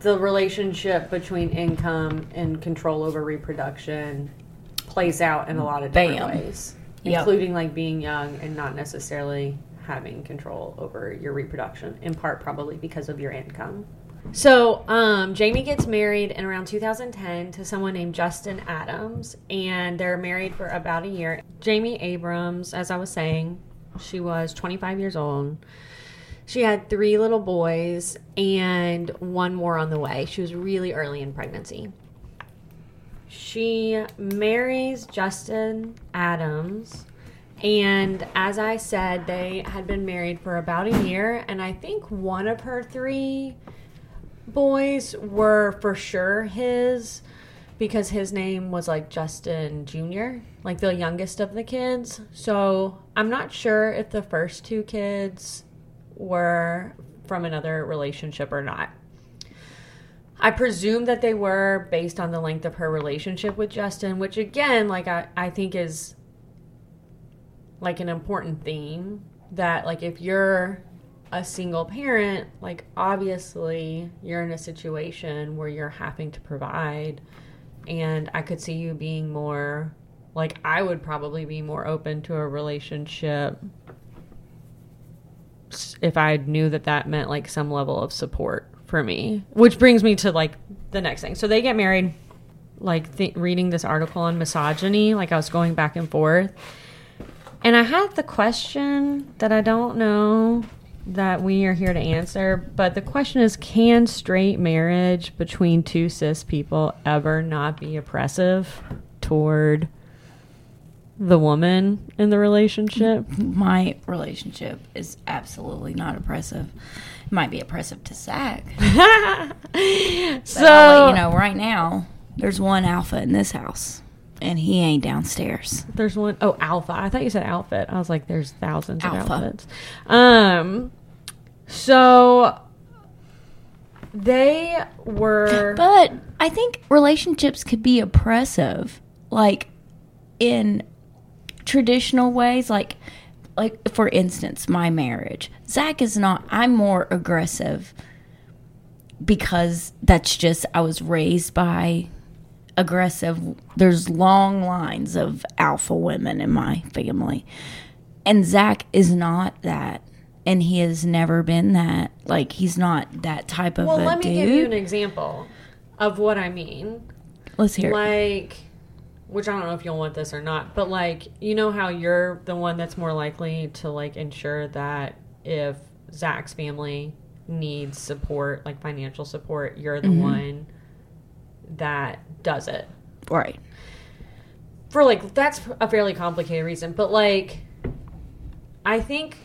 the 0.00 0.18
relationship 0.18 1.10
between 1.10 1.50
income 1.50 2.26
and 2.34 2.60
control 2.62 3.02
over 3.02 3.24
reproduction 3.24 4.30
plays 4.76 5.20
out 5.20 5.48
in 5.48 5.58
a 5.58 5.64
lot 5.64 5.82
of 5.82 5.92
different 5.92 6.18
Bam. 6.20 6.38
ways, 6.38 6.74
Yep. 7.04 7.18
including 7.20 7.52
like 7.54 7.74
being 7.74 8.00
young 8.00 8.36
and 8.40 8.56
not 8.56 8.74
necessarily 8.76 9.56
having 9.84 10.22
control 10.22 10.74
over 10.78 11.12
your 11.12 11.32
reproduction, 11.32 11.98
in 12.02 12.14
part 12.14 12.40
probably 12.40 12.76
because 12.76 13.08
of 13.08 13.18
your 13.18 13.32
income. 13.32 13.86
So, 14.32 14.84
um, 14.88 15.34
Jaymie 15.34 15.64
gets 15.64 15.86
married 15.86 16.32
in 16.32 16.44
around 16.44 16.66
2010 16.66 17.50
to 17.52 17.64
someone 17.64 17.94
named 17.94 18.14
Justin 18.14 18.60
Adams, 18.68 19.36
and 19.48 19.98
they're 19.98 20.18
married 20.18 20.54
for 20.54 20.68
about 20.68 21.04
a 21.04 21.08
year. 21.08 21.42
Jaymie 21.60 22.00
Abrams, 22.02 22.74
as 22.74 22.90
I 22.90 22.98
was 22.98 23.10
saying, 23.10 23.58
she 23.98 24.20
was 24.20 24.52
25 24.54 25.00
years 25.00 25.16
old. 25.16 25.56
She 26.46 26.62
had 26.62 26.88
three 26.88 27.18
little 27.18 27.40
boys 27.40 28.16
and 28.36 29.10
one 29.18 29.54
more 29.54 29.76
on 29.76 29.90
the 29.90 29.98
way. 29.98 30.24
She 30.26 30.40
was 30.40 30.54
really 30.54 30.92
early 30.92 31.20
in 31.20 31.32
pregnancy. 31.32 31.92
She 33.28 34.02
marries 34.16 35.06
Justin 35.06 35.94
Adams. 36.14 37.06
And 37.62 38.26
as 38.34 38.58
I 38.58 38.76
said, 38.76 39.26
they 39.26 39.62
had 39.66 39.86
been 39.86 40.06
married 40.06 40.40
for 40.40 40.58
about 40.58 40.86
a 40.86 41.02
year. 41.02 41.44
And 41.48 41.60
I 41.60 41.72
think 41.72 42.10
one 42.10 42.46
of 42.46 42.60
her 42.60 42.82
three 42.82 43.56
boys 44.52 45.16
were 45.16 45.78
for 45.80 45.94
sure 45.94 46.44
his 46.44 47.22
because 47.78 48.10
his 48.10 48.32
name 48.32 48.70
was 48.70 48.88
like 48.88 49.08
Justin 49.08 49.86
Jr., 49.86 50.38
like 50.64 50.80
the 50.80 50.94
youngest 50.94 51.40
of 51.40 51.54
the 51.54 51.62
kids. 51.62 52.20
So 52.32 52.98
I'm 53.16 53.30
not 53.30 53.52
sure 53.52 53.92
if 53.92 54.10
the 54.10 54.22
first 54.22 54.64
two 54.64 54.82
kids 54.82 55.64
were 56.16 56.94
from 57.26 57.44
another 57.44 57.84
relationship 57.86 58.52
or 58.52 58.62
not. 58.62 58.90
I 60.40 60.50
presume 60.50 61.04
that 61.06 61.20
they 61.20 61.34
were 61.34 61.88
based 61.90 62.18
on 62.20 62.30
the 62.30 62.40
length 62.40 62.64
of 62.64 62.76
her 62.76 62.90
relationship 62.90 63.56
with 63.56 63.70
Justin, 63.70 64.18
which 64.18 64.36
again, 64.36 64.88
like 64.88 65.08
I, 65.08 65.28
I 65.36 65.50
think 65.50 65.74
is 65.74 66.14
like 67.80 68.00
an 68.00 68.08
important 68.08 68.64
theme 68.64 69.24
that 69.52 69.86
like 69.86 70.02
if 70.02 70.20
you're 70.20 70.82
a 71.32 71.44
single 71.44 71.84
parent, 71.84 72.48
like 72.60 72.84
obviously 72.96 74.10
you're 74.22 74.42
in 74.42 74.52
a 74.52 74.58
situation 74.58 75.56
where 75.56 75.68
you're 75.68 75.88
having 75.88 76.30
to 76.32 76.40
provide 76.40 77.20
and 77.86 78.30
I 78.34 78.42
could 78.42 78.60
see 78.60 78.74
you 78.74 78.94
being 78.94 79.32
more 79.32 79.94
like 80.34 80.58
I 80.64 80.82
would 80.82 81.02
probably 81.02 81.44
be 81.44 81.62
more 81.62 81.86
open 81.86 82.22
to 82.22 82.34
a 82.34 82.46
relationship 82.46 83.58
if 86.00 86.16
I 86.16 86.36
knew 86.36 86.68
that 86.70 86.84
that 86.84 87.08
meant 87.08 87.28
like 87.28 87.48
some 87.48 87.70
level 87.70 88.00
of 88.00 88.12
support 88.12 88.70
for 88.86 89.02
me. 89.02 89.44
Which 89.50 89.78
brings 89.78 90.02
me 90.02 90.16
to 90.16 90.32
like 90.32 90.52
the 90.90 91.00
next 91.00 91.22
thing. 91.22 91.34
So 91.34 91.48
they 91.48 91.60
get 91.62 91.76
married 91.76 92.14
like 92.78 93.16
th- 93.16 93.36
reading 93.36 93.70
this 93.70 93.84
article 93.84 94.22
on 94.22 94.38
misogyny, 94.38 95.14
like 95.14 95.32
I 95.32 95.36
was 95.36 95.50
going 95.50 95.74
back 95.74 95.96
and 95.96 96.08
forth. 96.08 96.52
And 97.64 97.74
I 97.74 97.82
had 97.82 98.14
the 98.14 98.22
question 98.22 99.34
that 99.38 99.50
I 99.50 99.60
don't 99.60 99.96
know 99.96 100.62
that 101.08 101.42
we 101.42 101.64
are 101.64 101.72
here 101.72 101.92
to 101.92 101.98
answer, 101.98 102.56
but 102.76 102.94
the 102.94 103.00
question 103.00 103.40
is 103.40 103.56
can 103.56 104.06
straight 104.06 104.58
marriage 104.58 105.36
between 105.38 105.82
two 105.82 106.08
cis 106.08 106.44
people 106.44 106.94
ever 107.04 107.42
not 107.42 107.80
be 107.80 107.96
oppressive 107.96 108.82
toward 109.20 109.88
the 111.18 111.38
woman 111.38 112.12
in 112.18 112.30
the 112.30 112.38
relationship? 112.38 113.26
My 113.38 113.96
relationship 114.06 114.80
is 114.94 115.16
absolutely 115.26 115.94
not 115.94 116.16
oppressive. 116.16 116.68
It 117.26 117.32
might 117.32 117.50
be 117.50 117.60
oppressive 117.60 118.04
to 118.04 118.14
Zach. 118.14 118.64
so, 120.44 120.64
I'll 120.64 121.06
let 121.06 121.08
you 121.08 121.14
know 121.16 121.32
right 121.32 121.56
now, 121.56 122.06
there's 122.36 122.60
one 122.60 122.84
alpha 122.84 123.20
in 123.22 123.32
this 123.32 123.52
house, 123.52 124.02
and 124.40 124.58
he 124.58 124.78
ain't 124.78 125.02
downstairs. 125.02 125.86
There's 125.94 126.16
one 126.16 126.36
oh 126.40 126.56
alpha. 126.60 126.92
I 126.92 127.08
thought 127.08 127.24
you 127.24 127.30
said 127.30 127.44
outfit. 127.44 127.88
I 127.88 127.98
was 127.98 128.08
like, 128.10 128.26
there's 128.26 128.52
thousands 128.52 129.04
of 129.04 129.12
Alpha. 129.12 129.32
outfits. 129.32 129.66
Um, 130.06 130.92
so 131.68 132.60
they 134.12 134.82
were. 135.04 135.74
But 135.76 136.12
I 136.40 136.48
think 136.48 136.82
relationships 136.88 137.62
could 137.62 137.82
be 137.82 138.00
oppressive, 138.00 139.00
like 139.30 139.68
in 140.40 140.82
traditional 141.64 142.32
ways, 142.32 142.70
like 142.70 142.96
like 143.56 143.92
for 143.92 144.08
instance, 144.08 144.68
my 144.68 144.88
marriage. 144.88 145.50
Zach 145.68 146.00
is 146.00 146.16
not. 146.16 146.44
I'm 146.48 146.74
more 146.74 147.06
aggressive 147.10 147.92
because 149.22 149.92
that's 150.02 150.36
just 150.36 150.64
I 150.72 150.80
was 150.80 151.02
raised 151.02 151.54
by 151.54 152.08
aggressive. 152.76 153.56
There's 153.76 154.08
long 154.08 154.62
lines 154.62 155.16
of 155.16 155.44
alpha 155.58 155.94
women 155.94 156.40
in 156.40 156.50
my 156.50 156.82
family, 156.94 157.44
and 158.24 158.44
Zach 158.44 158.86
is 158.92 159.12
not 159.12 159.60
that. 159.62 160.02
And 160.48 160.62
he 160.62 160.78
has 160.78 161.04
never 161.04 161.42
been 161.42 161.74
that. 161.74 162.10
Like 162.24 162.52
he's 162.52 162.78
not 162.78 163.20
that 163.20 163.48
type 163.48 163.76
of 163.76 163.86
well, 163.86 164.00
a 164.00 164.02
let 164.02 164.18
me 164.20 164.22
dude. 164.22 164.34
give 164.34 164.48
you 164.48 164.64
an 164.64 164.72
example 164.72 165.46
of 165.98 166.18
what 166.18 166.38
I 166.38 166.48
mean. 166.48 167.06
Let's 167.58 167.74
hear. 167.74 167.92
Like, 167.92 168.56
which 169.26 169.46
I 169.46 169.52
don't 169.52 169.66
know 169.66 169.74
if 169.74 169.84
you'll 169.84 169.98
want 169.98 170.14
this 170.14 170.32
or 170.32 170.40
not, 170.40 170.74
but 170.74 170.88
like, 170.88 171.24
you 171.38 171.54
know 171.54 171.70
how 171.70 171.88
you're 171.88 172.40
the 172.46 172.56
one 172.56 172.78
that's 172.78 172.96
more 172.96 173.12
likely 173.12 173.68
to 173.74 173.90
like 173.90 174.16
ensure 174.16 174.68
that 174.68 175.18
if 175.44 175.76
Zach's 176.14 176.54
family 176.54 177.12
needs 177.46 177.98
support, 177.98 178.64
like 178.64 178.80
financial 178.80 179.26
support, 179.26 179.76
you're 179.76 180.00
the 180.00 180.08
mm-hmm. 180.08 180.22
one 180.22 180.66
that 181.76 182.20
does 182.42 182.68
it. 182.68 182.88
Right. 183.30 183.60
For 184.88 185.04
like, 185.04 185.34
that's 185.34 185.60
a 185.78 185.90
fairly 185.90 186.14
complicated 186.14 186.64
reason, 186.64 186.92
but 186.92 187.12
like, 187.12 187.58
I 188.86 189.00
think 189.00 189.36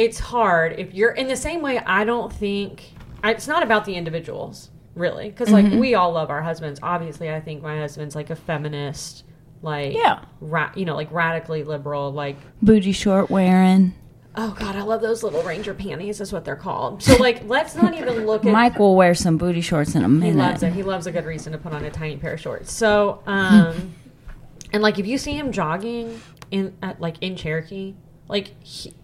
it's 0.00 0.18
hard 0.18 0.72
if 0.78 0.94
you're 0.94 1.12
in 1.12 1.28
the 1.28 1.36
same 1.36 1.60
way. 1.60 1.78
I 1.78 2.04
don't 2.04 2.32
think 2.32 2.90
it's 3.22 3.46
not 3.46 3.62
about 3.62 3.84
the 3.84 3.94
individuals 3.96 4.70
really, 4.94 5.28
because 5.28 5.50
like 5.50 5.70
we 5.72 5.94
all 5.94 6.12
love 6.12 6.30
our 6.30 6.40
husbands. 6.42 6.80
Obviously, 6.82 7.30
I 7.30 7.38
think 7.40 7.62
my 7.62 7.78
husband's 7.78 8.14
like 8.14 8.30
a 8.30 8.36
feminist, 8.36 9.24
like 9.60 9.92
Yeah. 9.94 10.20
ra- 10.40 10.72
you 10.74 10.86
know, 10.86 10.94
like 10.94 11.12
radically 11.12 11.64
liberal, 11.64 12.10
like 12.12 12.36
Booty 12.62 12.92
short 12.92 13.28
wearing. 13.30 13.92
oh 14.36 14.56
god, 14.58 14.74
I 14.76 14.80
love 14.82 15.02
those 15.02 15.22
little 15.22 15.42
ranger 15.42 15.74
panties. 15.74 16.18
Is 16.22 16.32
what 16.32 16.46
they're 16.46 16.56
called. 16.56 17.02
So 17.02 17.16
like, 17.16 17.42
let's 17.46 17.74
not 17.76 17.94
even 17.94 18.26
look 18.26 18.46
at 18.46 18.50
Mike 18.52 18.78
will 18.78 18.96
wear 18.96 19.14
some 19.14 19.36
booty 19.36 19.60
shorts 19.60 19.94
in 19.94 20.02
a 20.02 20.08
minute. 20.08 20.32
he 20.32 20.38
loves 20.40 20.62
it. 20.62 20.72
He 20.72 20.82
loves 20.82 21.06
a 21.06 21.12
good 21.12 21.26
reason 21.26 21.52
to 21.52 21.58
put 21.58 21.72
on 21.74 21.84
a 21.84 21.90
tiny 21.90 22.16
pair 22.16 22.32
of 22.34 22.40
shorts. 22.40 22.72
So, 22.72 23.22
um, 23.26 23.94
and 24.72 24.82
like 24.82 24.98
if 24.98 25.06
you 25.06 25.18
see 25.18 25.32
him 25.36 25.52
jogging 25.52 26.20
in 26.50 26.74
at, 26.82 27.00
like 27.02 27.16
in 27.20 27.36
Cherokee, 27.36 27.94
like 28.28 28.54
he, 28.62 28.94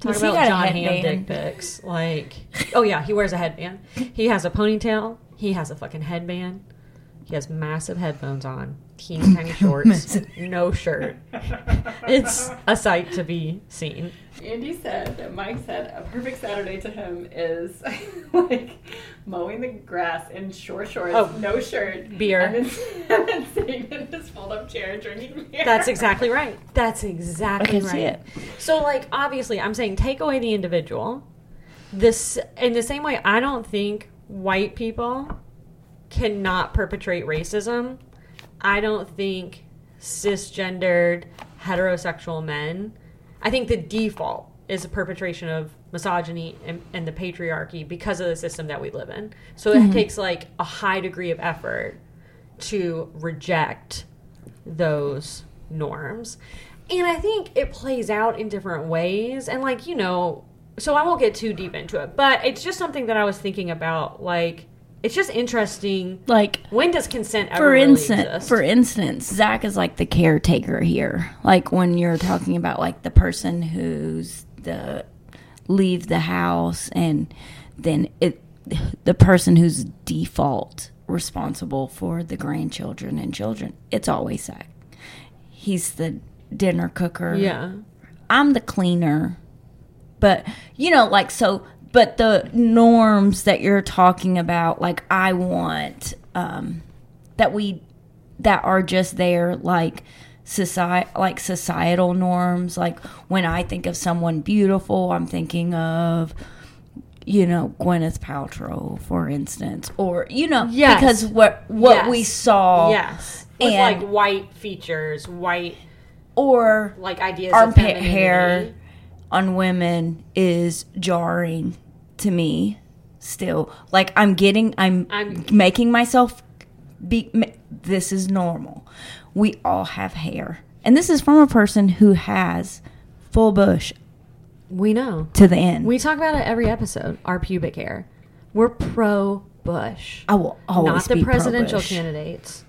talk 0.00 0.16
about 0.16 0.46
John 0.48 0.68
Hamm 0.68 1.02
dick 1.02 1.26
pics. 1.26 1.82
Like, 1.82 2.34
oh 2.74 2.82
yeah, 2.82 3.02
he 3.04 3.12
wears 3.12 3.32
a 3.32 3.36
headband. 3.36 3.80
He 3.94 4.26
has 4.28 4.44
a 4.44 4.50
ponytail. 4.50 5.18
He 5.36 5.52
has 5.52 5.70
a 5.70 5.76
fucking 5.76 6.02
headband. 6.02 6.64
He 7.24 7.34
has 7.34 7.50
massive 7.50 7.98
headphones 7.98 8.44
on, 8.44 8.76
teeny 8.98 9.34
tiny 9.34 9.52
shorts, 9.54 10.18
no 10.36 10.70
shirt. 10.72 11.16
It's 12.06 12.50
a 12.66 12.76
sight 12.76 13.12
to 13.12 13.24
be 13.24 13.62
seen. 13.68 14.12
Andy 14.44 14.76
said 14.76 15.16
that 15.16 15.34
Mike 15.34 15.58
said 15.66 15.92
a 15.96 16.02
perfect 16.10 16.40
Saturday 16.40 16.80
to 16.80 16.90
him 16.90 17.28
is 17.32 17.82
like 18.32 18.76
mowing 19.26 19.60
the 19.60 19.68
grass 19.68 20.30
in 20.30 20.52
short 20.52 20.88
shorts, 20.88 21.14
Oh. 21.14 21.34
no 21.38 21.58
shirt, 21.60 22.16
Beer. 22.18 22.40
and 22.42 22.66
then, 22.66 23.28
and 23.30 23.46
sitting 23.54 23.84
in 23.90 24.06
his 24.08 24.28
fold-up 24.28 24.68
chair 24.68 24.96
drinking 25.00 25.46
beer. 25.50 25.62
That's 25.64 25.88
exactly 25.88 26.28
right. 26.28 26.56
That's 26.74 27.02
I 27.04 27.08
exactly 27.08 27.70
can 27.80 27.82
right. 27.84 27.92
see 27.92 28.00
it. 28.02 28.20
So, 28.58 28.78
like, 28.82 29.08
obviously, 29.10 29.60
I'm 29.60 29.74
saying 29.74 29.96
take 29.96 30.20
away 30.20 30.38
the 30.38 30.54
individual. 30.54 31.24
This, 31.92 32.38
in 32.58 32.74
the 32.74 32.82
same 32.82 33.02
way, 33.02 33.20
I 33.24 33.40
don't 33.40 33.66
think 33.66 34.08
white 34.28 34.76
people 34.76 35.36
cannot 36.10 36.74
perpetrate 36.74 37.26
racism. 37.26 37.98
I 38.60 38.80
don't 38.80 39.08
think 39.08 39.64
cisgendered 40.00 41.24
heterosexual 41.62 42.44
men. 42.44 42.92
I 43.42 43.50
think 43.50 43.68
the 43.68 43.76
default 43.76 44.50
is 44.68 44.84
a 44.84 44.88
perpetration 44.88 45.48
of 45.48 45.72
misogyny 45.92 46.56
and, 46.66 46.82
and 46.92 47.06
the 47.06 47.12
patriarchy 47.12 47.86
because 47.86 48.20
of 48.20 48.26
the 48.26 48.36
system 48.36 48.66
that 48.66 48.80
we 48.80 48.90
live 48.90 49.08
in. 49.08 49.32
So 49.56 49.72
it 49.72 49.78
mm-hmm. 49.78 49.92
takes 49.92 50.18
like 50.18 50.48
a 50.58 50.64
high 50.64 51.00
degree 51.00 51.30
of 51.30 51.40
effort 51.40 51.98
to 52.58 53.10
reject 53.14 54.04
those 54.66 55.44
norms. 55.70 56.38
And 56.90 57.06
I 57.06 57.16
think 57.16 57.50
it 57.54 57.72
plays 57.72 58.10
out 58.10 58.38
in 58.38 58.48
different 58.48 58.86
ways. 58.86 59.48
And, 59.48 59.62
like, 59.62 59.86
you 59.86 59.94
know, 59.94 60.44
so 60.78 60.94
I 60.94 61.04
won't 61.04 61.20
get 61.20 61.34
too 61.34 61.52
deep 61.52 61.74
into 61.74 62.00
it, 62.00 62.16
but 62.16 62.44
it's 62.44 62.62
just 62.62 62.78
something 62.78 63.06
that 63.06 63.16
I 63.16 63.24
was 63.24 63.38
thinking 63.38 63.70
about. 63.70 64.22
Like, 64.22 64.66
it's 65.02 65.14
just 65.14 65.30
interesting. 65.30 66.22
Like 66.26 66.60
When 66.70 66.90
does 66.90 67.06
consent 67.06 67.50
ever 67.50 67.58
for 67.64 67.70
really 67.70 67.90
instance, 67.92 68.20
exist? 68.22 68.48
for 68.48 68.62
instance, 68.62 69.26
Zach 69.26 69.64
is 69.64 69.76
like 69.76 69.96
the 69.96 70.06
caretaker 70.06 70.80
here. 70.80 71.30
Like 71.44 71.70
when 71.72 71.96
you're 71.98 72.18
talking 72.18 72.56
about 72.56 72.78
like 72.78 73.02
the 73.02 73.10
person 73.10 73.62
who's 73.62 74.44
the 74.62 75.04
leave 75.68 76.06
the 76.08 76.20
house 76.20 76.88
and 76.92 77.32
then 77.76 78.08
it 78.20 78.42
the 79.04 79.14
person 79.14 79.56
who's 79.56 79.84
default 80.04 80.90
responsible 81.06 81.88
for 81.88 82.22
the 82.22 82.36
grandchildren 82.36 83.18
and 83.18 83.32
children. 83.32 83.72
It's 83.90 84.08
always 84.08 84.44
Zach. 84.44 84.68
He's 85.48 85.92
the 85.92 86.20
dinner 86.54 86.88
cooker. 86.88 87.34
yeah. 87.34 87.72
I'm 88.30 88.52
the 88.52 88.60
cleaner. 88.60 89.38
But, 90.20 90.46
you 90.76 90.90
know, 90.90 91.06
like, 91.06 91.30
so, 91.30 91.64
but 91.92 92.16
the 92.16 92.48
norms 92.52 93.44
that 93.44 93.60
you're 93.60 93.82
talking 93.82 94.38
about, 94.38 94.80
like, 94.80 95.02
I 95.10 95.32
want, 95.32 96.14
um, 96.34 96.82
that 97.36 97.52
we, 97.52 97.82
that 98.40 98.62
are 98.64 98.82
just 98.82 99.16
there, 99.16 99.56
like, 99.56 100.02
society, 100.44 101.08
like 101.16 101.40
societal 101.40 102.14
norms. 102.14 102.76
Like, 102.76 102.98
when 103.28 103.44
I 103.44 103.62
think 103.62 103.86
of 103.86 103.96
someone 103.96 104.40
beautiful, 104.40 105.12
I'm 105.12 105.26
thinking 105.26 105.74
of, 105.74 106.34
you 107.26 107.46
know, 107.46 107.74
Gwyneth 107.80 108.18
Paltrow, 108.20 109.00
for 109.02 109.28
instance, 109.28 109.90
or, 109.96 110.26
you 110.30 110.46
know, 110.46 110.66
Yes. 110.70 111.00
because 111.00 111.26
what, 111.26 111.64
what 111.68 112.08
we 112.08 112.22
saw, 112.22 112.90
Yes. 112.90 113.46
With, 113.60 113.72
and- 113.72 114.00
like, 114.00 114.08
white 114.08 114.52
features, 114.54 115.26
white, 115.28 115.76
or, 116.36 116.94
like, 116.98 117.20
ideas 117.20 117.52
armpit 117.52 117.96
hair 117.96 118.72
on 119.30 119.54
women 119.54 120.22
is 120.34 120.84
jarring 120.98 121.76
to 122.18 122.30
me 122.30 122.78
still 123.18 123.72
like 123.92 124.12
i'm 124.16 124.34
getting 124.34 124.74
i'm, 124.78 125.06
I'm- 125.10 125.44
making 125.52 125.90
myself 125.90 126.42
be 127.06 127.30
ma- 127.32 127.46
this 127.70 128.12
is 128.12 128.28
normal 128.28 128.86
we 129.34 129.54
all 129.64 129.84
have 129.84 130.14
hair 130.14 130.60
and 130.84 130.96
this 130.96 131.10
is 131.10 131.20
from 131.20 131.38
a 131.38 131.46
person 131.46 131.88
who 131.88 132.12
has 132.12 132.80
full 133.30 133.52
bush 133.52 133.92
We 134.70 134.92
know. 134.94 135.28
to 135.34 135.46
the 135.48 135.56
end. 135.56 135.84
We 135.86 135.98
talk 135.98 136.16
about 136.16 136.34
it 136.34 136.46
every 136.46 136.68
episode. 136.68 137.18
Our 137.24 137.38
pubic 137.40 137.76
hair. 137.76 138.06
We're 138.54 138.68
pro 138.70 139.44
Bush, 139.64 140.24
I 140.28 140.34
will 140.34 140.58
always 140.66 141.08
not 141.08 141.16
the 141.16 141.22
presidential 141.24 141.72
pro-Bush. 141.80 141.88
candidates. 141.90 142.64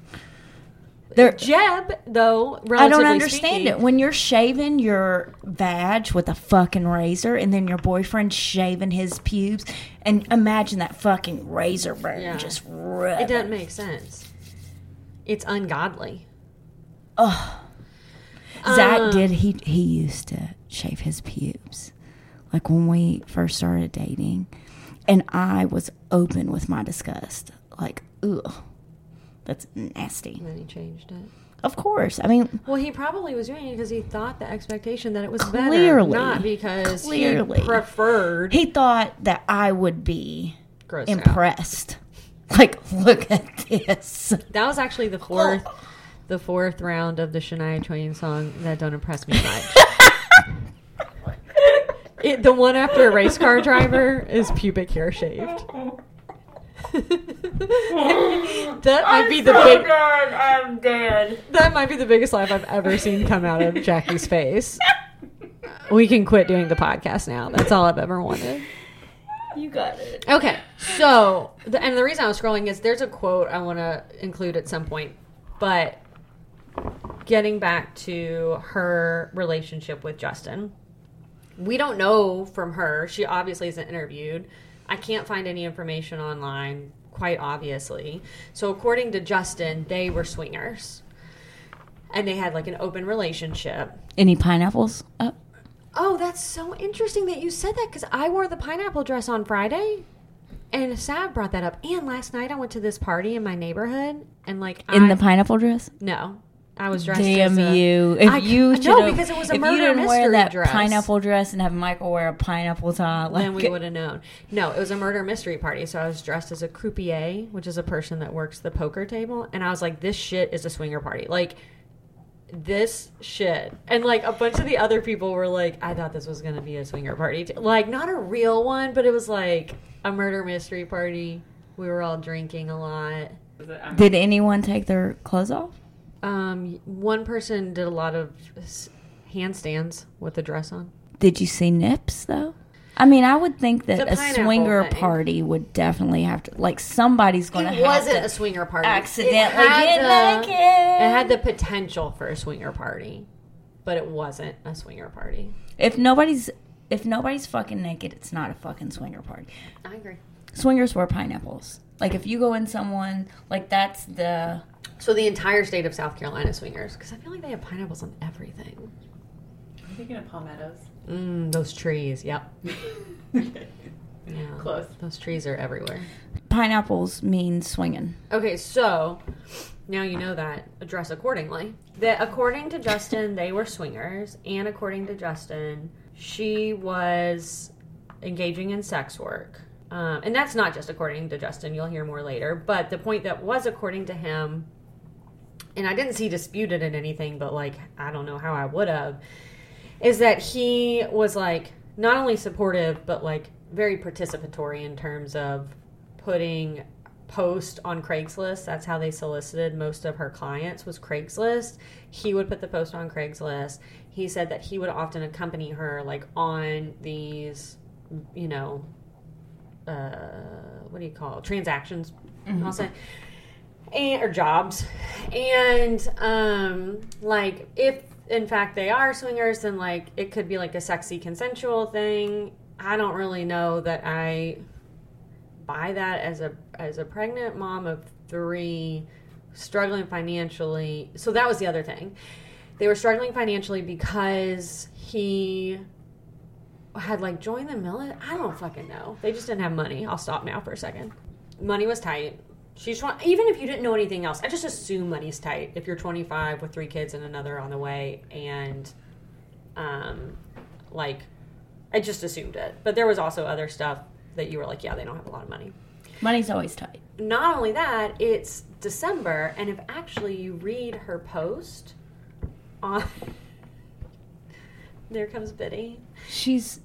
There- 1.15 1.31
Jeb, 1.31 1.93
though, 2.05 2.59
I 2.77 2.87
don't 2.87 3.05
understand 3.05 3.53
speaking- 3.61 3.67
it. 3.67 3.79
When 3.79 3.97
you're 3.99 4.11
shaving 4.11 4.77
your 4.79 5.33
vag 5.43 6.11
with 6.11 6.29
a 6.29 6.35
fucking 6.35 6.87
razor 6.87 7.35
and 7.35 7.51
then 7.53 7.67
your 7.67 7.79
boyfriend's 7.79 8.35
shaving 8.35 8.91
his 8.91 9.19
pubes, 9.19 9.65
and 10.03 10.27
imagine 10.31 10.79
that 10.79 10.95
fucking 10.95 11.49
razor 11.49 11.95
burn 11.95 12.21
Yeah. 12.21 12.37
just 12.37 12.61
rub. 12.67 13.21
It 13.21 13.27
doesn't 13.27 13.49
make 13.49 13.71
sense. 13.71 14.31
It's 15.25 15.43
ungodly. 15.47 16.27
Oh, 17.17 17.59
Zach 18.75 18.99
Um, 18.99 19.11
did. 19.11 19.31
He 19.31 19.55
he 19.63 19.81
used 19.81 20.27
to 20.29 20.49
shave 20.67 21.01
his 21.01 21.21
pubes, 21.21 21.91
like 22.53 22.69
when 22.69 22.87
we 22.87 23.23
first 23.25 23.57
started 23.57 23.91
dating, 23.91 24.47
and 25.07 25.23
I 25.29 25.65
was 25.65 25.91
open 26.11 26.51
with 26.51 26.69
my 26.69 26.83
disgust. 26.83 27.51
Like, 27.79 28.03
ugh, 28.23 28.53
that's 29.49 29.65
nasty. 29.73 30.35
And 30.35 30.47
then 30.47 30.57
he 30.59 30.63
changed 30.65 31.11
it. 31.11 31.17
Of 31.63 31.75
course, 31.75 32.19
I 32.23 32.27
mean, 32.27 32.59
Well, 32.67 32.75
he 32.75 32.91
probably 32.91 33.33
was 33.33 33.47
doing 33.47 33.65
it 33.67 33.71
because 33.71 33.89
he 33.89 34.01
thought 34.03 34.39
the 34.39 34.47
expectation 34.47 35.13
that 35.13 35.23
it 35.23 35.31
was 35.31 35.41
Clearly. 35.41 35.77
better, 35.77 36.03
not 36.07 36.43
because 36.43 37.03
Clearly. 37.03 37.59
he 37.59 37.65
preferred 37.65 38.53
he 38.53 38.67
thought 38.67 39.15
that 39.23 39.43
I 39.49 39.71
would 39.71 40.03
be 40.03 40.55
gross 40.87 41.09
out. 41.09 41.17
impressed. 41.17 41.97
Like, 42.57 42.79
look 42.91 43.29
at 43.29 43.45
this. 43.69 44.33
That 44.53 44.65
was 44.65 44.79
actually 44.79 45.07
the 45.09 45.19
oh. 45.19 45.25
fourth, 45.27 45.67
the 46.29 46.39
fourth 46.39 46.81
round 46.81 47.19
of 47.19 47.31
the 47.31 47.37
Shania 47.37 47.83
Twain 47.83 48.15
song 48.15 48.51
that 48.63 48.79
don't 48.79 48.95
impress 48.95 49.27
me 49.27 49.39
much. 49.39 49.77
it, 52.23 52.41
the 52.41 52.51
one 52.51 52.75
after 52.75 53.07
a 53.07 53.11
race 53.11 53.37
car 53.37 53.61
driver 53.61 54.21
is 54.27 54.49
pubic 54.55 54.89
hair 54.89 55.11
shaved. 55.11 55.63
that 58.81 59.03
might 59.05 59.29
be 59.29 59.41
the 59.41 59.53
big. 59.53 59.85
I'm 59.89 60.79
dead. 60.79 61.43
That 61.51 61.73
might 61.73 61.89
be 61.89 61.95
the 61.95 62.05
biggest 62.05 62.33
laugh 62.33 62.51
I've 62.51 62.63
ever 62.65 62.97
seen 62.97 63.27
come 63.27 63.45
out 63.45 63.61
of 63.61 63.75
Jackie's 63.83 64.25
face. 64.25 64.79
We 65.91 66.07
can 66.07 66.25
quit 66.25 66.47
doing 66.47 66.67
the 66.67 66.75
podcast 66.75 67.27
now. 67.27 67.49
That's 67.49 67.71
all 67.71 67.85
I've 67.85 67.97
ever 67.97 68.21
wanted. 68.21 68.61
You 69.55 69.69
got 69.69 69.99
it. 69.99 70.25
Okay, 70.27 70.59
so 70.77 71.51
the, 71.65 71.81
and 71.83 71.97
the 71.97 72.03
reason 72.03 72.23
I 72.23 72.27
was 72.27 72.39
scrolling 72.39 72.67
is 72.67 72.79
there's 72.79 73.01
a 73.01 73.07
quote 73.07 73.49
I 73.49 73.59
want 73.59 73.79
to 73.79 74.03
include 74.21 74.55
at 74.55 74.67
some 74.67 74.85
point, 74.85 75.13
but 75.59 75.97
getting 77.25 77.59
back 77.59 77.95
to 77.95 78.59
her 78.63 79.31
relationship 79.33 80.03
with 80.03 80.17
Justin, 80.17 80.71
we 81.57 81.77
don't 81.77 81.97
know 81.97 82.45
from 82.45 82.73
her. 82.73 83.07
She 83.07 83.25
obviously 83.25 83.67
isn't 83.67 83.87
interviewed. 83.87 84.47
I 84.89 84.97
can't 84.97 85.25
find 85.25 85.47
any 85.47 85.63
information 85.63 86.19
online, 86.19 86.91
quite 87.11 87.39
obviously. 87.39 88.21
So 88.53 88.69
according 88.71 89.13
to 89.13 89.19
Justin, 89.21 89.85
they 89.87 90.09
were 90.09 90.25
swingers, 90.25 91.03
and 92.13 92.27
they 92.27 92.35
had 92.35 92.53
like 92.53 92.67
an 92.67 92.75
open 92.79 93.05
relationship. 93.05 93.91
Any 94.17 94.35
pineapples? 94.35 95.03
Oh, 95.19 95.33
Oh, 95.95 96.17
that's 96.17 96.43
so 96.43 96.75
interesting 96.75 97.25
that 97.25 97.39
you 97.41 97.49
said 97.49 97.75
that 97.75 97.87
because 97.89 98.05
I 98.11 98.29
wore 98.29 98.47
the 98.47 98.55
pineapple 98.57 99.03
dress 99.03 99.27
on 99.27 99.43
Friday, 99.43 100.03
and 100.71 100.97
Sav 100.99 101.33
brought 101.33 101.51
that 101.51 101.63
up. 101.63 101.77
And 101.83 102.05
last 102.05 102.33
night 102.33 102.51
I 102.51 102.55
went 102.55 102.71
to 102.73 102.79
this 102.79 102.97
party 102.99 103.35
in 103.35 103.43
my 103.43 103.55
neighborhood, 103.55 104.25
and 104.45 104.59
like 104.59 104.83
in 104.93 105.03
I, 105.03 105.15
the 105.15 105.19
pineapple 105.19 105.57
dress? 105.57 105.89
no, 105.99 106.41
I 106.79 106.87
was 106.89 107.03
dressed. 107.03 107.19
Damn 107.21 107.51
as 107.51 107.57
a, 107.57 107.77
you! 107.77 108.17
If 108.19 108.29
I- 108.31 108.37
you 108.37 108.75
no, 108.77 109.11
because 109.11 109.29
it 109.29 109.35
was 109.37 109.49
a 109.51 109.55
if 109.55 109.59
murder 109.61 109.75
you 109.75 109.81
didn't 109.95 110.05
wear 110.07 110.31
that 110.31 110.51
dress. 110.51 110.71
pineapple 110.71 111.19
dress 111.19 111.51
and 111.51 111.61
have 111.61 111.73
Michael 111.73 112.09
wear 112.11 112.29
a 112.29 112.33
pineapple 112.33 112.93
top, 112.93 113.33
like 113.33 113.43
Then 113.43 113.53
we 113.53 113.67
would 113.67 113.81
have 113.81 113.91
known. 113.91 114.21
No, 114.49 114.71
it 114.71 114.79
was 114.79 114.89
a 114.89 114.95
murder 114.95 115.21
mystery 115.21 115.57
party. 115.57 115.85
So 115.85 115.99
I 115.99 116.07
was 116.07 116.21
dressed 116.21 116.53
as 116.53 116.63
a 116.63 116.69
croupier, 116.69 117.47
which 117.51 117.67
is 117.67 117.77
a 117.77 117.83
person 117.83 118.19
that 118.19 118.33
works 118.33 118.59
the 118.59 118.71
poker 118.71 119.05
table. 119.05 119.47
And 119.51 119.63
I 119.63 119.69
was 119.69 119.81
like, 119.81 119.99
this 119.99 120.15
shit 120.15 120.53
is 120.53 120.63
a 120.65 120.69
swinger 120.69 121.01
party. 121.01 121.25
Like, 121.27 121.55
this 122.51 123.11
shit. 123.21 123.73
And 123.87 124.03
like 124.03 124.23
a 124.23 124.31
bunch 124.31 124.57
of 124.59 124.65
the 124.65 124.77
other 124.77 125.01
people 125.01 125.33
were 125.33 125.47
like, 125.47 125.77
I 125.83 125.93
thought 125.93 126.13
this 126.13 126.27
was 126.27 126.41
going 126.41 126.55
to 126.55 126.61
be 126.61 126.77
a 126.77 126.85
swinger 126.85 127.15
party. 127.15 127.45
too. 127.45 127.53
Like, 127.59 127.87
not 127.87 128.09
a 128.09 128.15
real 128.15 128.63
one, 128.63 128.93
but 128.93 129.05
it 129.05 129.11
was 129.11 129.29
like 129.29 129.75
a 130.03 130.11
murder 130.11 130.43
mystery 130.43 130.85
party. 130.85 131.41
We 131.77 131.87
were 131.87 132.01
all 132.01 132.17
drinking 132.17 132.69
a 132.69 132.79
lot. 132.79 133.31
Did 133.95 134.15
anyone 134.15 134.61
take 134.61 134.85
their 134.85 135.15
clothes 135.23 135.51
off? 135.51 135.78
Um, 136.21 136.79
one 136.85 137.25
person 137.25 137.73
did 137.73 137.85
a 137.87 137.89
lot 137.89 138.15
of 138.15 138.31
handstands 139.33 140.05
with 140.19 140.33
the 140.35 140.41
dress 140.41 140.71
on. 140.71 140.91
Did 141.19 141.39
you 141.41 141.47
see 141.47 141.71
nips 141.71 142.25
though? 142.25 142.55
I 142.97 143.05
mean, 143.05 143.23
I 143.23 143.35
would 143.37 143.57
think 143.57 143.85
that 143.85 144.11
a 144.11 144.15
swinger 144.17 144.83
thing. 144.83 144.91
party 144.91 145.41
would 145.41 145.71
definitely 145.71 146.23
have 146.23 146.43
to, 146.43 146.51
like, 146.59 146.81
somebody's 146.81 147.49
going 147.49 147.65
to 147.67 147.71
It 147.71 147.75
have 147.77 147.85
wasn't 147.85 148.17
to 148.17 148.25
a 148.25 148.29
swinger 148.29 148.65
party. 148.65 148.87
accidentally 148.89 149.63
It 149.63 149.69
get 149.69 150.01
naked. 150.41 150.49
It 150.49 151.09
had 151.09 151.29
the 151.29 151.37
potential 151.37 152.11
for 152.11 152.27
a 152.27 152.35
swinger 152.35 152.73
party, 152.73 153.25
but 153.85 153.95
it 153.95 154.05
wasn't 154.07 154.55
a 154.65 154.75
swinger 154.75 155.07
party. 155.07 155.53
if 155.77 155.97
nobody's 155.97 156.49
if 156.89 157.05
nobody's 157.05 157.45
fucking 157.45 157.81
naked, 157.81 158.11
it's 158.13 158.33
not 158.33 158.49
a 158.51 158.53
fucking 158.55 158.91
swinger 158.91 159.21
party. 159.21 159.45
I 159.85 159.95
agree. 159.95 160.17
Swingers 160.53 160.93
wear 160.93 161.07
pineapples. 161.07 161.79
Like 162.01 162.13
if 162.15 162.27
you 162.27 162.37
go 162.39 162.53
in 162.53 162.67
someone 162.67 163.27
like 163.49 163.69
that's 163.69 164.03
the 164.05 164.61
So 164.99 165.13
the 165.13 165.25
entire 165.27 165.63
state 165.65 165.85
of 165.85 165.93
South 165.95 166.17
Carolina 166.17 166.53
swingers, 166.53 166.93
because 166.93 167.13
I 167.13 167.15
feel 167.17 167.31
like 167.31 167.41
they 167.41 167.49
have 167.51 167.61
pineapples 167.61 168.03
on 168.03 168.13
everything. 168.21 168.91
I'm 169.87 169.95
thinking 169.95 170.17
of 170.17 170.27
palmettos. 170.29 170.77
Mm, 171.07 171.51
those 171.51 171.73
trees. 171.73 172.23
Yep. 172.23 172.53
Yeah. 174.27 174.45
Close. 174.59 174.85
Those 175.01 175.17
trees 175.17 175.47
are 175.47 175.55
everywhere. 175.55 175.99
pineapples 176.49 177.23
mean 177.23 177.61
swinging. 177.63 178.13
Okay, 178.31 178.57
so 178.57 179.19
now 179.87 180.03
you 180.03 180.19
know 180.19 180.35
that. 180.35 180.87
Dress 180.87 181.09
accordingly. 181.09 181.73
That 181.99 182.21
according 182.21 182.69
to 182.71 182.79
Justin, 182.79 183.35
they 183.35 183.51
were 183.51 183.65
swingers, 183.65 184.37
and 184.45 184.67
according 184.67 185.07
to 185.07 185.15
Justin, 185.15 185.89
she 186.13 186.73
was 186.73 187.71
engaging 188.21 188.69
in 188.69 188.83
sex 188.83 189.19
work. 189.19 189.61
Um, 189.89 190.21
and 190.23 190.35
that's 190.35 190.53
not 190.53 190.75
just 190.75 190.91
according 190.91 191.29
to 191.29 191.39
Justin. 191.39 191.73
You'll 191.73 191.87
hear 191.87 192.05
more 192.05 192.21
later. 192.21 192.53
But 192.53 192.91
the 192.91 192.99
point 192.99 193.23
that 193.23 193.41
was 193.41 193.65
according 193.65 194.05
to 194.05 194.13
him, 194.13 194.67
and 195.75 195.87
I 195.87 195.93
didn't 195.93 196.13
see 196.13 196.29
disputed 196.29 196.81
in 196.81 196.95
anything, 196.95 197.37
but 197.37 197.53
like 197.53 197.75
I 197.97 198.11
don't 198.11 198.25
know 198.25 198.37
how 198.37 198.53
I 198.53 198.65
would 198.65 198.87
have, 198.87 199.21
is 200.01 200.19
that 200.19 200.41
he 200.41 201.05
was 201.11 201.35
like 201.35 201.71
not 201.97 202.17
only 202.17 202.35
supportive 202.35 203.05
but 203.05 203.23
like 203.23 203.51
very 203.71 203.97
participatory 203.97 204.83
in 204.83 204.95
terms 204.95 205.35
of 205.35 205.67
putting 206.17 206.83
post 207.27 207.79
on 207.85 208.01
Craigslist. 208.01 208.65
That's 208.65 208.85
how 208.85 208.97
they 208.97 209.11
solicited 209.11 209.75
most 209.75 210.03
of 210.03 210.15
her 210.15 210.29
clients 210.29 210.85
was 210.85 210.99
Craigslist. 210.99 211.77
He 212.09 212.33
would 212.33 212.49
put 212.49 212.59
the 212.59 212.67
post 212.67 212.95
on 212.95 213.09
Craigslist. 213.09 213.79
He 214.09 214.27
said 214.27 214.49
that 214.49 214.61
he 214.61 214.79
would 214.79 214.89
often 214.89 215.23
accompany 215.23 215.69
her 215.69 216.01
like 216.03 216.25
on 216.35 216.93
these, 217.01 217.77
you 218.35 218.47
know, 218.47 218.83
uh, 219.87 220.09
what 220.89 220.99
do 220.99 221.05
you 221.05 221.11
call 221.11 221.37
it? 221.37 221.43
transactions? 221.43 222.13
I'll 222.47 222.73
say. 222.73 222.89
And, 223.91 224.21
or 224.21 224.29
jobs, 224.29 224.85
and 225.31 226.07
um, 226.19 227.01
like 227.21 227.67
if 227.75 228.03
in 228.29 228.47
fact 228.47 228.75
they 228.75 228.89
are 228.89 229.13
swingers, 229.13 229.61
then 229.61 229.77
like 229.77 230.07
it 230.15 230.31
could 230.31 230.47
be 230.47 230.57
like 230.57 230.75
a 230.75 230.81
sexy 230.81 231.17
consensual 231.17 231.87
thing. 231.87 232.51
I 232.79 232.97
don't 232.97 233.15
really 233.15 233.45
know 233.45 233.81
that 233.81 234.03
I 234.05 234.57
buy 235.65 235.93
that 235.93 236.21
as 236.21 236.41
a 236.41 236.53
as 236.75 236.97
a 236.97 237.05
pregnant 237.05 237.57
mom 237.57 237.87
of 237.87 238.03
three 238.27 239.07
struggling 239.53 240.05
financially. 240.05 241.11
So 241.15 241.31
that 241.31 241.47
was 241.47 241.57
the 241.57 241.67
other 241.67 241.83
thing. 241.83 242.15
They 242.77 242.87
were 242.87 242.95
struggling 242.95 243.33
financially 243.33 243.81
because 243.81 244.87
he 244.93 245.79
had 246.95 247.21
like 247.21 247.39
joined 247.39 247.69
the 247.69 247.77
military. 247.77 248.17
I 248.21 248.37
don't 248.37 248.57
fucking 248.57 248.87
know. 248.87 249.17
They 249.21 249.31
just 249.31 249.47
didn't 249.47 249.61
have 249.61 249.73
money. 249.73 250.05
I'll 250.05 250.17
stop 250.17 250.43
now 250.43 250.59
for 250.59 250.71
a 250.71 250.77
second. 250.77 251.11
Money 251.59 251.87
was 251.87 251.99
tight 251.99 252.39
she's 252.79 252.99
trying 252.99 253.19
even 253.23 253.47
if 253.47 253.59
you 253.59 253.67
didn't 253.67 253.83
know 253.83 253.93
anything 253.93 254.25
else 254.25 254.41
i 254.43 254.47
just 254.47 254.63
assume 254.63 255.09
money's 255.09 255.37
tight 255.37 255.71
if 255.75 255.85
you're 255.85 255.95
25 255.95 256.61
with 256.61 256.71
three 256.71 256.87
kids 256.87 257.13
and 257.13 257.23
another 257.23 257.59
on 257.59 257.69
the 257.69 257.77
way 257.77 258.21
and 258.31 258.93
um 259.75 260.35
like 260.91 261.19
i 261.93 261.99
just 261.99 262.23
assumed 262.23 262.55
it 262.55 262.75
but 262.83 262.95
there 262.95 263.05
was 263.05 263.19
also 263.19 263.45
other 263.45 263.67
stuff 263.67 263.99
that 264.35 264.49
you 264.49 264.57
were 264.57 264.65
like 264.65 264.83
yeah 264.83 264.95
they 264.95 265.03
don't 265.03 265.17
have 265.17 265.27
a 265.27 265.31
lot 265.31 265.43
of 265.43 265.49
money 265.49 265.73
Money's 266.21 266.49
always 266.49 266.75
tight. 266.75 266.99
not 267.17 267.55
only 267.55 267.71
that, 267.71 268.19
it's 268.19 268.63
December, 268.81 269.53
and 269.57 269.69
if 269.69 269.79
actually 269.87 270.35
you 270.35 270.53
read 270.55 270.95
her 270.95 271.19
post 271.19 271.93
on. 272.83 273.03
there 275.11 275.27
comes 275.27 275.51
Biddy. 275.51 275.99
She's. 276.29 276.81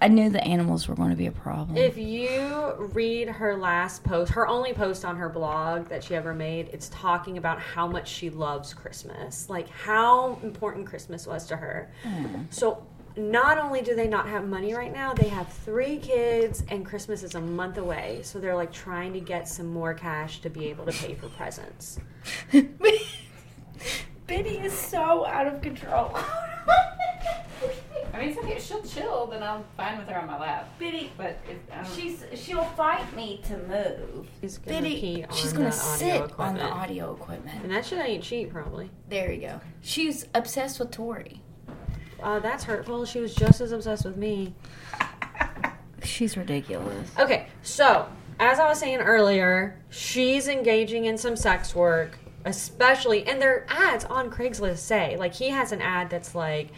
I 0.00 0.08
knew 0.08 0.30
the 0.30 0.44
animals 0.44 0.86
were 0.86 0.94
going 0.94 1.10
to 1.10 1.16
be 1.16 1.26
a 1.26 1.32
problem. 1.32 1.76
If 1.76 1.98
you 1.98 2.74
read 2.92 3.28
her 3.28 3.56
last 3.56 4.04
post, 4.04 4.32
her 4.32 4.46
only 4.46 4.72
post 4.72 5.04
on 5.04 5.16
her 5.16 5.28
blog 5.28 5.88
that 5.88 6.04
she 6.04 6.14
ever 6.14 6.32
made, 6.32 6.68
it's 6.72 6.88
talking 6.90 7.36
about 7.36 7.60
how 7.60 7.86
much 7.86 8.08
she 8.08 8.30
loves 8.30 8.72
Christmas, 8.72 9.50
like 9.50 9.68
how 9.68 10.38
important 10.42 10.86
Christmas 10.86 11.26
was 11.26 11.46
to 11.46 11.56
her. 11.56 11.90
Hmm. 12.04 12.42
So 12.50 12.86
not 13.16 13.58
only 13.58 13.82
do 13.82 13.96
they 13.96 14.06
not 14.06 14.28
have 14.28 14.46
money 14.46 14.74
right 14.74 14.92
now, 14.92 15.12
they 15.12 15.28
have 15.28 15.48
three 15.48 15.98
kids 15.98 16.62
and 16.68 16.86
Christmas 16.86 17.24
is 17.24 17.34
a 17.34 17.40
month 17.40 17.78
away. 17.78 18.20
So 18.22 18.38
they're 18.38 18.54
like 18.54 18.72
trying 18.72 19.12
to 19.14 19.20
get 19.20 19.48
some 19.48 19.66
more 19.66 19.94
cash 19.94 20.40
to 20.42 20.50
be 20.50 20.66
able 20.66 20.86
to 20.86 20.92
pay 20.92 21.14
for 21.14 21.28
presents. 21.30 21.98
Biddy 22.52 24.58
is 24.58 24.72
so 24.72 25.26
out 25.26 25.46
of 25.46 25.60
control. 25.60 26.16
I 28.18 28.22
mean, 28.22 28.30
it's 28.30 28.38
okay. 28.38 28.58
She'll 28.58 28.82
chill, 28.82 29.26
then 29.26 29.44
I'm 29.44 29.62
fine 29.76 29.96
with 29.96 30.08
her 30.08 30.20
on 30.20 30.26
my 30.26 30.38
lap. 30.40 30.68
Biddy, 30.80 31.12
But 31.16 31.38
if, 31.48 31.56
I 31.72 31.82
don't, 31.84 31.94
she's 31.94 32.24
she'll 32.34 32.64
fight 32.64 33.14
me 33.14 33.40
to 33.46 33.56
move. 33.58 34.26
She's 34.40 34.58
gonna 34.58 34.82
pee 34.82 34.82
Biddy, 34.82 35.24
on 35.24 35.36
she's 35.36 35.52
gonna 35.52 35.66
audio 35.68 36.26
sit 36.26 36.38
on 36.38 36.54
the 36.56 36.64
audio 36.64 37.14
equipment. 37.14 37.62
And 37.62 37.70
that 37.70 37.86
shit 37.86 38.04
ain't 38.04 38.24
cheap, 38.24 38.52
probably. 38.52 38.90
There 39.08 39.30
you 39.30 39.42
go. 39.42 39.60
She's 39.82 40.26
obsessed 40.34 40.80
with 40.80 40.90
Tori. 40.90 41.40
Uh, 42.20 42.40
that's 42.40 42.64
hurtful. 42.64 43.04
She 43.04 43.20
was 43.20 43.36
just 43.36 43.60
as 43.60 43.70
obsessed 43.70 44.04
with 44.04 44.16
me. 44.16 44.52
She's 46.02 46.36
ridiculous. 46.36 47.08
Okay, 47.20 47.46
so 47.62 48.08
as 48.40 48.58
I 48.58 48.66
was 48.68 48.80
saying 48.80 48.98
earlier, 48.98 49.78
she's 49.90 50.48
engaging 50.48 51.04
in 51.04 51.16
some 51.18 51.36
sex 51.36 51.72
work, 51.72 52.18
especially, 52.44 53.24
and 53.28 53.40
their 53.40 53.64
ads 53.68 54.04
on 54.06 54.28
Craigslist 54.28 54.78
say 54.78 55.16
like 55.16 55.34
he 55.34 55.50
has 55.50 55.70
an 55.70 55.80
ad 55.80 56.10
that's 56.10 56.34
like, 56.34 56.70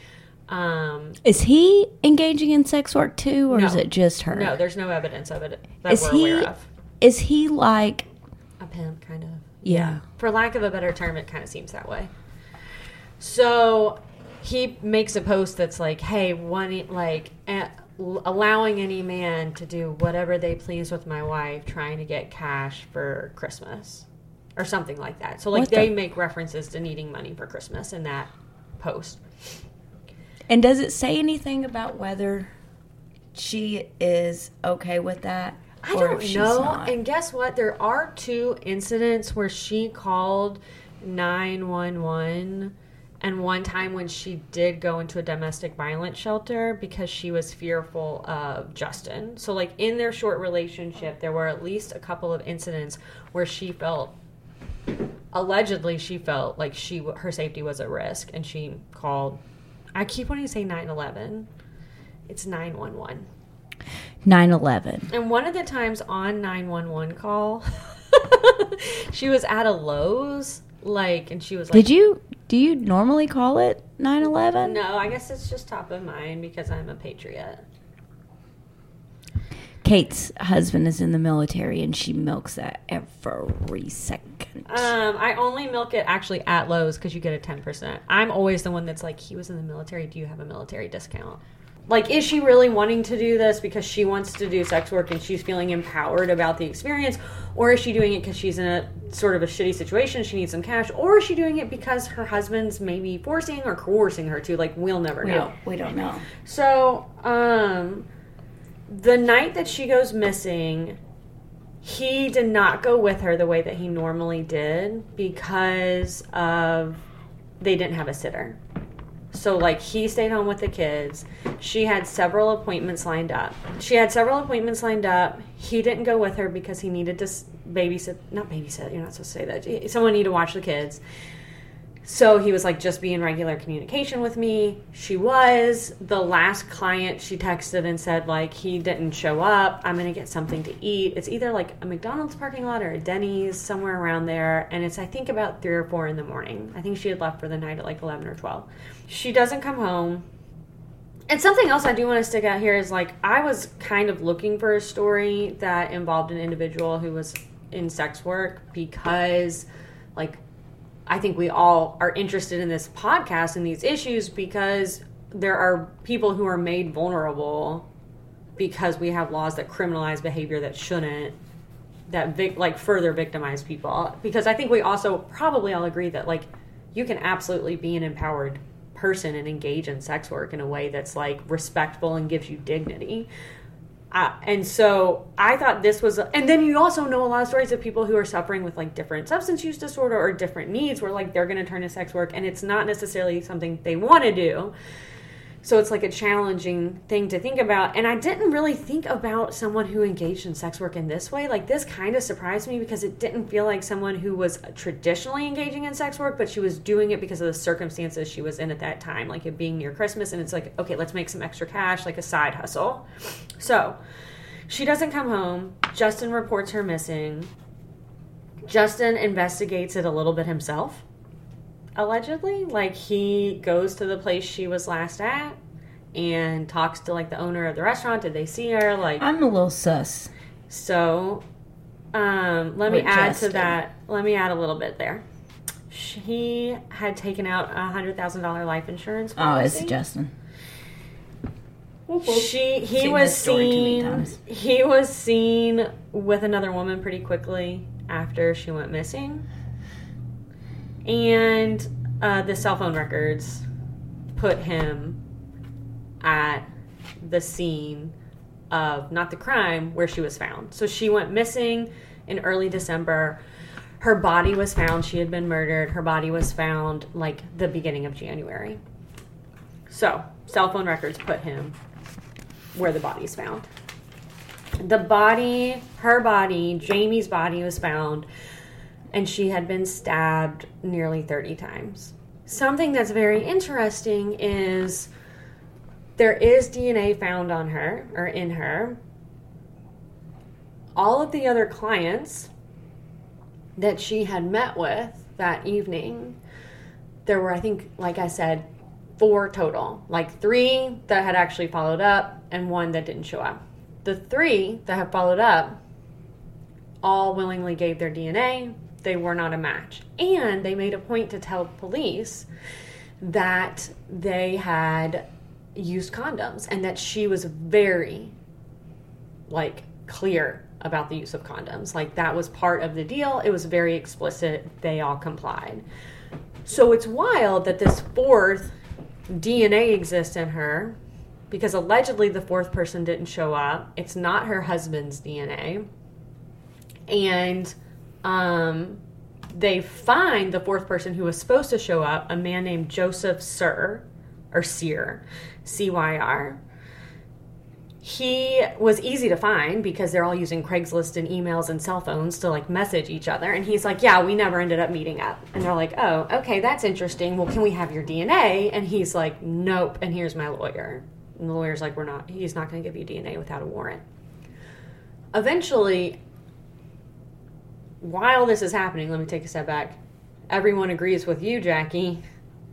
um, 0.50 1.12
Is 1.24 1.42
he 1.42 1.86
engaging 2.04 2.50
in 2.50 2.64
sex 2.64 2.94
work 2.94 3.16
too, 3.16 3.52
or 3.52 3.60
No. 3.60 3.66
is 3.66 3.74
it 3.74 3.88
just 3.88 4.22
her? 4.22 4.34
no, 4.36 4.56
there's 4.56 4.76
no 4.76 4.90
evidence 4.90 5.30
of 5.30 5.42
it 5.42 5.64
that 5.82 5.92
Is 5.92 6.02
we're 6.02 6.12
he? 6.12 6.30
aware 6.32 6.48
of. 6.50 6.66
Is 7.00 7.18
he 7.20 7.48
like? 7.48 8.06
A 8.60 8.66
pimp, 8.66 9.00
kind 9.00 9.22
of. 9.24 9.30
Yeah. 9.62 10.00
For 10.18 10.30
lack 10.30 10.54
of 10.54 10.62
a 10.62 10.70
better 10.70 10.92
term, 10.92 11.16
it 11.16 11.26
kind 11.26 11.42
of 11.42 11.48
seems 11.48 11.72
that 11.72 11.88
way. 11.88 12.08
So 13.18 14.00
he 14.42 14.78
makes 14.82 15.16
a 15.16 15.20
post 15.20 15.56
that's 15.56 15.78
like, 15.80 16.00
"Hey, 16.00 16.32
one 16.32 16.86
like 16.88 17.30
allowing 17.98 18.80
any 18.80 19.02
man 19.02 19.52
to 19.52 19.66
do 19.66 19.92
whatever 20.00 20.38
they 20.38 20.54
please 20.54 20.90
with 20.90 21.06
my 21.06 21.22
wife, 21.22 21.64
trying 21.66 21.98
to 21.98 22.04
get 22.04 22.30
cash 22.30 22.84
for 22.92 23.32
Christmas, 23.36 24.06
or 24.56 24.64
something 24.64 24.96
like 24.96 25.18
that." 25.20 25.40
So 25.40 25.50
like 25.50 25.60
What 25.60 25.70
the- 25.70 25.76
they 25.76 25.90
make 25.90 26.16
references 26.16 26.68
to 26.68 26.80
needing 26.80 27.12
money 27.12 27.34
for 27.34 27.46
Christmas 27.46 27.92
in 27.92 28.02
that 28.04 28.28
post. 28.78 29.18
And 30.50 30.60
does 30.60 30.80
it 30.80 30.92
say 30.92 31.16
anything 31.16 31.64
about 31.64 31.96
whether 31.96 32.48
she 33.32 33.86
is 34.00 34.50
okay 34.64 34.98
with 34.98 35.22
that? 35.22 35.56
I 35.84 35.94
don't 35.94 36.34
know. 36.34 36.62
not? 36.62 36.90
And 36.90 37.04
guess 37.04 37.32
what? 37.32 37.54
There 37.54 37.80
are 37.80 38.12
two 38.16 38.56
incidents 38.62 39.36
where 39.36 39.48
she 39.48 39.88
called 39.88 40.58
911 41.04 42.76
and 43.22 43.40
one 43.40 43.62
time 43.62 43.92
when 43.92 44.08
she 44.08 44.42
did 44.50 44.80
go 44.80 44.98
into 44.98 45.20
a 45.20 45.22
domestic 45.22 45.76
violence 45.76 46.18
shelter 46.18 46.76
because 46.80 47.08
she 47.08 47.30
was 47.30 47.54
fearful 47.54 48.24
of 48.26 48.74
Justin. 48.74 49.36
So 49.36 49.52
like 49.52 49.70
in 49.78 49.98
their 49.98 50.10
short 50.10 50.40
relationship, 50.40 51.20
there 51.20 51.30
were 51.30 51.46
at 51.46 51.62
least 51.62 51.92
a 51.94 52.00
couple 52.00 52.32
of 52.32 52.44
incidents 52.46 52.98
where 53.30 53.46
she 53.46 53.70
felt 53.70 54.16
allegedly 55.32 55.96
she 55.96 56.18
felt 56.18 56.58
like 56.58 56.74
she 56.74 56.98
her 56.98 57.30
safety 57.30 57.62
was 57.62 57.80
at 57.80 57.88
risk 57.88 58.30
and 58.34 58.44
she 58.44 58.74
called 58.90 59.38
I 59.94 60.04
keep 60.04 60.28
wanting 60.28 60.44
to 60.44 60.52
say 60.52 60.64
911. 60.64 61.48
It's 62.28 62.46
911. 62.46 63.26
9/11. 64.26 65.12
And 65.12 65.30
one 65.30 65.46
of 65.46 65.54
the 65.54 65.62
times 65.62 66.02
on 66.02 66.40
911 66.40 67.14
call, 67.16 67.64
she 69.12 69.28
was 69.28 69.44
at 69.44 69.66
a 69.66 69.70
Lowe's, 69.70 70.62
like, 70.82 71.30
and 71.30 71.42
she 71.42 71.56
was 71.56 71.70
like, 71.70 71.84
Did 71.84 71.90
you? 71.90 72.20
Do 72.48 72.56
you 72.56 72.74
normally 72.74 73.26
call 73.26 73.58
it 73.58 73.82
9/11? 73.98 74.72
No, 74.72 74.96
I 74.96 75.08
guess 75.08 75.30
it's 75.30 75.48
just 75.48 75.68
top 75.68 75.90
of 75.90 76.02
mind 76.02 76.42
because 76.42 76.70
I'm 76.70 76.88
a 76.88 76.94
patriot. 76.94 77.58
Kate's 79.84 80.30
husband 80.40 80.86
is 80.86 81.00
in 81.00 81.12
the 81.12 81.18
military, 81.18 81.82
and 81.82 81.96
she 81.96 82.12
milks 82.12 82.54
that 82.56 82.80
every 82.88 83.88
second. 83.88 84.29
Um, 84.54 85.16
I 85.16 85.34
only 85.36 85.66
milk 85.66 85.94
it 85.94 86.04
actually 86.06 86.40
at 86.46 86.68
Lowe's 86.68 86.96
because 86.96 87.14
you 87.14 87.20
get 87.20 87.34
a 87.34 87.38
10%. 87.38 87.98
I'm 88.08 88.30
always 88.30 88.62
the 88.62 88.70
one 88.70 88.86
that's 88.86 89.02
like, 89.02 89.18
he 89.18 89.36
was 89.36 89.50
in 89.50 89.56
the 89.56 89.62
military. 89.62 90.06
Do 90.06 90.18
you 90.18 90.26
have 90.26 90.40
a 90.40 90.44
military 90.44 90.88
discount? 90.88 91.40
Like, 91.88 92.08
is 92.08 92.24
she 92.24 92.38
really 92.38 92.68
wanting 92.68 93.02
to 93.04 93.18
do 93.18 93.36
this 93.36 93.58
because 93.58 93.84
she 93.84 94.04
wants 94.04 94.32
to 94.34 94.48
do 94.48 94.62
sex 94.64 94.92
work 94.92 95.10
and 95.10 95.20
she's 95.20 95.42
feeling 95.42 95.70
empowered 95.70 96.30
about 96.30 96.56
the 96.56 96.64
experience? 96.64 97.18
Or 97.56 97.72
is 97.72 97.80
she 97.80 97.92
doing 97.92 98.12
it 98.12 98.20
because 98.20 98.36
she's 98.36 98.58
in 98.58 98.66
a 98.66 98.88
sort 99.12 99.34
of 99.34 99.42
a 99.42 99.46
shitty 99.46 99.74
situation? 99.74 100.22
She 100.22 100.36
needs 100.36 100.52
some 100.52 100.62
cash? 100.62 100.90
Or 100.94 101.18
is 101.18 101.24
she 101.24 101.34
doing 101.34 101.58
it 101.58 101.68
because 101.68 102.06
her 102.06 102.24
husband's 102.24 102.78
maybe 102.80 103.18
forcing 103.18 103.62
or 103.62 103.74
coercing 103.74 104.28
her 104.28 104.38
to? 104.40 104.56
Like, 104.56 104.72
we'll 104.76 105.00
never 105.00 105.24
we 105.24 105.32
know. 105.32 105.38
don't. 105.38 105.66
We 105.66 105.76
don't 105.76 105.96
know. 105.96 106.14
So, 106.44 107.10
um, 107.24 108.06
the 108.88 109.16
night 109.16 109.54
that 109.54 109.66
she 109.66 109.86
goes 109.86 110.12
missing, 110.12 110.96
he 111.80 112.28
did 112.28 112.48
not 112.48 112.82
go 112.82 112.98
with 112.98 113.22
her 113.22 113.36
the 113.36 113.46
way 113.46 113.62
that 113.62 113.74
he 113.74 113.88
normally 113.88 114.42
did 114.42 115.16
because 115.16 116.22
of 116.32 116.96
they 117.60 117.76
didn't 117.76 117.94
have 117.94 118.08
a 118.08 118.14
sitter. 118.14 118.56
So, 119.32 119.56
like, 119.56 119.80
he 119.80 120.08
stayed 120.08 120.32
home 120.32 120.46
with 120.46 120.58
the 120.58 120.68
kids. 120.68 121.24
She 121.60 121.84
had 121.84 122.06
several 122.06 122.50
appointments 122.50 123.06
lined 123.06 123.30
up. 123.30 123.54
She 123.78 123.94
had 123.94 124.10
several 124.10 124.38
appointments 124.38 124.82
lined 124.82 125.06
up. 125.06 125.40
He 125.56 125.82
didn't 125.82 126.04
go 126.04 126.18
with 126.18 126.36
her 126.36 126.48
because 126.48 126.80
he 126.80 126.88
needed 126.88 127.18
to 127.20 127.24
babysit. 127.24 128.16
Not 128.32 128.50
babysit, 128.50 128.92
you're 128.92 129.02
not 129.02 129.14
supposed 129.14 129.32
to 129.32 129.38
say 129.38 129.44
that. 129.44 129.90
Someone 129.90 130.12
needed 130.12 130.24
to 130.24 130.32
watch 130.32 130.54
the 130.54 130.60
kids. 130.60 131.00
So 132.12 132.38
he 132.38 132.50
was 132.50 132.64
like, 132.64 132.80
just 132.80 133.00
be 133.00 133.14
in 133.14 133.22
regular 133.22 133.56
communication 133.56 134.20
with 134.20 134.36
me. 134.36 134.82
She 134.90 135.16
was. 135.16 135.94
The 136.00 136.20
last 136.20 136.68
client 136.68 137.20
she 137.20 137.38
texted 137.38 137.84
and 137.84 138.00
said, 138.00 138.26
like, 138.26 138.52
he 138.52 138.80
didn't 138.80 139.12
show 139.12 139.40
up. 139.40 139.80
I'm 139.84 139.94
going 139.94 140.12
to 140.12 140.20
get 140.20 140.28
something 140.28 140.64
to 140.64 140.84
eat. 140.84 141.14
It's 141.16 141.28
either 141.28 141.52
like 141.52 141.76
a 141.80 141.86
McDonald's 141.86 142.34
parking 142.34 142.66
lot 142.66 142.82
or 142.82 142.90
a 142.90 142.98
Denny's, 142.98 143.60
somewhere 143.60 143.96
around 143.96 144.26
there. 144.26 144.68
And 144.72 144.82
it's, 144.82 144.98
I 144.98 145.06
think, 145.06 145.28
about 145.28 145.62
three 145.62 145.72
or 145.72 145.84
four 145.84 146.08
in 146.08 146.16
the 146.16 146.24
morning. 146.24 146.74
I 146.76 146.82
think 146.82 146.98
she 146.98 147.10
had 147.10 147.20
left 147.20 147.38
for 147.38 147.46
the 147.46 147.56
night 147.56 147.78
at 147.78 147.84
like 147.84 148.02
11 148.02 148.26
or 148.26 148.34
12. 148.34 148.68
She 149.06 149.30
doesn't 149.30 149.60
come 149.60 149.76
home. 149.76 150.24
And 151.28 151.40
something 151.40 151.68
else 151.68 151.86
I 151.86 151.92
do 151.92 152.08
want 152.08 152.18
to 152.18 152.28
stick 152.28 152.42
out 152.42 152.58
here 152.58 152.76
is 152.76 152.90
like, 152.90 153.14
I 153.22 153.42
was 153.42 153.68
kind 153.78 154.10
of 154.10 154.20
looking 154.20 154.58
for 154.58 154.74
a 154.74 154.80
story 154.80 155.56
that 155.60 155.92
involved 155.92 156.32
an 156.32 156.38
individual 156.38 156.98
who 156.98 157.12
was 157.12 157.34
in 157.70 157.88
sex 157.88 158.24
work 158.24 158.72
because, 158.72 159.66
like, 160.16 160.38
I 161.10 161.18
think 161.18 161.36
we 161.36 161.50
all 161.50 161.98
are 162.00 162.12
interested 162.12 162.60
in 162.60 162.68
this 162.68 162.88
podcast 162.94 163.56
and 163.56 163.66
these 163.66 163.82
issues 163.82 164.28
because 164.28 165.02
there 165.30 165.56
are 165.56 165.90
people 166.04 166.34
who 166.34 166.46
are 166.46 166.56
made 166.56 166.94
vulnerable 166.94 167.92
because 168.56 168.96
we 168.96 169.10
have 169.10 169.32
laws 169.32 169.56
that 169.56 169.68
criminalize 169.68 170.22
behavior 170.22 170.60
that 170.60 170.76
shouldn't 170.76 171.34
that 172.10 172.36
vic- 172.36 172.56
like 172.56 172.78
further 172.78 173.12
victimize 173.12 173.60
people. 173.60 174.16
Because 174.22 174.46
I 174.46 174.54
think 174.54 174.70
we 174.70 174.82
also 174.82 175.18
probably 175.18 175.74
all 175.74 175.84
agree 175.84 176.10
that 176.10 176.28
like 176.28 176.42
you 176.94 177.04
can 177.04 177.18
absolutely 177.18 177.74
be 177.74 177.96
an 177.96 178.04
empowered 178.04 178.60
person 178.94 179.34
and 179.34 179.48
engage 179.48 179.88
in 179.88 180.00
sex 180.00 180.30
work 180.30 180.52
in 180.52 180.60
a 180.60 180.66
way 180.66 180.90
that's 180.90 181.16
like 181.16 181.40
respectful 181.48 182.14
and 182.14 182.28
gives 182.28 182.48
you 182.48 182.56
dignity 182.58 183.28
uh, 184.12 184.32
and 184.42 184.66
so 184.66 185.28
I 185.38 185.56
thought 185.56 185.82
this 185.82 186.02
was, 186.02 186.18
and 186.18 186.48
then 186.48 186.64
you 186.64 186.78
also 186.78 187.04
know 187.06 187.24
a 187.24 187.28
lot 187.28 187.42
of 187.42 187.48
stories 187.48 187.70
of 187.70 187.80
people 187.80 188.06
who 188.06 188.16
are 188.16 188.24
suffering 188.24 188.64
with 188.64 188.76
like 188.76 188.94
different 188.94 189.28
substance 189.28 189.62
use 189.62 189.78
disorder 189.78 190.18
or 190.18 190.32
different 190.32 190.70
needs 190.70 191.00
where 191.00 191.12
like 191.12 191.32
they're 191.32 191.46
going 191.46 191.58
to 191.58 191.64
turn 191.64 191.82
to 191.82 191.88
sex 191.88 192.12
work 192.12 192.32
and 192.34 192.44
it's 192.44 192.62
not 192.62 192.86
necessarily 192.86 193.40
something 193.40 193.78
they 193.84 193.96
want 193.96 194.24
to 194.24 194.32
do. 194.32 194.72
So 195.62 195.78
it's 195.78 195.90
like 195.90 196.02
a 196.02 196.10
challenging 196.10 197.00
thing 197.06 197.28
to 197.28 197.38
think 197.38 197.60
about. 197.60 197.94
And 197.94 198.06
I 198.06 198.16
didn't 198.16 198.50
really 198.50 198.72
think 198.72 199.04
about 199.04 199.54
someone 199.54 199.86
who 199.86 200.02
engaged 200.02 200.46
in 200.46 200.54
sex 200.54 200.80
work 200.80 200.96
in 200.96 201.06
this 201.06 201.30
way. 201.30 201.48
Like 201.48 201.66
this 201.66 201.84
kind 201.84 202.16
of 202.16 202.22
surprised 202.22 202.66
me 202.66 202.78
because 202.78 203.04
it 203.04 203.18
didn't 203.18 203.48
feel 203.48 203.66
like 203.66 203.82
someone 203.82 204.16
who 204.16 204.34
was 204.34 204.58
traditionally 204.74 205.46
engaging 205.46 205.84
in 205.84 205.92
sex 205.92 206.18
work, 206.18 206.38
but 206.38 206.48
she 206.48 206.60
was 206.60 206.78
doing 206.78 207.10
it 207.10 207.20
because 207.20 207.42
of 207.42 207.46
the 207.46 207.54
circumstances 207.54 208.30
she 208.30 208.40
was 208.40 208.58
in 208.58 208.70
at 208.70 208.80
that 208.80 209.00
time, 209.00 209.28
like 209.28 209.44
it 209.44 209.58
being 209.58 209.76
near 209.76 209.92
Christmas. 209.92 210.32
And 210.32 210.40
it's 210.40 210.54
like, 210.54 210.72
okay, 210.78 210.96
let's 210.96 211.12
make 211.12 211.28
some 211.28 211.42
extra 211.42 211.66
cash, 211.66 212.06
like 212.06 212.16
a 212.16 212.22
side 212.22 212.54
hustle. 212.54 213.06
So 213.58 213.96
she 214.66 214.86
doesn't 214.86 215.10
come 215.10 215.28
home. 215.28 215.74
Justin 215.94 216.32
reports 216.32 216.70
her 216.70 216.82
missing. 216.82 217.46
Justin 218.66 219.18
investigates 219.18 219.94
it 219.94 220.06
a 220.06 220.10
little 220.10 220.32
bit 220.32 220.46
himself 220.46 221.02
allegedly 221.96 222.64
like 222.64 222.94
he 222.94 223.58
goes 223.62 223.94
to 223.96 224.06
the 224.06 224.16
place 224.16 224.44
she 224.44 224.66
was 224.66 224.86
last 224.88 225.20
at 225.20 225.54
and 226.14 226.68
talks 226.68 227.00
to 227.00 227.12
like 227.12 227.30
the 227.30 227.38
owner 227.38 227.66
of 227.66 227.76
the 227.76 227.82
restaurant. 227.82 228.22
Did 228.22 228.32
they 228.32 228.46
see 228.46 228.70
her? 228.70 228.96
Like 228.96 229.22
I'm 229.22 229.42
a 229.42 229.48
little 229.48 229.70
sus. 229.70 230.28
so 230.68 231.42
um 232.14 232.76
let 232.78 232.90
me 232.92 233.00
add 233.00 233.36
to 233.36 233.48
that. 233.50 233.94
Let 234.08 234.24
me 234.24 234.34
add 234.34 234.50
a 234.50 234.54
little 234.54 234.78
bit 234.78 234.98
there. 234.98 235.22
He 235.88 236.76
had 236.88 237.16
taken 237.16 237.46
out 237.46 237.70
a 237.72 237.86
hundred 237.92 238.16
thousand 238.16 238.42
dollar 238.42 238.64
life 238.64 238.88
insurance 238.88 239.34
Oh, 239.36 239.56
it's 239.56 239.74
policy. 239.74 239.86
Justin. 239.86 240.30
she 242.24 242.80
he 242.80 243.00
Seen 243.02 243.12
was 243.12 243.30
this 243.30 243.36
story 243.36 243.70
too 243.70 244.02
many 244.10 244.24
seen 244.26 244.38
he 244.46 244.82
was 244.84 245.08
seen 245.08 245.88
with 246.12 246.42
another 246.42 246.72
woman 246.72 247.00
pretty 247.02 247.20
quickly 247.20 247.86
after 248.08 248.52
she 248.54 248.70
went 248.72 248.90
missing 248.90 249.46
and 251.06 251.86
uh, 252.22 252.42
the 252.42 252.54
cell 252.54 252.76
phone 252.76 252.94
records 252.94 253.66
put 254.36 254.58
him 254.58 255.22
at 256.22 256.60
the 257.28 257.40
scene 257.40 258.12
of 258.70 259.10
not 259.10 259.30
the 259.30 259.36
crime 259.36 259.94
where 259.94 260.08
she 260.08 260.20
was 260.20 260.38
found. 260.38 260.72
So 260.72 260.86
she 260.86 261.08
went 261.08 261.30
missing 261.30 261.92
in 262.26 262.38
early 262.40 262.68
December. 262.68 263.40
Her 263.98 264.14
body 264.14 264.54
was 264.54 264.72
found. 264.72 265.04
She 265.04 265.18
had 265.18 265.30
been 265.30 265.48
murdered. 265.48 265.90
Her 265.90 266.02
body 266.02 266.30
was 266.30 266.52
found 266.52 267.06
like 267.12 267.42
the 267.58 267.68
beginning 267.68 268.06
of 268.06 268.14
January. 268.14 268.78
So, 269.88 270.24
cell 270.46 270.70
phone 270.72 270.86
records 270.86 271.18
put 271.18 271.40
him 271.40 271.72
where 272.76 272.92
the 272.92 273.00
body's 273.00 273.34
found. 273.34 273.66
The 274.78 274.98
body, 274.98 275.82
her 275.98 276.20
body, 276.20 276.78
Jaymie's 276.78 277.28
body 277.28 277.62
was 277.62 277.78
found, 277.78 278.24
and 279.12 279.28
she 279.28 279.48
had 279.48 279.66
been 279.66 279.84
stabbed 279.86 280.66
nearly 280.82 281.22
30 281.22 281.56
times. 281.56 282.14
Something 282.46 282.92
that's 282.92 283.10
very 283.10 283.44
interesting 283.44 284.34
is 284.34 285.08
there 286.16 286.32
is 286.34 286.68
DNA 286.68 287.18
found 287.18 287.50
on 287.50 287.70
her 287.70 288.08
or 288.14 288.26
in 288.26 288.50
her. 288.50 288.98
All 290.96 291.22
of 291.22 291.32
the 291.32 291.46
other 291.46 291.66
clients 291.66 292.50
that 293.78 294.00
she 294.00 294.24
had 294.24 294.44
met 294.44 294.76
with 294.76 295.10
that 295.36 295.66
evening, 295.66 296.38
there 297.24 297.40
were, 297.40 297.54
I 297.54 297.60
think, 297.60 297.90
like 297.96 298.18
I 298.18 298.26
said, 298.26 298.64
four 299.18 299.48
total. 299.48 300.04
Like 300.08 300.40
three 300.40 300.98
that 301.06 301.24
had 301.24 301.36
actually 301.36 301.68
followed 301.68 302.00
up 302.00 302.42
and 302.50 302.68
one 302.68 302.92
that 302.92 303.06
didn't 303.06 303.22
show 303.22 303.40
up. 303.40 303.62
The 304.04 304.16
three 304.16 304.80
that 304.86 304.96
have 304.96 305.12
followed 305.12 305.38
up 305.38 305.80
all 307.02 307.34
willingly 307.34 307.74
gave 307.74 307.98
their 307.98 308.10
DNA. 308.10 308.74
They 309.02 309.16
were 309.16 309.34
not 309.34 309.52
a 309.52 309.58
match. 309.58 310.02
And 310.18 310.64
they 310.64 310.74
made 310.74 310.94
a 310.94 310.98
point 310.98 311.30
to 311.30 311.38
tell 311.38 311.66
police 311.66 312.46
that 313.22 313.90
they 314.08 314.56
had 314.56 315.26
used 315.74 316.12
condoms 316.12 316.66
and 316.70 316.84
that 316.84 316.98
she 316.98 317.26
was 317.26 317.44
very 317.44 318.30
like 319.48 319.82
clear 320.06 320.64
about 320.82 321.10
the 321.10 321.16
use 321.16 321.34
of 321.34 321.42
condoms. 321.44 321.94
Like 321.94 322.14
that 322.14 322.34
was 322.34 322.48
part 322.48 322.82
of 322.82 322.94
the 322.94 323.04
deal. 323.04 323.40
It 323.40 323.50
was 323.50 323.64
very 323.64 323.94
explicit. 323.96 324.68
They 324.80 325.00
all 325.00 325.16
complied. 325.16 325.84
So 326.64 326.92
it's 326.92 327.06
wild 327.06 327.64
that 327.66 327.78
this 327.78 328.00
fourth 328.14 328.70
DNA 329.28 329.92
exists 329.94 330.36
in 330.36 330.50
her 330.50 330.96
because 331.50 331.74
allegedly 331.74 332.28
the 332.28 332.40
fourth 332.40 332.72
person 332.72 333.04
didn't 333.04 333.26
show 333.26 333.54
up. 333.54 333.92
It's 333.96 334.16
not 334.16 334.46
her 334.46 334.62
husband's 334.62 335.20
DNA. 335.20 335.86
And 337.08 337.74
um, 338.24 338.98
they 339.54 339.80
find 339.80 340.52
the 340.52 340.60
fourth 340.60 340.86
person 340.86 341.14
who 341.14 341.24
was 341.24 341.38
supposed 341.38 341.70
to 341.70 341.78
show 341.78 342.02
up, 342.02 342.26
a 342.30 342.36
man 342.36 342.64
named 342.64 342.88
Joseph 342.88 343.42
Sir, 343.42 344.04
or 344.52 344.62
Sear, 344.62 345.26
C 345.64 345.90
Y 345.90 346.16
R. 346.16 346.60
He 348.02 348.62
was 348.78 348.98
easy 349.02 349.28
to 349.28 349.36
find 349.36 349.82
because 349.82 350.10
they're 350.10 350.24
all 350.24 350.34
using 350.34 350.62
Craigslist 350.62 351.18
and 351.18 351.28
emails 351.28 351.68
and 351.68 351.80
cell 351.80 352.00
phones 352.00 352.38
to 352.38 352.48
like 352.48 352.70
message 352.70 353.10
each 353.10 353.28
other. 353.28 353.52
And 353.52 353.64
he's 353.64 353.84
like, 353.84 354.02
Yeah, 354.02 354.22
we 354.22 354.34
never 354.34 354.60
ended 354.60 354.80
up 354.80 354.90
meeting 354.90 355.20
up. 355.20 355.44
And 355.52 355.62
they're 355.62 355.74
like, 355.74 355.92
Oh, 355.98 356.26
okay, 356.30 356.60
that's 356.60 356.82
interesting. 356.82 357.36
Well, 357.36 357.46
can 357.46 357.60
we 357.60 357.70
have 357.72 357.92
your 357.92 358.02
DNA? 358.02 358.70
And 358.72 358.86
he's 358.86 359.14
like, 359.14 359.42
Nope. 359.42 359.98
And 360.00 360.14
here's 360.14 360.34
my 360.34 360.48
lawyer. 360.48 361.04
And 361.38 361.48
the 361.48 361.52
lawyer's 361.52 361.82
like, 361.82 361.96
We're 361.96 362.04
not, 362.04 362.30
he's 362.30 362.54
not 362.54 362.70
going 362.70 362.82
to 362.82 362.88
give 362.88 362.96
you 362.96 363.04
DNA 363.04 363.36
without 363.36 363.60
a 363.60 363.66
warrant. 363.66 364.02
Eventually, 365.34 366.20
while 368.00 368.46
this 368.46 368.62
is 368.62 368.72
happening, 368.72 369.10
let 369.10 369.20
me 369.20 369.26
take 369.26 369.44
a 369.44 369.48
step 369.48 369.66
back. 369.66 369.98
Everyone 370.48 370.90
agrees 370.90 371.26
with 371.26 371.42
you, 371.42 371.60
Jackie. 371.60 372.22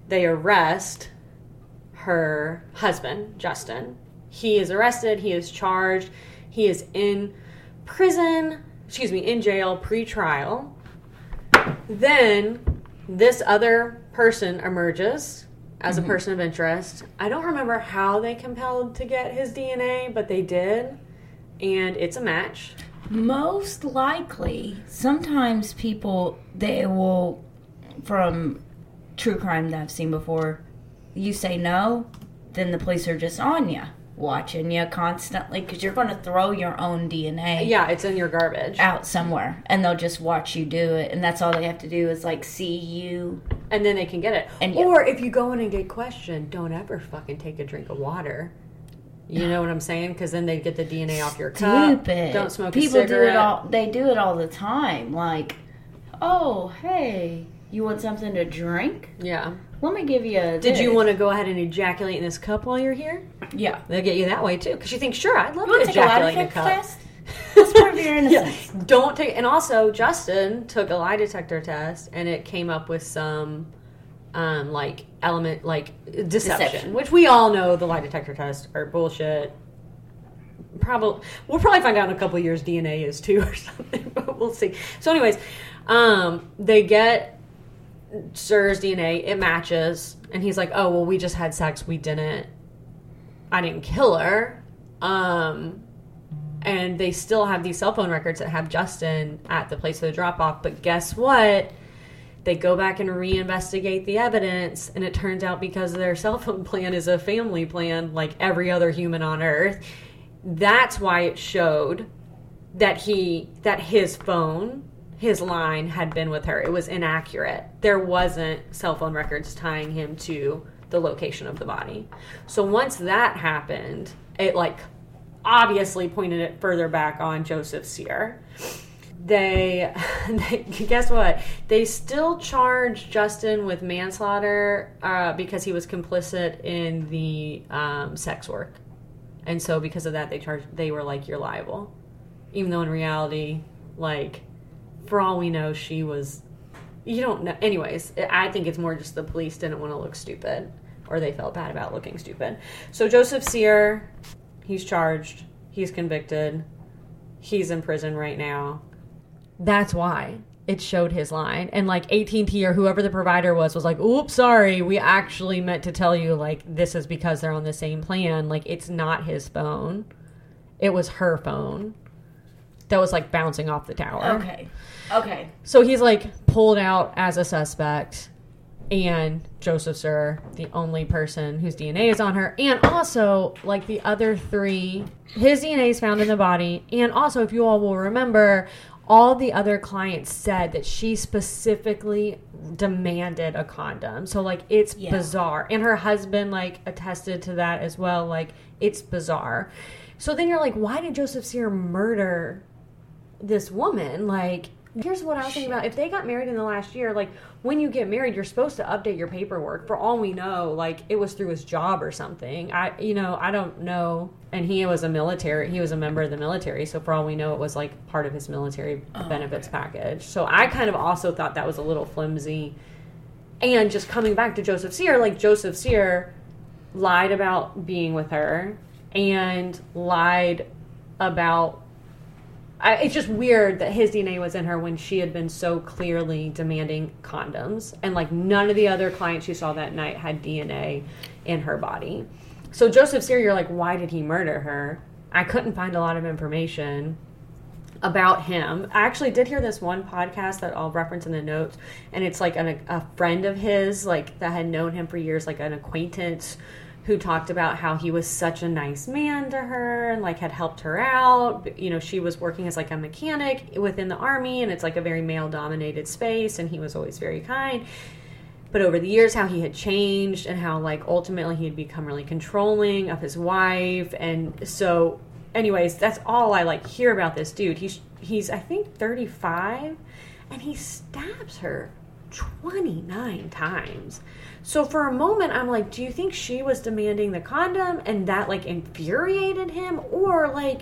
They 0.07 0.25
arrest 0.25 1.09
her 1.93 2.65
husband, 2.73 3.37
Justin. 3.37 3.97
He 4.29 4.57
is 4.57 4.71
arrested, 4.71 5.19
he 5.19 5.33
is 5.33 5.51
charged, 5.51 6.09
he 6.49 6.67
is 6.67 6.85
in 6.93 7.33
prison, 7.85 8.63
excuse 8.87 9.11
me, 9.11 9.19
in 9.19 9.41
jail 9.41 9.77
pre 9.77 10.05
trial. 10.05 10.75
Then 11.89 12.83
this 13.07 13.41
other 13.45 14.01
person 14.13 14.59
emerges 14.61 15.47
as 15.81 15.97
a 15.97 16.01
mm-hmm. 16.01 16.09
person 16.09 16.33
of 16.33 16.39
interest. 16.39 17.03
I 17.19 17.29
don't 17.29 17.45
remember 17.45 17.79
how 17.79 18.19
they 18.19 18.35
compelled 18.35 18.95
to 18.95 19.05
get 19.05 19.33
his 19.33 19.53
DNA, 19.53 20.13
but 20.13 20.27
they 20.27 20.41
did. 20.41 20.97
And 21.59 21.97
it's 21.97 22.17
a 22.17 22.21
match. 22.21 22.73
Most 23.09 23.83
likely, 23.83 24.77
sometimes 24.87 25.73
people 25.73 26.39
they 26.55 26.85
will 26.85 27.43
from 28.03 28.59
true 29.15 29.37
crime 29.37 29.69
that 29.69 29.81
I've 29.81 29.91
seen 29.91 30.11
before. 30.11 30.61
You 31.13 31.33
say 31.33 31.57
no, 31.57 32.05
then 32.53 32.71
the 32.71 32.77
police 32.77 33.07
are 33.07 33.17
just 33.17 33.39
on 33.39 33.69
you, 33.69 33.81
watching 34.15 34.69
you 34.71 34.85
constantly 34.85 35.61
because 35.61 35.81
you're 35.81 35.93
going 35.93 36.09
to 36.09 36.15
throw 36.15 36.51
your 36.51 36.79
own 36.79 37.09
DNA 37.09 37.67
Yeah, 37.67 37.87
it's 37.87 38.03
in 38.05 38.15
your 38.17 38.27
garbage. 38.27 38.77
out 38.79 39.07
somewhere, 39.07 39.63
and 39.67 39.83
they'll 39.83 39.95
just 39.95 40.21
watch 40.21 40.55
you 40.55 40.65
do 40.65 40.95
it, 40.95 41.11
and 41.11 41.23
that's 41.23 41.41
all 41.41 41.51
they 41.51 41.63
have 41.65 41.79
to 41.79 41.89
do 41.89 42.09
is 42.09 42.23
like 42.23 42.43
see 42.43 42.75
you. 42.77 43.41
and 43.71 43.83
then 43.85 43.95
they 43.95 44.05
can 44.05 44.21
get 44.21 44.33
it. 44.33 44.47
And 44.61 44.75
yeah. 44.75 44.81
or 44.81 45.03
if 45.05 45.19
you 45.19 45.29
go 45.31 45.51
in 45.53 45.59
and 45.59 45.71
get 45.71 45.89
questioned, 45.89 46.51
don't 46.51 46.71
ever 46.71 46.99
fucking 46.99 47.37
take 47.37 47.59
a 47.59 47.65
drink 47.65 47.89
of 47.89 47.97
water. 47.97 48.51
You 49.29 49.47
know 49.49 49.59
what 49.61 49.69
I'm 49.69 49.81
saying? 49.81 50.13
Because 50.13 50.31
then 50.31 50.45
they 50.45 50.59
get 50.59 50.75
the 50.77 50.85
DNA 50.85 51.21
off 51.25 51.37
your 51.37 51.49
cup. 51.51 51.89
Stupid. 52.05 52.33
Don't 52.33 52.51
smoke 52.51 52.73
People 52.73 52.99
a 52.99 53.01
cigarette. 53.07 53.09
do 53.09 53.29
it 53.29 53.35
all. 53.35 53.67
They 53.69 53.89
do 53.89 54.07
it 54.09 54.17
all 54.17 54.35
the 54.35 54.47
time. 54.47 55.11
Like, 55.11 55.55
oh 56.21 56.69
hey, 56.81 57.45
you 57.71 57.83
want 57.83 58.01
something 58.01 58.33
to 58.33 58.45
drink? 58.45 59.09
Yeah. 59.19 59.53
Let 59.81 59.93
me 59.93 60.03
give 60.05 60.25
you 60.25 60.39
a. 60.39 60.57
Did 60.59 60.77
you 60.77 60.93
want 60.93 61.07
to 61.09 61.13
go 61.13 61.29
ahead 61.29 61.47
and 61.47 61.59
ejaculate 61.59 62.15
in 62.17 62.23
this 62.23 62.37
cup 62.37 62.65
while 62.65 62.79
you're 62.79 62.93
here? 62.93 63.27
Yeah. 63.53 63.79
They'll 63.87 64.01
get 64.01 64.15
you 64.15 64.25
that 64.25 64.43
way 64.43 64.57
too, 64.57 64.71
because 64.73 64.91
you 64.91 64.97
think, 64.97 65.13
sure, 65.13 65.37
I'd 65.37 65.55
love 65.55 65.67
You 65.67 65.79
to 65.79 65.85
to 65.85 65.85
take 65.87 65.95
a 65.97 65.99
lie 65.99 66.05
ejaculate 66.29 66.33
in 66.33 66.39
a 66.41 66.45
detector 66.47 66.59
cup. 66.69 66.85
test? 66.85 66.99
Let's 67.55 67.73
prove 67.73 67.95
your 67.95 68.15
Yeah. 68.15 68.41
innocence. 68.47 68.85
Don't 68.87 69.15
take. 69.15 69.35
And 69.37 69.45
also, 69.45 69.91
Justin 69.91 70.65
took 70.67 70.89
a 70.89 70.95
lie 70.95 71.17
detector 71.17 71.61
test, 71.61 72.09
and 72.13 72.27
it 72.27 72.45
came 72.45 72.69
up 72.69 72.87
with 72.89 73.03
some, 73.03 73.67
um, 74.37 74.71
like 74.71 75.07
element 75.23 75.65
like 75.65 75.91
deception, 76.05 76.29
Deception. 76.29 76.93
which 76.93 77.11
we 77.11 77.25
all 77.25 77.51
know 77.51 77.75
the 77.75 77.87
lie 77.87 78.01
detector 78.01 78.35
tests 78.35 78.67
are 78.75 78.85
bullshit. 78.85 79.51
Probably, 80.79 81.25
we'll 81.47 81.59
probably 81.59 81.81
find 81.81 81.97
out 81.97 82.07
in 82.11 82.15
a 82.15 82.19
couple 82.19 82.37
years 82.37 82.61
DNA 82.61 83.03
is 83.03 83.19
too 83.19 83.41
or 83.41 83.55
something, 83.55 84.11
but 84.13 84.37
we'll 84.39 84.53
see. 84.53 84.75
So, 84.99 85.09
anyways, 85.09 85.39
um, 85.87 86.51
they 86.59 86.83
get 86.83 87.39
Cyr's 88.33 88.79
DNA, 88.79 89.23
it 89.25 89.39
matches, 89.39 90.17
and 90.31 90.43
he's 90.43 90.55
like, 90.55 90.69
"Oh, 90.71 90.91
well, 90.91 91.05
we 91.05 91.17
just 91.17 91.33
had 91.33 91.55
sex. 91.55 91.87
We 91.87 91.97
didn't. 91.97 92.45
I 93.51 93.61
didn't 93.61 93.81
kill 93.81 94.17
her." 94.19 94.63
Um, 95.01 95.81
and 96.61 96.99
they 96.99 97.11
still 97.11 97.47
have 97.47 97.63
these 97.63 97.79
cell 97.79 97.91
phone 97.91 98.11
records 98.11 98.37
that 98.39 98.49
have 98.49 98.69
Justin 98.69 99.39
at 99.49 99.69
the 99.69 99.77
place 99.77 99.95
of 99.97 100.01
the 100.01 100.11
drop 100.11 100.39
off. 100.39 100.61
But 100.61 100.83
guess 100.83 101.17
what? 101.17 101.71
They 102.47 102.55
go 102.55 102.77
back 102.77 103.01
and 103.01 103.09
reinvestigate 103.09 104.05
the 104.05 104.19
evidence, 104.19 104.89
and 104.95 105.03
it 105.03 105.13
turns 105.13 105.43
out 105.43 105.59
because 105.59 105.91
their 105.91 106.15
cell 106.23 106.39
phone 106.39 106.63
plan 106.63 106.93
is 106.93 107.09
a 107.09 107.19
family 107.19 107.65
plan, 107.65 108.13
like 108.13 108.31
every 108.39 108.71
other 108.71 108.89
human 108.89 109.21
on 109.21 109.43
earth, 109.43 109.85
that's 110.45 110.97
why 110.97 111.23
it 111.23 111.37
showed 111.37 112.09
that 112.75 113.01
he 113.01 113.49
that 113.63 113.81
his 113.81 114.15
phone 114.15 114.89
his 115.17 115.41
line 115.41 115.89
had 115.89 116.13
been 116.13 116.29
with 116.29 116.45
her. 116.45 116.61
It 116.61 116.71
was 116.71 116.87
inaccurate. 116.87 117.65
There 117.81 117.99
wasn't 117.99 118.61
cell 118.73 118.95
phone 118.95 119.13
records 119.13 119.53
tying 119.53 119.91
him 119.91 120.15
to 120.17 120.65
the 120.89 121.01
location 121.01 121.47
of 121.47 121.59
the 121.59 121.65
body. 121.65 122.07
So 122.45 122.63
once 122.63 122.95
that 122.95 123.35
happened 123.35 124.11
it 124.39 124.55
like 124.55 124.79
obviously 125.43 126.07
pointed 126.07 126.39
it 126.39 126.61
further 126.61 126.87
back 126.87 127.19
on 127.19 127.43
joseph 127.43 127.85
Cyr 127.85 128.41
they, 129.25 129.93
they 130.29 130.63
guess 130.87 131.09
what? 131.09 131.41
They 131.67 131.85
still 131.85 132.37
charge 132.37 133.09
justin 133.09 133.65
with 133.65 133.81
manslaughter 133.81 134.95
uh, 135.01 135.33
because 135.33 135.63
he 135.63 135.71
was 135.71 135.87
complicit 135.87 136.63
in 136.63 137.09
the 137.09 137.63
um, 137.69 138.15
sex 138.15 138.47
work. 138.47 138.73
And 139.45 139.61
so 139.61 139.79
because 139.79 140.05
of 140.05 140.13
that 140.13 140.29
they 140.29 140.39
charged 140.39 140.65
they 140.75 140.91
were 140.91 141.03
like 141.03 141.27
you're 141.27 141.37
liable. 141.37 141.93
Even 142.53 142.71
though 142.71 142.81
in 142.81 142.89
reality 142.89 143.61
like 143.97 144.41
for 145.07 145.19
all 145.19 145.37
we 145.37 145.49
know 145.49 145.73
she 145.73 146.03
was 146.03 146.41
you 147.05 147.21
don't 147.21 147.43
know 147.43 147.55
anyways 147.61 148.11
i 148.29 148.49
think 148.51 148.67
it's 148.67 148.77
more 148.77 148.93
just 148.95 149.15
the 149.15 149.23
police 149.23 149.57
didn't 149.57 149.79
want 149.79 149.91
to 149.91 149.97
look 149.97 150.15
stupid 150.15 150.71
or 151.07 151.19
they 151.21 151.31
felt 151.31 151.53
bad 151.53 151.71
about 151.71 151.93
looking 151.93 152.17
stupid. 152.17 152.57
So 152.91 153.07
joseph 153.07 153.43
Cyr 153.43 154.09
he's 154.63 154.83
charged 154.83 155.43
he's 155.71 155.91
convicted 155.91 156.63
he's 157.39 157.71
in 157.71 157.81
prison 157.81 158.15
right 158.15 158.37
now 158.37 158.81
that's 159.59 159.93
why 159.93 160.37
it 160.67 160.81
showed 160.81 161.11
his 161.13 161.31
line 161.31 161.69
and 161.71 161.87
like 161.87 162.11
AT&T 162.11 162.65
or 162.65 162.73
whoever 162.73 163.01
the 163.01 163.09
provider 163.09 163.53
was 163.53 163.73
was 163.73 163.85
like 163.85 163.99
oops 163.99 164.33
sorry 164.33 164.81
we 164.81 164.97
actually 164.97 165.61
meant 165.61 165.83
to 165.83 165.91
tell 165.91 166.15
you 166.15 166.35
like 166.35 166.61
this 166.67 166.93
is 166.93 167.07
because 167.07 167.39
they're 167.41 167.51
on 167.53 167.63
the 167.63 167.73
same 167.73 168.01
plan 168.01 168.49
like 168.49 168.63
it's 168.65 168.89
not 168.89 169.23
his 169.25 169.47
phone 169.47 170.05
it 170.79 170.89
was 170.89 171.07
her 171.07 171.37
phone 171.37 171.93
that 172.89 172.99
was 172.99 173.11
like 173.13 173.31
bouncing 173.31 173.69
off 173.69 173.87
the 173.87 173.93
tower 173.93 174.35
Okay. 174.41 174.67
Okay. 175.11 175.49
so 175.63 175.81
he's 175.81 176.01
like 176.01 176.45
pulled 176.47 176.77
out 176.77 177.13
as 177.15 177.37
a 177.37 177.45
suspect 177.45 178.29
and 178.89 179.41
Joseph 179.59 179.97
Cyr, 179.97 180.39
the 180.55 180.69
only 180.71 181.03
person 181.03 181.59
whose 181.59 181.75
DNA 181.75 182.09
is 182.09 182.21
on 182.21 182.35
her, 182.35 182.55
and 182.57 182.79
also 182.85 183.53
like 183.65 183.85
the 183.85 183.99
other 184.01 184.37
three, 184.37 185.03
his 185.25 185.61
DNA 185.61 185.89
is 185.89 185.99
found 185.99 186.21
in 186.21 186.29
the 186.29 186.37
body, 186.37 186.85
and 186.93 187.11
also 187.11 187.43
if 187.43 187.51
you 187.51 187.65
all 187.65 187.81
will 187.81 187.97
remember, 187.97 188.69
all 189.09 189.35
the 189.35 189.53
other 189.53 189.77
clients 189.77 190.33
said 190.33 190.71
that 190.73 190.85
she 190.85 191.15
specifically 191.15 192.39
demanded 192.75 193.55
a 193.55 193.63
condom. 193.63 194.25
So 194.27 194.41
like 194.41 194.61
it's 194.69 194.95
Yeah. 194.97 195.11
bizarre, 195.11 195.67
and 195.69 195.81
her 195.81 195.95
husband 195.95 196.51
like 196.51 196.79
attested 196.85 197.41
to 197.43 197.53
that 197.53 197.81
as 197.81 197.97
well. 197.97 198.25
Like 198.25 198.49
it's 198.79 199.01
bizarre. 199.01 199.71
So 200.17 200.33
then 200.35 200.47
you're 200.49 200.59
like, 200.59 200.73
why 200.73 200.99
did 201.01 201.15
Joseph 201.15 201.45
Cyr 201.45 201.69
murder 201.69 202.63
this 203.41 203.71
woman 203.71 204.27
like 204.27 204.69
here's 205.03 205.23
what 205.23 205.37
i 205.37 205.45
was 205.45 205.53
thinking 205.53 205.71
about. 205.71 205.85
If 205.85 205.95
they 205.95 206.09
got 206.09 206.25
married 206.25 206.47
in 206.47 206.55
the 206.55 206.63
last 206.63 206.95
year 206.95 207.13
like 207.13 207.29
when 207.61 207.79
you 207.79 207.89
get 207.89 208.07
married 208.07 208.35
you're 208.35 208.43
supposed 208.43 208.77
to 208.77 208.83
update 208.83 209.17
your 209.17 209.27
paperwork. 209.27 209.87
For 209.87 209.95
all 209.95 210.17
we 210.17 210.33
know 210.33 210.73
like 210.73 211.01
it 211.09 211.17
was 211.17 211.33
through 211.33 211.49
his 211.49 211.63
job 211.63 212.01
or 212.01 212.11
something. 212.11 212.71
I 212.71 212.99
you 212.99 213.13
know 213.13 213.37
i 213.39 213.51
don't 213.51 213.81
know. 213.81 214.31
And 214.51 214.65
he 214.65 214.85
was 214.85 215.03
a 215.03 215.09
military 215.09 215.69
he 215.69 215.79
was 215.79 215.91
a 215.91 215.97
member 215.97 216.21
of 216.21 216.31
the 216.31 216.37
military. 216.37 216.85
So 216.85 216.99
for 216.99 217.13
all 217.13 217.25
we 217.25 217.35
know 217.35 217.53
it 217.53 217.59
was 217.59 217.75
like 217.75 218.07
part 218.07 218.25
of 218.25 218.33
his 218.33 218.49
military 218.49 219.01
oh, 219.15 219.27
benefits 219.29 219.67
package. 219.67 220.23
So 220.23 220.45
i 220.47 220.67
kind 220.67 220.89
of 220.89 220.95
also 220.95 221.33
thought 221.33 221.55
that 221.55 221.67
was 221.67 221.77
a 221.77 221.83
little 221.83 222.05
flimsy. 222.05 222.75
And 223.61 223.89
just 223.89 224.07
coming 224.07 224.33
back 224.33 224.55
to 224.55 224.61
joseph 224.61 224.93
Cyr 224.93 225.17
like 225.17 225.37
joseph 225.37 225.75
Cyr 225.75 226.33
lied 226.93 227.31
about 227.31 227.85
being 227.85 228.13
with 228.13 228.31
her 228.31 228.77
and 229.13 229.79
lied 229.93 230.67
about 231.19 231.81
I, 232.79 232.95
it's 232.95 233.13
just 233.13 233.27
weird 233.27 233.79
that 233.79 233.91
his 233.91 234.11
DNA 234.11 234.39
was 234.39 234.53
in 234.53 234.65
her 234.65 234.77
when 234.77 234.97
she 234.97 235.19
had 235.19 235.33
been 235.33 235.49
so 235.49 235.79
clearly 235.79 236.49
demanding 236.49 237.11
condoms, 237.23 237.95
and 238.03 238.13
like 238.13 238.31
none 238.31 238.69
of 238.69 238.75
the 238.75 238.87
other 238.87 239.09
clients 239.09 239.47
you 239.47 239.53
saw 239.53 239.73
that 239.73 239.93
night 239.93 240.17
had 240.17 240.43
DNA 240.43 241.03
in 241.45 241.61
her 241.61 241.77
body. 241.77 242.25
So 242.71 242.89
Joseph 242.89 243.23
Cyr, 243.23 243.39
you're 243.39 243.53
like, 243.53 243.69
why 243.69 243.97
did 243.97 244.11
he 244.11 244.21
murder 244.21 244.59
her? 244.59 245.01
I 245.31 245.43
couldn't 245.43 245.73
find 245.73 245.95
a 245.95 245.99
lot 245.99 246.17
of 246.17 246.25
information 246.25 247.17
about 248.03 248.43
him. 248.43 248.87
I 248.93 249.01
actually 249.01 249.31
did 249.31 249.47
hear 249.47 249.59
this 249.59 249.81
one 249.81 250.03
podcast 250.03 250.59
that 250.59 250.77
I'll 250.77 250.91
reference 250.91 251.25
in 251.25 251.31
the 251.31 251.41
notes, 251.41 251.77
and 252.13 252.23
it's 252.23 252.39
like 252.39 252.55
an, 252.55 252.79
a 252.87 253.03
friend 253.15 253.45
of 253.45 253.57
his, 253.57 254.05
like 254.05 254.37
that 254.39 254.51
had 254.51 254.67
known 254.67 254.93
him 254.93 255.07
for 255.07 255.17
years, 255.17 255.47
like 255.47 255.59
an 255.59 255.73
acquaintance 255.73 256.57
who 257.07 257.17
talked 257.17 257.49
about 257.49 257.77
how 257.77 257.95
he 257.95 258.11
was 258.11 258.27
such 258.27 258.61
a 258.61 258.67
nice 258.67 259.07
man 259.07 259.49
to 259.49 259.57
her 259.57 260.11
and 260.11 260.21
like 260.21 260.39
had 260.39 260.51
helped 260.51 260.81
her 260.81 260.99
out. 260.99 261.79
You 261.79 261.89
know, 261.89 261.99
she 261.99 262.19
was 262.19 262.37
working 262.37 262.67
as 262.67 262.75
like 262.75 262.91
a 262.91 262.97
mechanic 262.97 263.69
within 263.77 264.09
the 264.09 264.17
army, 264.17 264.61
and 264.61 264.69
it's 264.69 264.83
like 264.83 264.97
a 264.97 265.01
very 265.01 265.21
male 265.21 265.47
dominated 265.47 266.05
space, 266.05 266.59
and 266.59 266.69
he 266.69 266.79
was 266.79 266.97
always 266.97 267.17
very 267.17 267.39
kind. 267.39 267.85
But 268.73 268.81
over 268.81 268.99
the 268.99 269.07
years 269.07 269.33
how 269.33 269.47
he 269.47 269.61
had 269.61 269.73
changed 269.73 270.47
and 270.47 270.59
how 270.59 270.79
like 270.79 271.07
ultimately 271.07 271.55
he 271.55 271.63
had 271.63 271.77
become 271.77 272.05
really 272.05 272.25
controlling 272.25 273.09
of 273.09 273.21
his 273.21 273.37
wife. 273.37 274.13
And 274.19 274.67
so 274.67 275.21
anyways 275.55 275.95
that's 275.95 276.19
all 276.25 276.53
i 276.53 276.63
like 276.63 276.85
hear 276.85 277.13
about 277.13 277.35
this 277.35 277.53
dude. 277.53 277.77
He's 277.77 278.01
he's 278.19 278.49
i 278.49 278.59
think 278.59 278.93
35 278.95 279.95
and 280.51 280.61
he 280.61 280.75
stabs 280.75 281.59
her 281.59 281.89
29 282.31 283.49
times. 283.49 284.21
So 284.63 284.83
for 284.85 285.07
a 285.07 285.13
moment 285.13 285.53
i'm 285.53 285.67
like 285.67 285.91
do 285.91 286.03
you 286.03 286.11
think 286.11 286.33
she 286.33 286.61
was 286.61 286.81
demanding 286.81 287.31
the 287.31 287.39
condom 287.39 288.01
and 288.05 288.27
that 288.27 288.49
like 288.49 288.65
infuriated 288.65 289.71
him? 289.71 290.01
Or 290.11 290.49
like 290.49 290.81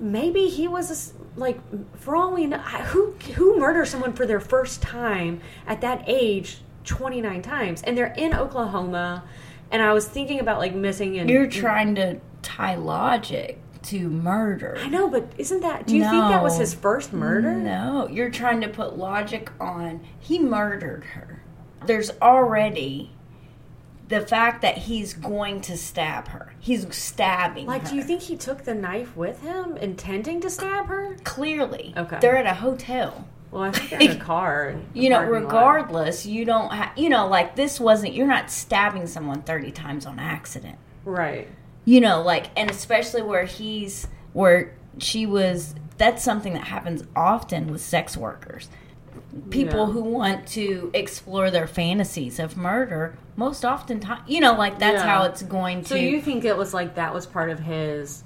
maybe 0.00 0.48
he 0.48 0.68
was 0.68 1.14
like 1.36 1.58
for 1.96 2.16
all 2.16 2.32
we 2.32 2.46
know 2.46 2.58
who 2.58 3.12
who 3.34 3.58
murders 3.58 3.90
someone 3.90 4.12
for 4.12 4.26
their 4.26 4.40
first 4.40 4.82
time 4.82 5.40
at 5.66 5.80
that 5.80 6.04
age 6.06 6.58
29 6.84 7.42
times? 7.42 7.82
And 7.82 7.96
they're 7.96 8.14
in 8.14 8.34
oklahoma 8.34 9.24
and 9.72 9.82
i 9.82 9.92
was 9.92 10.06
thinking 10.06 10.38
about 10.38 10.58
like 10.58 10.74
missing 10.74 11.18
and 11.18 11.28
You're 11.28 11.48
trying 11.48 11.96
to 11.96 12.20
tie 12.42 12.76
logic 12.76 13.58
to 13.84 14.08
murder. 14.08 14.76
i 14.80 14.88
know 14.88 15.08
but 15.08 15.32
isn't 15.38 15.60
that 15.60 15.86
do 15.86 15.96
you 15.96 16.02
think 16.02 16.28
that 16.28 16.42
was 16.42 16.56
his 16.58 16.72
first 16.74 17.12
murder 17.12 17.52
No, 17.54 18.08
you're 18.08 18.30
trying 18.30 18.60
to 18.62 18.68
put 18.68 18.96
logic 18.96 19.50
on 19.60 20.00
he 20.18 20.38
murdered 20.38 21.04
her. 21.04 21.42
There's 21.86 22.10
already 22.22 23.10
the 24.08 24.20
fact 24.20 24.62
that 24.62 24.76
he's 24.76 25.14
going 25.14 25.60
to 25.62 25.76
stab 25.76 26.28
her. 26.28 26.52
He's 26.60 26.86
stabbing 26.94 27.66
like 27.66 27.82
her. 27.82 27.88
do 27.90 27.96
you 27.96 28.02
think 28.02 28.20
he 28.22 28.36
took 28.36 28.62
the 28.64 28.74
knife 28.74 29.16
with 29.16 29.40
him 29.42 29.76
intending 29.78 30.40
to 30.42 30.50
stab 30.50 30.86
her 30.86 31.16
clearly? 31.24 31.94
Okay. 31.96 32.18
They're 32.20 32.36
at 32.36 32.46
a 32.46 32.54
hotel. 32.54 33.26
well 33.50 33.62
i 33.64 33.70
think 33.72 33.90
they're 33.90 34.00
in 34.00 34.10
a 34.20 34.24
car 34.24 34.76
You 34.94 35.08
know, 35.10 35.16
parking 35.16 35.32
lot. 35.34 35.42
regardless, 35.44 36.26
you 36.26 36.44
don't 36.44 36.70
have, 36.72 36.96
you 36.96 37.08
know, 37.08 37.26
like 37.26 37.56
this 37.56 37.80
wasn't, 37.80 38.12
you're 38.14 38.26
not 38.26 38.50
stabbing 38.50 39.06
someone 39.06 39.42
30 39.42 39.72
times 39.72 40.04
on 40.06 40.18
accident. 40.18 40.78
right 41.04 41.48
You 41.84 42.00
know, 42.00 42.22
like, 42.22 42.50
and 42.56 42.70
especially 42.70 43.22
where 43.22 43.44
he's, 43.44 44.06
where 44.32 44.74
she 44.98 45.26
was, 45.26 45.74
that's 45.98 46.22
something 46.22 46.52
that 46.54 46.64
happens 46.64 47.02
often 47.16 47.70
with 47.72 47.80
sex 47.80 48.16
workers. 48.16 48.68
People 49.50 49.86
Yeah. 49.86 49.92
who 49.92 50.02
want 50.02 50.46
to 50.48 50.90
explore 50.94 51.50
their 51.50 51.66
fantasies 51.66 52.38
of 52.38 52.56
murder, 52.56 53.14
most 53.36 53.64
often 53.64 54.00
time, 54.00 54.22
you 54.26 54.40
know, 54.40 54.54
like 54.54 54.78
that's 54.78 55.02
Yeah. 55.02 55.06
how 55.08 55.24
it's 55.24 55.42
going 55.42 55.82
to. 55.82 55.88
So 55.88 55.94
you 55.96 56.20
think 56.20 56.44
it 56.44 56.56
was 56.56 56.72
like 56.72 56.94
that 56.94 57.12
was 57.12 57.26
part 57.26 57.50
of 57.50 57.60
his 57.60 58.22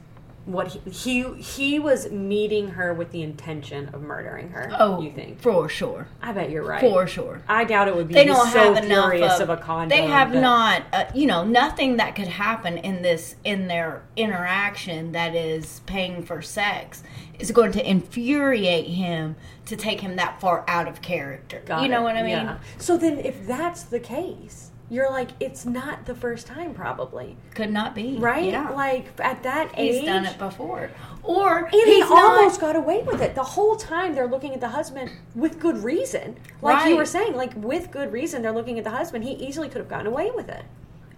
what 0.47 0.69
he 0.69 0.91
he, 0.91 1.35
he 1.35 1.79
was 1.79 2.11
meeting 2.11 2.69
her 2.69 2.95
with 2.95 3.11
the 3.11 3.23
intention 3.23 3.89
of 3.93 4.01
murdering 4.01 4.49
her. 4.51 4.71
oh, 4.79 5.03
you 5.03 5.11
think? 5.11 5.41
for 5.41 5.69
sure, 5.69 6.07
I 6.23 6.33
bet 6.33 6.51
you're 6.51 6.65
right. 6.65 6.81
for 6.81 7.07
sure. 7.07 7.43
I 7.49 7.65
doubt 7.65 7.89
it 7.89 7.97
would 7.97 8.09
be. 8.09 8.15
they 8.15 8.25
don't 8.25 8.51
so 8.51 8.75
have 8.75 8.85
enough 8.85 9.13
of, 9.41 9.49
of, 9.49 9.59
a 9.59 9.61
condom. 9.61 9.89
They 9.89 10.07
have 10.07 10.33
that- 10.33 10.41
not, 10.41 10.83
uh, 10.93 11.05
you 11.15 11.27
know, 11.27 11.45
nothing 11.45 11.97
that 11.97 12.15
could 12.15 12.29
happen 12.29 12.79
in 12.79 13.03
this 13.03 13.35
in 13.45 13.67
their 13.67 14.03
interaction 14.17 15.13
that 15.13 15.35
is 15.35 15.81
paying 15.87 16.23
for 16.23 16.41
sex 16.41 17.03
is 17.39 17.51
going 17.51 17.73
to 17.73 17.89
infuriate 17.89 18.87
him 18.87 19.37
to 19.67 19.77
take 19.77 20.01
him 20.01 20.17
that 20.17 20.41
far 20.41 20.65
out 20.69 20.89
of 20.89 21.03
character. 21.03 21.61
You 21.83 21.89
know 21.89 22.01
it, 22.01 22.05
what 22.05 22.17
I 22.17 22.23
mean? 22.23 22.31
yeah. 22.31 22.59
So 22.79 22.97
then, 22.97 23.19
if 23.19 23.47
that's 23.47 23.83
the 23.83 24.01
case, 24.01 24.71
you're 24.89 25.11
like, 25.11 25.31
it's 25.41 25.67
not 25.67 26.07
the 26.07 26.15
first 26.15 26.47
time, 26.47 26.73
probably, 26.75 27.37
Could 27.55 27.73
not 27.73 27.95
be 27.95 28.17
right? 28.19 28.51
Yeah, 28.53 28.71
Like 28.71 29.09
at 29.21 29.43
that 29.43 29.73
age. 29.77 29.97
he's 29.97 30.05
done 30.05 30.25
it 30.27 30.39
before, 30.39 30.91
or 31.25 31.65
And 31.65 31.73
he 31.73 31.85
he's 31.97 32.09
not- 32.09 32.37
almost 32.37 32.61
got 32.61 32.77
away 32.77 33.03
with 33.03 33.21
it. 33.21 33.35
The 33.35 33.43
whole 33.43 33.77
time 33.77 34.15
they're 34.15 34.29
looking 34.29 34.55
at 34.55 34.61
the 34.61 34.69
husband 34.69 35.11
with 35.35 35.59
good 35.59 35.79
reason. 35.83 36.37
Like 36.63 36.89
you 36.89 36.97
were 36.97 37.05
saying, 37.07 37.35
like 37.35 37.53
with 37.57 37.91
good 37.91 38.13
reason 38.13 38.43
they're 38.43 38.53
looking 38.53 38.79
at 38.79 38.85
the 38.85 38.91
husband. 38.91 39.25
He 39.25 39.33
easily 39.33 39.69
could 39.69 39.79
have 39.79 39.89
gotten 39.89 40.07
away 40.07 40.31
with 40.31 40.49
it. 40.49 40.65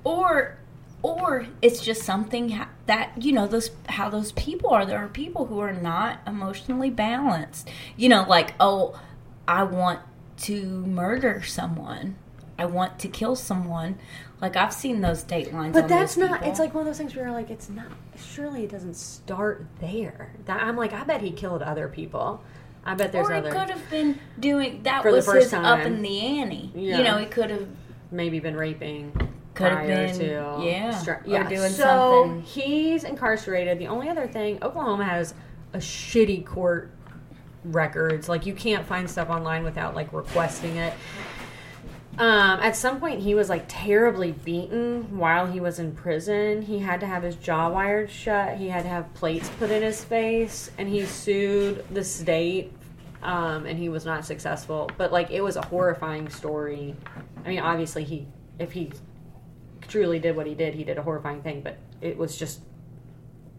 or 0.05 0.57
or 1.01 1.47
it's 1.63 1.81
just 1.85 2.03
something 2.03 2.59
that 2.87 3.13
you 3.23 3.31
know 3.33 3.47
those 3.47 3.71
how 3.89 4.09
those 4.11 4.33
people 4.33 4.71
are 4.71 4.85
there 4.85 4.99
are 4.99 5.07
people 5.09 5.47
who 5.47 5.61
are 5.61 5.73
not 5.73 6.19
emotionally 6.27 6.91
balanced 6.91 7.69
you 7.97 8.09
know 8.09 8.25
like 8.29 8.53
oh 8.59 8.99
i 9.47 9.63
want 9.63 10.01
to 10.37 10.65
murder 10.87 11.41
someone 11.45 12.17
i 12.59 12.65
want 12.65 12.99
to 12.99 13.09
kill 13.09 13.35
someone 13.37 13.97
like 14.41 14.57
i've 14.57 14.73
seen 14.73 15.01
those 15.01 15.25
datelines 15.25 15.73
But 15.73 15.85
on 15.85 15.89
that's 15.89 16.17
not. 16.17 16.39
people. 16.41 16.51
It's 16.51 16.59
like 16.61 16.75
one 16.75 16.83
of 16.83 16.87
those 16.87 16.99
things 16.99 17.15
where 17.17 17.25
you're 17.27 17.35
like, 17.35 17.51
it's 17.51 17.69
not. 17.69 17.87
Surely 18.17 18.65
it 18.65 18.71
doesn't 18.71 18.95
start 18.95 19.67
there. 19.81 20.33
That 20.45 20.63
I'm 20.63 20.77
like, 20.77 20.93
I 20.93 21.03
bet 21.05 21.23
he 21.23 21.33
killed 21.33 21.61
other 21.63 21.89
people. 21.89 22.43
I 22.85 22.95
bet 22.95 23.11
there's 23.13 23.29
or 23.29 23.33
he 23.33 23.39
other. 23.41 23.51
could 23.51 23.69
have 23.71 23.91
been 23.91 24.19
doing 24.39 24.83
that 24.85 25.03
For 25.03 25.11
the 25.11 25.17
was 25.17 25.27
first 25.27 25.45
his 25.51 25.55
up 25.55 25.81
in 25.81 26.03
the 26.03 26.21
ante 26.21 26.71
Yeah. 26.75 26.99
you 26.99 27.05
know 27.05 27.19
he 27.19 27.27
could 27.27 27.51
have 27.51 27.67
maybe 28.13 28.39
been 28.39 28.57
raping. 28.57 29.13
Could 29.55 29.73
have 29.73 29.87
been, 29.89 30.17
to 30.21 30.25
yeah, 30.63 31.05
or 31.09 31.23
yeah. 31.27 31.49
doing 31.49 31.71
so 31.73 32.27
something. 32.27 32.43
he's 32.43 33.03
incarcerated. 33.03 33.81
The 33.81 33.89
only 33.89 34.09
other 34.09 34.29
thing, 34.29 34.63
Oklahoma 34.63 35.05
has 35.05 35.35
a 35.73 35.79
shitty 35.79 36.47
court 36.47 36.93
records. 37.65 38.29
Like 38.29 38.47
you 38.47 38.55
can't 38.55 38.87
find 38.87 39.11
stuff 39.11 39.29
online 39.31 39.65
without 39.65 39.97
like 39.97 40.13
requesting 40.13 40.77
it. 40.77 40.93
Um, 42.19 42.59
at 42.61 42.75
some 42.75 42.99
point, 42.99 43.21
he 43.21 43.37
was 43.37 43.49
like 43.49 43.65
terribly 43.69 44.33
beaten 44.33 45.17
while 45.17 45.47
he 45.47 45.61
was 45.61 45.79
in 45.79 45.93
prison. 45.93 46.63
He 46.63 46.81
had 46.81 46.99
to 47.01 47.07
have 47.07 47.23
his 47.23 47.37
jaw 47.37 47.69
wired 47.69 48.11
shut. 48.11 48.57
He 48.57 48.69
had 48.69 48.83
to 48.83 48.89
have 48.89 49.15
plates 49.15 49.49
put 49.61 49.71
in 49.71 49.83
his 49.83 50.03
face, 50.03 50.69
and 50.79 50.89
he 50.89 51.07
sued 51.07 51.85
the 51.95 52.03
state. 52.03 52.73
Um, 53.23 53.67
and 53.67 53.79
he 53.79 53.89
was 53.89 54.05
not 54.05 54.25
successful. 54.25 54.91
But 54.97 55.13
like, 55.13 55.31
it 55.31 55.41
was 55.41 55.55
a 55.55 55.65
horrifying 55.65 56.29
story. 56.29 56.97
I 57.45 57.49
mean, 57.49 57.61
obviously, 57.61 58.03
he 58.03 58.27
if 58.59 58.73
he 58.73 58.91
truly 59.87 60.19
did 60.19 60.35
what 60.35 60.47
he 60.47 60.55
did, 60.55 60.75
he 60.75 60.83
did 60.83 60.99
a 60.99 61.03
horrifying 61.03 61.43
thing. 61.43 61.61
But 61.61 61.79
it 62.01 62.19
was 62.19 62.37
just 62.37 62.61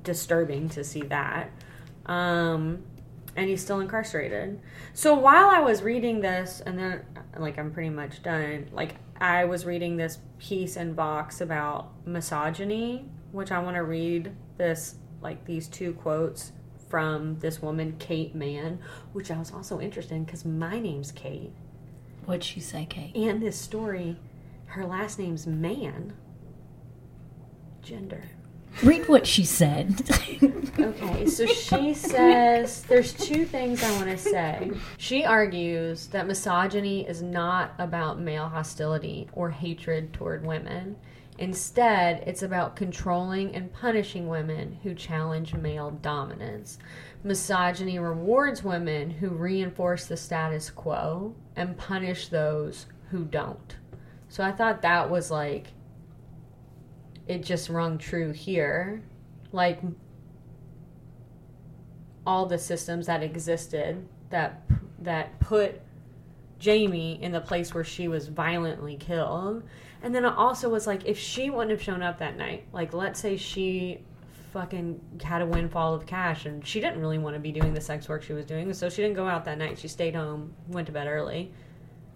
disturbing 0.04 0.68
to 0.70 0.84
see 0.84 1.04
that. 1.04 1.50
Um, 2.08 2.84
and 3.38 3.48
he's 3.48 3.62
still 3.62 3.80
incarcerated. 3.80 4.60
So 4.94 5.14
while 5.14 5.48
I 5.48 5.60
was 5.60 5.82
reading 5.82 6.20
this, 6.20 6.62
and 6.66 6.78
then 6.78 7.06
like 7.38 7.58
I'm 7.58 7.72
pretty 7.72 7.90
much 7.90 8.24
done, 8.24 8.70
like 8.72 8.96
I 9.20 9.46
was 9.46 9.66
reading 9.66 9.98
this 9.98 10.18
piece 10.40 10.78
in 10.78 10.96
Vox 10.96 11.42
about 11.42 11.92
misogyny, 12.06 13.06
which 13.32 13.52
I 13.52 13.60
want 13.60 13.76
to 13.76 13.84
read 13.84 14.32
this 14.58 14.96
like 15.22 15.46
these 15.46 15.68
two 15.68 15.94
quotes 15.94 16.52
from 16.90 17.38
this 17.40 17.62
woman, 17.62 17.96
Kate 18.00 18.34
Manne, 18.34 18.80
which 19.14 19.30
I 19.30 19.38
was 19.38 19.52
also 19.52 19.80
interested 19.80 20.16
in 20.16 20.24
because 20.24 20.44
my 20.44 20.80
name's 20.80 21.12
Kate. 21.12 21.52
What'd 22.26 22.44
she 22.44 22.60
say, 22.60 22.88
Kate? 22.90 23.16
And 23.16 23.42
this 23.42 23.60
story, 23.60 24.18
her 24.68 24.86
last 24.86 25.20
name's 25.20 25.46
Man. 25.46 26.14
Gender. 27.82 28.24
Read 28.84 29.08
what 29.08 29.28
she 29.28 29.44
said. 29.44 30.02
Okay, 30.80 31.26
so 31.26 31.46
she 31.46 31.94
says 31.94 32.84
there's 32.84 33.12
two 33.14 33.46
things 33.46 33.84
I 33.84 33.92
want 33.92 34.10
to 34.10 34.18
say. 34.18 34.72
She 34.98 35.26
argues 35.26 36.08
that 36.08 36.28
misogyny 36.28 37.06
is 37.08 37.22
not 37.22 37.74
about 37.78 38.20
male 38.20 38.48
hostility 38.48 39.28
or 39.34 39.50
hatred 39.50 40.14
toward 40.14 40.46
women. 40.46 40.96
Instead, 41.38 42.24
it's 42.26 42.44
about 42.44 42.76
controlling 42.76 43.56
and 43.56 43.72
punishing 43.74 44.28
women 44.28 44.78
who 44.84 44.94
challenge 44.94 45.54
male 45.54 45.92
dominance. 45.92 46.78
Misogyny 47.24 48.00
rewards 48.00 48.64
women 48.64 49.10
who 49.10 49.30
reinforce 49.30 50.06
the 50.06 50.18
status 50.18 50.70
quo 50.70 51.36
and 51.56 51.78
punish 51.78 52.28
those 52.28 52.86
who 53.12 53.26
don't. 53.26 53.78
So 54.28 54.44
I 54.44 54.52
thought 54.52 54.82
that 54.82 55.10
was 55.10 55.32
like, 55.32 55.68
it 57.30 57.44
just 57.44 57.70
rung 57.70 57.98
true 57.98 58.32
here. 58.32 59.02
Like, 59.54 59.80
all 62.28 62.46
the 62.46 62.58
systems 62.58 63.06
that 63.06 63.24
existed 63.24 64.06
that 64.30 64.62
that 65.00 65.40
put 65.40 65.82
Jaymie 66.60 67.20
in 67.22 67.32
the 67.32 67.40
place 67.40 67.74
where 67.74 67.84
she 67.84 68.08
was 68.08 68.28
violently 68.28 68.98
killed. 68.98 69.64
And 70.04 70.14
then 70.14 70.26
it 70.26 70.34
also 70.36 70.70
was 70.70 70.86
like 70.86 71.06
if 71.06 71.18
she 71.18 71.50
wouldn't 71.50 71.72
have 71.72 71.82
shown 71.82 72.04
up 72.04 72.20
that 72.20 72.38
night, 72.38 72.66
like 72.74 72.94
let's 72.94 73.20
say 73.20 73.38
she 73.38 74.04
fucking 74.54 75.00
had 75.24 75.42
a 75.42 75.46
windfall 75.46 75.94
of 75.94 76.06
cash 76.06 76.46
and 76.46 76.66
she 76.66 76.80
didn't 76.80 77.00
really 77.00 77.18
want 77.18 77.36
to 77.36 77.40
be 77.40 77.52
doing 77.52 77.74
the 77.74 77.82
sex 77.82 78.10
work 78.10 78.24
she 78.24 78.34
was 78.34 78.46
doing, 78.46 78.74
so 78.74 78.90
she 78.90 79.02
didn't 79.02 79.16
go 79.16 79.28
out 79.28 79.46
that 79.46 79.58
night. 79.58 79.80
She 79.80 79.88
stayed 79.88 80.16
home, 80.16 80.54
went 80.68 80.88
to 80.88 80.94
bed 80.94 81.08
early. 81.08 81.52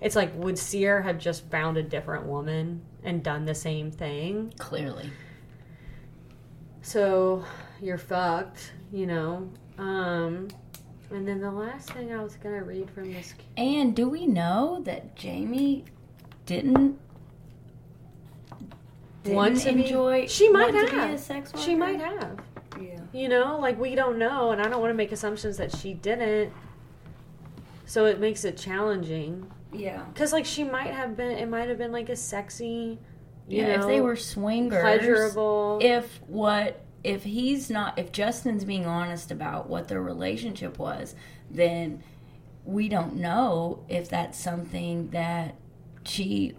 It's 0.04 0.16
like 0.18 0.32
would 0.36 0.60
Cyr 0.60 1.02
have 1.02 1.18
just 1.18 1.50
found 1.50 1.78
a 1.78 1.84
different 1.84 2.26
woman 2.26 2.82
and 3.04 3.24
done 3.24 3.46
the 3.46 3.56
same 3.56 3.90
thing? 3.90 4.54
Clearly. 4.60 5.10
So 6.82 7.44
you're 7.82 7.98
fucked, 7.98 8.74
you 8.92 9.08
know. 9.08 9.50
Um, 9.78 10.50
and 11.10 11.26
then 11.28 11.40
the 11.40 11.50
last 11.52 11.90
thing 11.92 12.14
I 12.14 12.22
was 12.22 12.36
gonna 12.36 12.64
read 12.64 12.90
from 12.92 13.14
this. 13.14 13.34
And 13.56 13.96
do 13.96 14.10
we 14.10 14.28
know 14.28 14.82
that 14.84 15.16
Jaymie 15.16 15.86
didn't, 16.46 17.00
didn't 19.24 19.36
Want 19.36 19.58
to 19.62 19.72
be- 19.72 19.84
enjoy? 19.86 20.28
She 20.28 20.50
might 20.50 20.74
want 20.74 20.90
to 20.90 20.96
have. 20.96 21.10
be 21.12 21.16
a 21.16 21.18
sex 21.18 21.54
worker? 21.54 21.66
She 21.66 21.76
might 21.76 22.02
have. 22.02 22.40
Yeah. 22.82 23.00
You 23.14 23.30
know, 23.30 23.58
like 23.60 23.80
we 23.80 23.96
don't 23.96 24.18
know, 24.18 24.52
and 24.52 24.62
I 24.62 24.68
don't 24.68 24.82
want 24.82 24.90
to 24.92 24.96
make 24.96 25.14
assumptions 25.14 25.56
that 25.58 25.74
she 25.74 25.94
didn't. 25.94 26.52
So 27.86 28.06
it 28.06 28.20
makes 28.20 28.44
it 28.44 28.58
challenging. 28.58 29.50
Yeah. 29.74 30.04
Cause 30.16 30.32
like 30.34 30.46
she 30.46 30.64
might 30.64 30.92
have 30.94 31.16
been, 31.18 31.32
it 31.32 31.48
might 31.50 31.70
have 31.70 31.78
been 31.78 31.92
like 31.92 32.10
a 32.10 32.16
sexy, 32.16 32.98
you 33.48 33.62
Yeah. 33.62 33.76
know, 33.78 33.82
if 33.82 33.88
they 33.88 34.02
were 34.02 34.16
swingers, 34.16 34.82
pleasurable. 34.82 35.80
if 35.82 36.20
what 36.28 36.82
if 37.04 37.24
he's 37.24 37.70
not 37.70 38.00
if 38.00 38.12
Justin's 38.12 38.64
being 38.64 38.86
honest 38.86 39.30
about 39.32 39.70
what 39.70 39.88
their 39.90 40.02
relationship 40.02 40.80
was, 40.80 41.16
then 41.52 42.02
we 42.66 42.88
don't 42.88 43.16
know 43.16 43.84
if 43.90 44.08
that's 44.10 44.40
something 44.40 45.10
that 45.10 45.56
she 46.06 46.56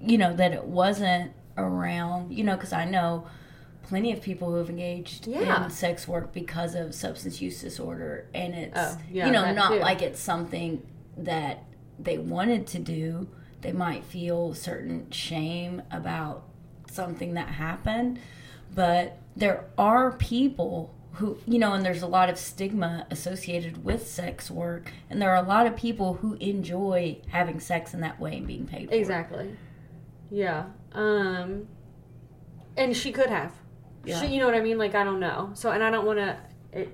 you 0.00 0.18
know 0.18 0.34
that 0.34 0.52
it 0.52 0.64
wasn't 0.64 1.32
around, 1.56 2.32
you 2.32 2.44
know, 2.44 2.56
cuz 2.56 2.72
I 2.72 2.84
know 2.84 3.26
plenty 3.84 4.12
of 4.12 4.20
people 4.22 4.50
who 4.50 4.56
have 4.56 4.70
engaged 4.70 5.26
Yeah. 5.26 5.64
in 5.64 5.70
sex 5.70 6.06
work 6.08 6.32
because 6.32 6.74
of 6.74 6.94
substance 6.94 7.40
use 7.42 7.60
disorder 7.60 8.26
and 8.34 8.54
it's 8.54 8.78
Oh, 8.78 8.98
yeah, 9.10 9.26
you 9.26 9.32
know 9.32 9.52
not 9.52 9.72
too. 9.72 9.78
like 9.80 10.02
it's 10.02 10.20
something 10.20 10.82
that 11.16 11.64
they 11.98 12.18
wanted 12.18 12.66
to 12.66 12.78
do 12.78 13.28
they 13.60 13.72
might 13.72 14.04
feel 14.04 14.54
certain 14.54 15.10
shame 15.10 15.82
about 15.90 16.44
something 16.90 17.34
that 17.34 17.48
happened 17.48 18.18
but 18.74 19.18
there 19.36 19.64
are 19.78 20.12
people 20.12 20.94
who 21.14 21.38
you 21.46 21.58
know 21.58 21.72
and 21.74 21.84
there's 21.84 22.02
a 22.02 22.06
lot 22.06 22.30
of 22.30 22.38
stigma 22.38 23.06
associated 23.10 23.84
with 23.84 24.06
sex 24.06 24.50
work 24.50 24.90
and 25.10 25.20
there 25.20 25.30
are 25.30 25.44
a 25.44 25.46
lot 25.46 25.66
of 25.66 25.76
people 25.76 26.14
who 26.14 26.34
enjoy 26.34 27.18
having 27.28 27.60
sex 27.60 27.92
in 27.92 28.00
that 28.00 28.18
way 28.18 28.36
and 28.36 28.46
being 28.46 28.66
paid 28.66 28.88
for 28.88 28.94
it. 28.94 28.98
Exactly. 28.98 29.56
Yeah. 30.30 30.66
Um 30.92 31.68
and 32.76 32.96
she 32.96 33.12
could 33.12 33.28
have. 33.28 33.52
Yeah. 34.04 34.20
She, 34.20 34.28
you 34.28 34.40
know 34.40 34.46
what 34.46 34.54
I 34.54 34.60
mean? 34.60 34.78
Like 34.78 34.94
I 34.94 35.04
don't 35.04 35.20
know. 35.20 35.50
So 35.54 35.70
and 35.70 35.84
I 35.84 35.90
don't 35.90 36.06
want 36.06 36.18
to 36.18 36.36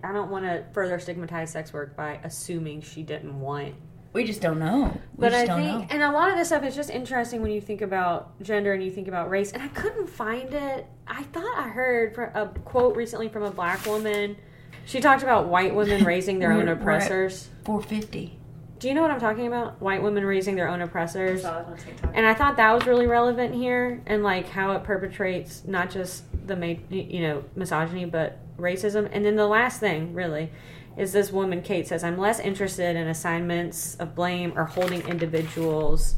I 0.03 0.13
don't 0.13 0.31
want 0.31 0.45
to 0.45 0.65
further 0.73 0.99
stigmatize 0.99 1.53
sex 1.53 1.73
work 1.73 1.97
by 1.97 2.21
assuming 2.25 2.83
she 2.83 3.05
didn't 3.05 3.39
want. 3.39 3.75
We 4.13 4.25
just 4.25 4.41
don't 4.41 4.59
know 4.59 4.99
we 5.17 5.21
But 5.23 5.31
just 5.33 5.43
I 5.43 5.47
don't 5.47 5.63
think 5.63 5.91
know 5.91 5.95
and 5.95 6.03
a 6.03 6.11
lot 6.13 6.31
of 6.31 6.37
this 6.39 6.49
stuff 6.49 6.65
is 6.65 6.75
just 6.75 6.91
interesting 6.91 7.43
when 7.43 7.51
you 7.51 7.61
think 7.61 7.83
about 7.83 8.41
gender 8.43 8.73
and 8.73 8.83
you 8.83 8.91
think 8.91 9.07
about 9.09 9.31
race 9.31 9.53
and 9.53 9.63
I 9.63 9.69
couldn't 9.69 10.09
find 10.09 10.53
it. 10.55 10.87
I 11.07 11.23
thought 11.25 11.57
I 11.59 11.69
heard 11.69 12.17
a 12.35 12.47
quote 12.65 12.97
recently 12.97 13.29
from 13.29 13.43
a 13.43 13.51
black 13.51 13.85
woman. 13.87 14.37
She 14.87 15.01
talked 15.01 15.23
about 15.23 15.47
white 15.49 15.75
women 15.75 16.05
raising 16.05 16.39
their 16.39 16.53
own 16.53 16.65
We're- 16.67 16.69
we're 16.69 16.73
at- 16.75 16.81
oppressors. 16.81 17.49
450 17.65 18.39
Do 18.79 18.89
you 18.89 18.95
know 18.95 19.03
what 19.03 19.11
I'm 19.11 19.21
talking 19.21 19.47
about? 19.47 19.81
White 19.83 20.03
women 20.03 20.25
raising 20.25 20.57
their 20.57 20.69
own 20.69 20.81
oppressors. 20.81 21.43
saw 21.43 21.59
that 21.59 21.67
on 21.67 21.77
TikTok. 21.77 22.13
And 22.15 22.25
I 22.27 22.33
thought 22.35 22.57
that 22.57 22.73
was 22.73 22.87
really 22.87 23.07
relevant 23.07 23.55
here, 23.55 24.01
and 24.07 24.23
like 24.23 24.49
how 24.49 24.73
it 24.73 24.85
perpetrates 24.85 25.65
not 25.67 25.91
just 25.91 26.25
the 26.47 26.79
you 26.89 27.21
know 27.21 27.45
misogyny, 27.57 28.07
but 28.07 28.39
racism. 28.57 29.09
And 29.13 29.25
then 29.25 29.37
the 29.37 29.47
last 29.47 29.81
thing, 29.81 30.15
really, 30.15 30.51
is 30.97 31.13
this 31.13 31.31
woman 31.31 31.63
Kate 31.63 31.87
says, 31.87 32.03
"I'm 32.03 32.19
less 32.19 32.41
interested 32.41 32.97
in 32.97 33.07
assignments 33.07 33.95
of 33.97 34.15
blame 34.15 34.53
or 34.57 34.65
holding 34.65 35.07
individuals 35.07 36.17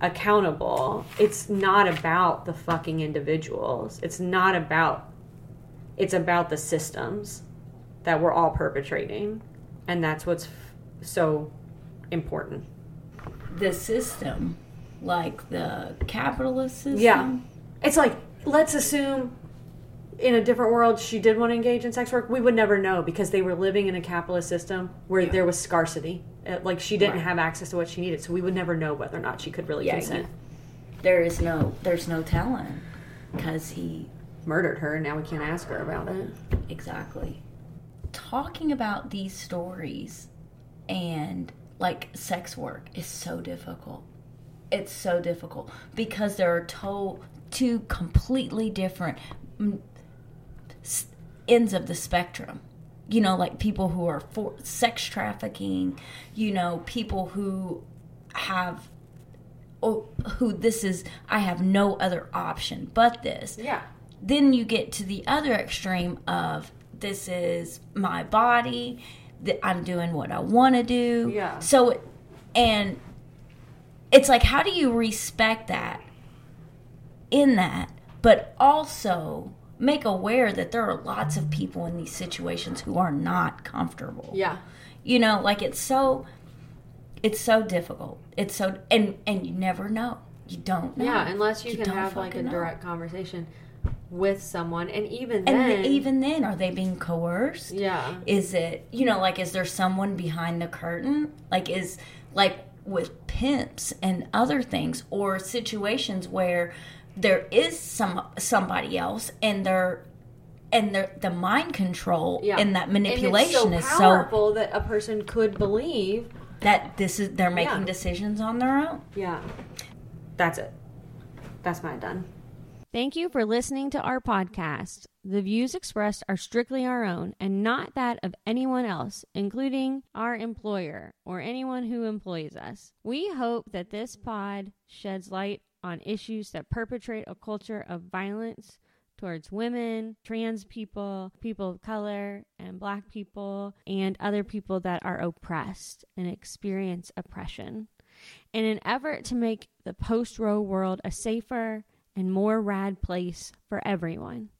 accountable. 0.00 1.04
It's 1.18 1.48
not 1.48 1.86
about 1.88 2.44
the 2.44 2.52
fucking 2.52 3.00
individuals. 3.00 4.00
It's 4.02 4.20
not 4.20 4.54
about. 4.54 5.10
It's 5.96 6.14
about 6.14 6.48
the 6.48 6.56
systems 6.56 7.42
that 8.02 8.20
we're 8.20 8.32
all 8.32 8.50
perpetrating, 8.50 9.42
and 9.86 10.02
that's 10.02 10.26
what's 10.26 10.46
f- 10.46 10.50
so 11.02 11.50
important." 12.10 12.64
the 13.56 13.72
system 13.72 14.56
like 15.02 15.48
the 15.50 15.94
capitalist 16.06 16.76
system 16.76 16.98
Yeah. 16.98 17.36
It's 17.82 17.96
like, 17.96 18.16
let's 18.44 18.74
assume 18.74 19.36
in 20.18 20.34
a 20.34 20.42
different 20.44 20.72
world 20.72 20.98
she 21.00 21.18
did 21.18 21.36
want 21.38 21.50
to 21.50 21.54
engage 21.54 21.84
in 21.84 21.92
sex 21.92 22.12
work. 22.12 22.28
We 22.30 22.40
would 22.40 22.54
never 22.54 22.78
know 22.78 23.02
because 23.02 23.30
they 23.30 23.42
were 23.42 23.54
living 23.54 23.88
in 23.88 23.94
a 23.94 24.00
capitalist 24.00 24.48
system 24.48 24.90
where 25.08 25.26
there 25.26 25.44
was 25.44 25.58
scarcity. 25.58 26.24
Uh, 26.46 26.58
Like 26.62 26.78
she 26.80 26.96
didn't 26.96 27.14
Right. 27.16 27.24
have 27.24 27.38
access 27.38 27.70
to 27.70 27.76
what 27.76 27.88
she 27.88 28.00
needed, 28.00 28.20
so 28.22 28.32
we 28.32 28.40
would 28.40 28.54
never 28.54 28.76
know 28.76 28.94
whether 28.94 29.16
or 29.18 29.20
not 29.20 29.40
she 29.40 29.50
could 29.50 29.68
really 29.68 29.86
Yeah, 29.86 29.94
consent. 29.94 30.26
there 31.02 31.22
is 31.22 31.40
no 31.40 31.72
there's 31.82 32.06
no 32.08 32.22
telling 32.22 32.80
because 33.32 33.70
he 33.70 34.08
Murdered 34.46 34.78
her, 34.80 34.96
and 34.96 35.02
now 35.04 35.16
we 35.16 35.22
can't 35.22 35.42
ask 35.42 35.68
her 35.68 35.78
about 35.78 36.06
it. 36.08 36.28
exactly 36.68 37.42
talking 38.12 38.70
about 38.70 39.10
these 39.10 39.32
stories 39.34 40.28
and 40.88 41.50
like 41.78 42.08
sex 42.14 42.56
work 42.56 42.88
is 42.94 43.06
so 43.06 43.40
difficult 43.40 44.04
it's 44.70 44.92
so 44.92 45.18
difficult 45.20 45.70
because 45.94 46.36
there 46.36 46.54
are 46.54 46.60
to- 46.60 47.18
two 47.50 47.80
completely 47.88 48.68
different 48.70 49.16
ends 51.48 51.72
of 51.72 51.86
the 51.86 51.94
spectrum 51.94 52.60
you 53.08 53.20
know 53.20 53.36
like 53.36 53.58
people 53.58 53.90
who 53.90 54.06
are 54.06 54.20
for 54.20 54.54
sex 54.62 55.04
trafficking 55.04 55.98
you 56.34 56.50
know 56.52 56.82
people 56.86 57.26
who 57.26 57.82
have 58.32 58.88
oh, 59.82 60.06
who 60.38 60.52
this 60.52 60.82
is 60.82 61.04
i 61.28 61.38
have 61.40 61.60
no 61.60 61.96
other 61.96 62.28
option 62.32 62.90
but 62.94 63.22
this 63.22 63.58
Yeah. 63.60 63.82
then 64.22 64.52
you 64.54 64.64
get 64.64 64.90
to 64.92 65.04
the 65.04 65.22
other 65.26 65.52
extreme 65.52 66.18
of 66.26 66.72
this 66.98 67.28
is 67.28 67.80
my 67.92 68.22
body 68.24 69.02
that 69.42 69.58
i'm 69.66 69.84
doing 69.84 70.12
what 70.12 70.32
i 70.32 70.40
want 70.40 70.74
to 70.74 70.82
do 70.82 71.30
Yeah. 71.34 71.58
so 71.58 72.00
and 72.54 72.98
it's 74.10 74.28
like 74.30 74.44
how 74.44 74.62
do 74.62 74.70
you 74.70 74.90
respect 74.92 75.68
that 75.68 76.00
in 77.30 77.56
that 77.56 77.90
but 78.22 78.54
also 78.58 79.52
make 79.84 80.04
aware 80.04 80.52
that 80.52 80.72
there 80.72 80.82
are 80.82 81.00
lots 81.02 81.36
of 81.36 81.50
people 81.50 81.86
in 81.86 81.96
these 81.96 82.12
situations 82.12 82.82
who 82.82 82.98
are 82.98 83.12
not 83.12 83.64
comfortable. 83.64 84.30
Yeah. 84.34 84.58
you 85.02 85.18
know 85.18 85.40
like 85.42 85.62
it's 85.62 85.78
so 85.78 86.26
it's 87.24 87.40
so 87.40 87.62
difficult. 87.62 88.20
It's 88.36 88.54
so 88.54 88.78
and 88.90 89.16
and 89.26 89.46
you 89.46 89.54
never 89.54 89.88
know. 89.88 90.18
You 90.46 90.58
don't 90.58 90.94
know. 90.98 91.06
Yeah, 91.06 91.26
unless 91.26 91.64
you, 91.64 91.74
can 91.74 91.88
have 91.88 92.16
like 92.16 92.34
a 92.34 92.42
know. 92.42 92.50
direct 92.50 92.82
conversation 92.82 93.46
with 94.10 94.42
someone, 94.42 94.90
and 94.90 95.06
even 95.08 95.46
then, 95.46 95.68
th- 95.68 95.86
even 95.86 96.20
then 96.20 96.44
are 96.44 96.54
they 96.54 96.70
being 96.70 96.98
coerced? 96.98 97.72
Yeah, 97.72 98.16
is 98.26 98.52
it 98.52 98.86
you 98.92 99.06
know 99.06 99.18
like 99.18 99.38
is 99.38 99.52
there 99.52 99.64
someone 99.64 100.16
behind 100.16 100.60
the 100.60 100.66
curtain? 100.66 101.32
Like 101.50 101.70
is 101.70 101.96
like 102.34 102.58
with 102.84 103.26
pimps 103.26 103.94
and 104.02 104.28
other 104.34 104.62
things 104.62 105.04
or 105.08 105.38
situations 105.38 106.28
where 106.28 106.74
there 107.16 107.46
is 107.50 107.78
some 107.78 108.22
somebody 108.38 108.98
else 108.98 109.30
and 109.42 109.64
they're 109.64 110.04
and 110.72 110.94
they're, 110.94 111.12
the 111.20 111.30
mind 111.30 111.72
control 111.72 112.40
yeah, 112.42 112.56
and 112.58 112.74
that 112.74 112.90
manipulation 112.90 113.66
and 113.66 113.74
it's 113.74 113.84
is 113.84 113.90
so 113.90 113.96
so 113.98 114.02
powerful 114.02 114.54
that 114.54 114.70
a 114.72 114.80
person 114.80 115.24
could 115.24 115.56
believe 115.56 116.28
that 116.60 116.96
this 116.96 117.20
is 117.20 117.30
they're 117.36 117.50
making 117.50 117.80
Yeah. 117.80 117.84
decisions 117.84 118.40
on 118.40 118.58
their 118.58 118.78
own. 118.78 119.02
Yeah. 119.14 119.40
That's 120.36 120.58
it. 120.58 120.72
That's 121.62 121.82
my 121.82 121.96
done. 121.96 122.24
Thank 122.92 123.16
you 123.16 123.28
for 123.28 123.44
listening 123.44 123.90
to 123.90 124.00
our 124.00 124.20
podcast. 124.20 125.06
The 125.24 125.42
views 125.42 125.74
expressed 125.74 126.22
are 126.28 126.36
strictly 126.36 126.86
our 126.86 127.04
own 127.04 127.34
and 127.40 127.62
not 127.62 127.94
that 127.96 128.20
of 128.22 128.34
anyone 128.46 128.84
else, 128.84 129.24
including 129.34 130.04
our 130.14 130.36
employer 130.36 131.12
or 131.24 131.40
anyone 131.40 131.84
who 131.84 132.04
employs 132.04 132.54
us. 132.54 132.92
We 133.02 133.30
hope 133.34 133.72
that 133.72 133.90
this 133.90 134.14
pod 134.16 134.70
sheds 134.86 135.30
light 135.32 135.60
on 135.84 136.00
issues 136.04 136.50
that 136.50 136.70
perpetrate 136.70 137.24
a 137.28 137.36
culture 137.36 137.84
of 137.88 138.02
violence 138.02 138.78
towards 139.16 139.52
women, 139.52 140.16
trans 140.24 140.64
people, 140.64 141.30
people 141.40 141.70
of 141.70 141.80
color, 141.80 142.44
and 142.58 142.80
black 142.80 143.08
people, 143.10 143.76
and 143.86 144.16
other 144.18 144.42
people 144.42 144.80
that 144.80 145.04
are 145.04 145.20
oppressed 145.20 146.04
and 146.16 146.26
experience 146.26 147.12
oppression 147.16 147.86
in 148.52 148.64
an 148.64 148.80
effort 148.84 149.24
to 149.24 149.34
make 149.34 149.68
the 149.84 149.94
post 149.94 150.38
Roe 150.38 150.60
world 150.60 151.00
a 151.04 151.10
safer 151.10 151.84
and 152.16 152.32
more 152.32 152.60
rad 152.60 153.02
place 153.02 153.52
for 153.68 153.86
everyone. 153.86 154.50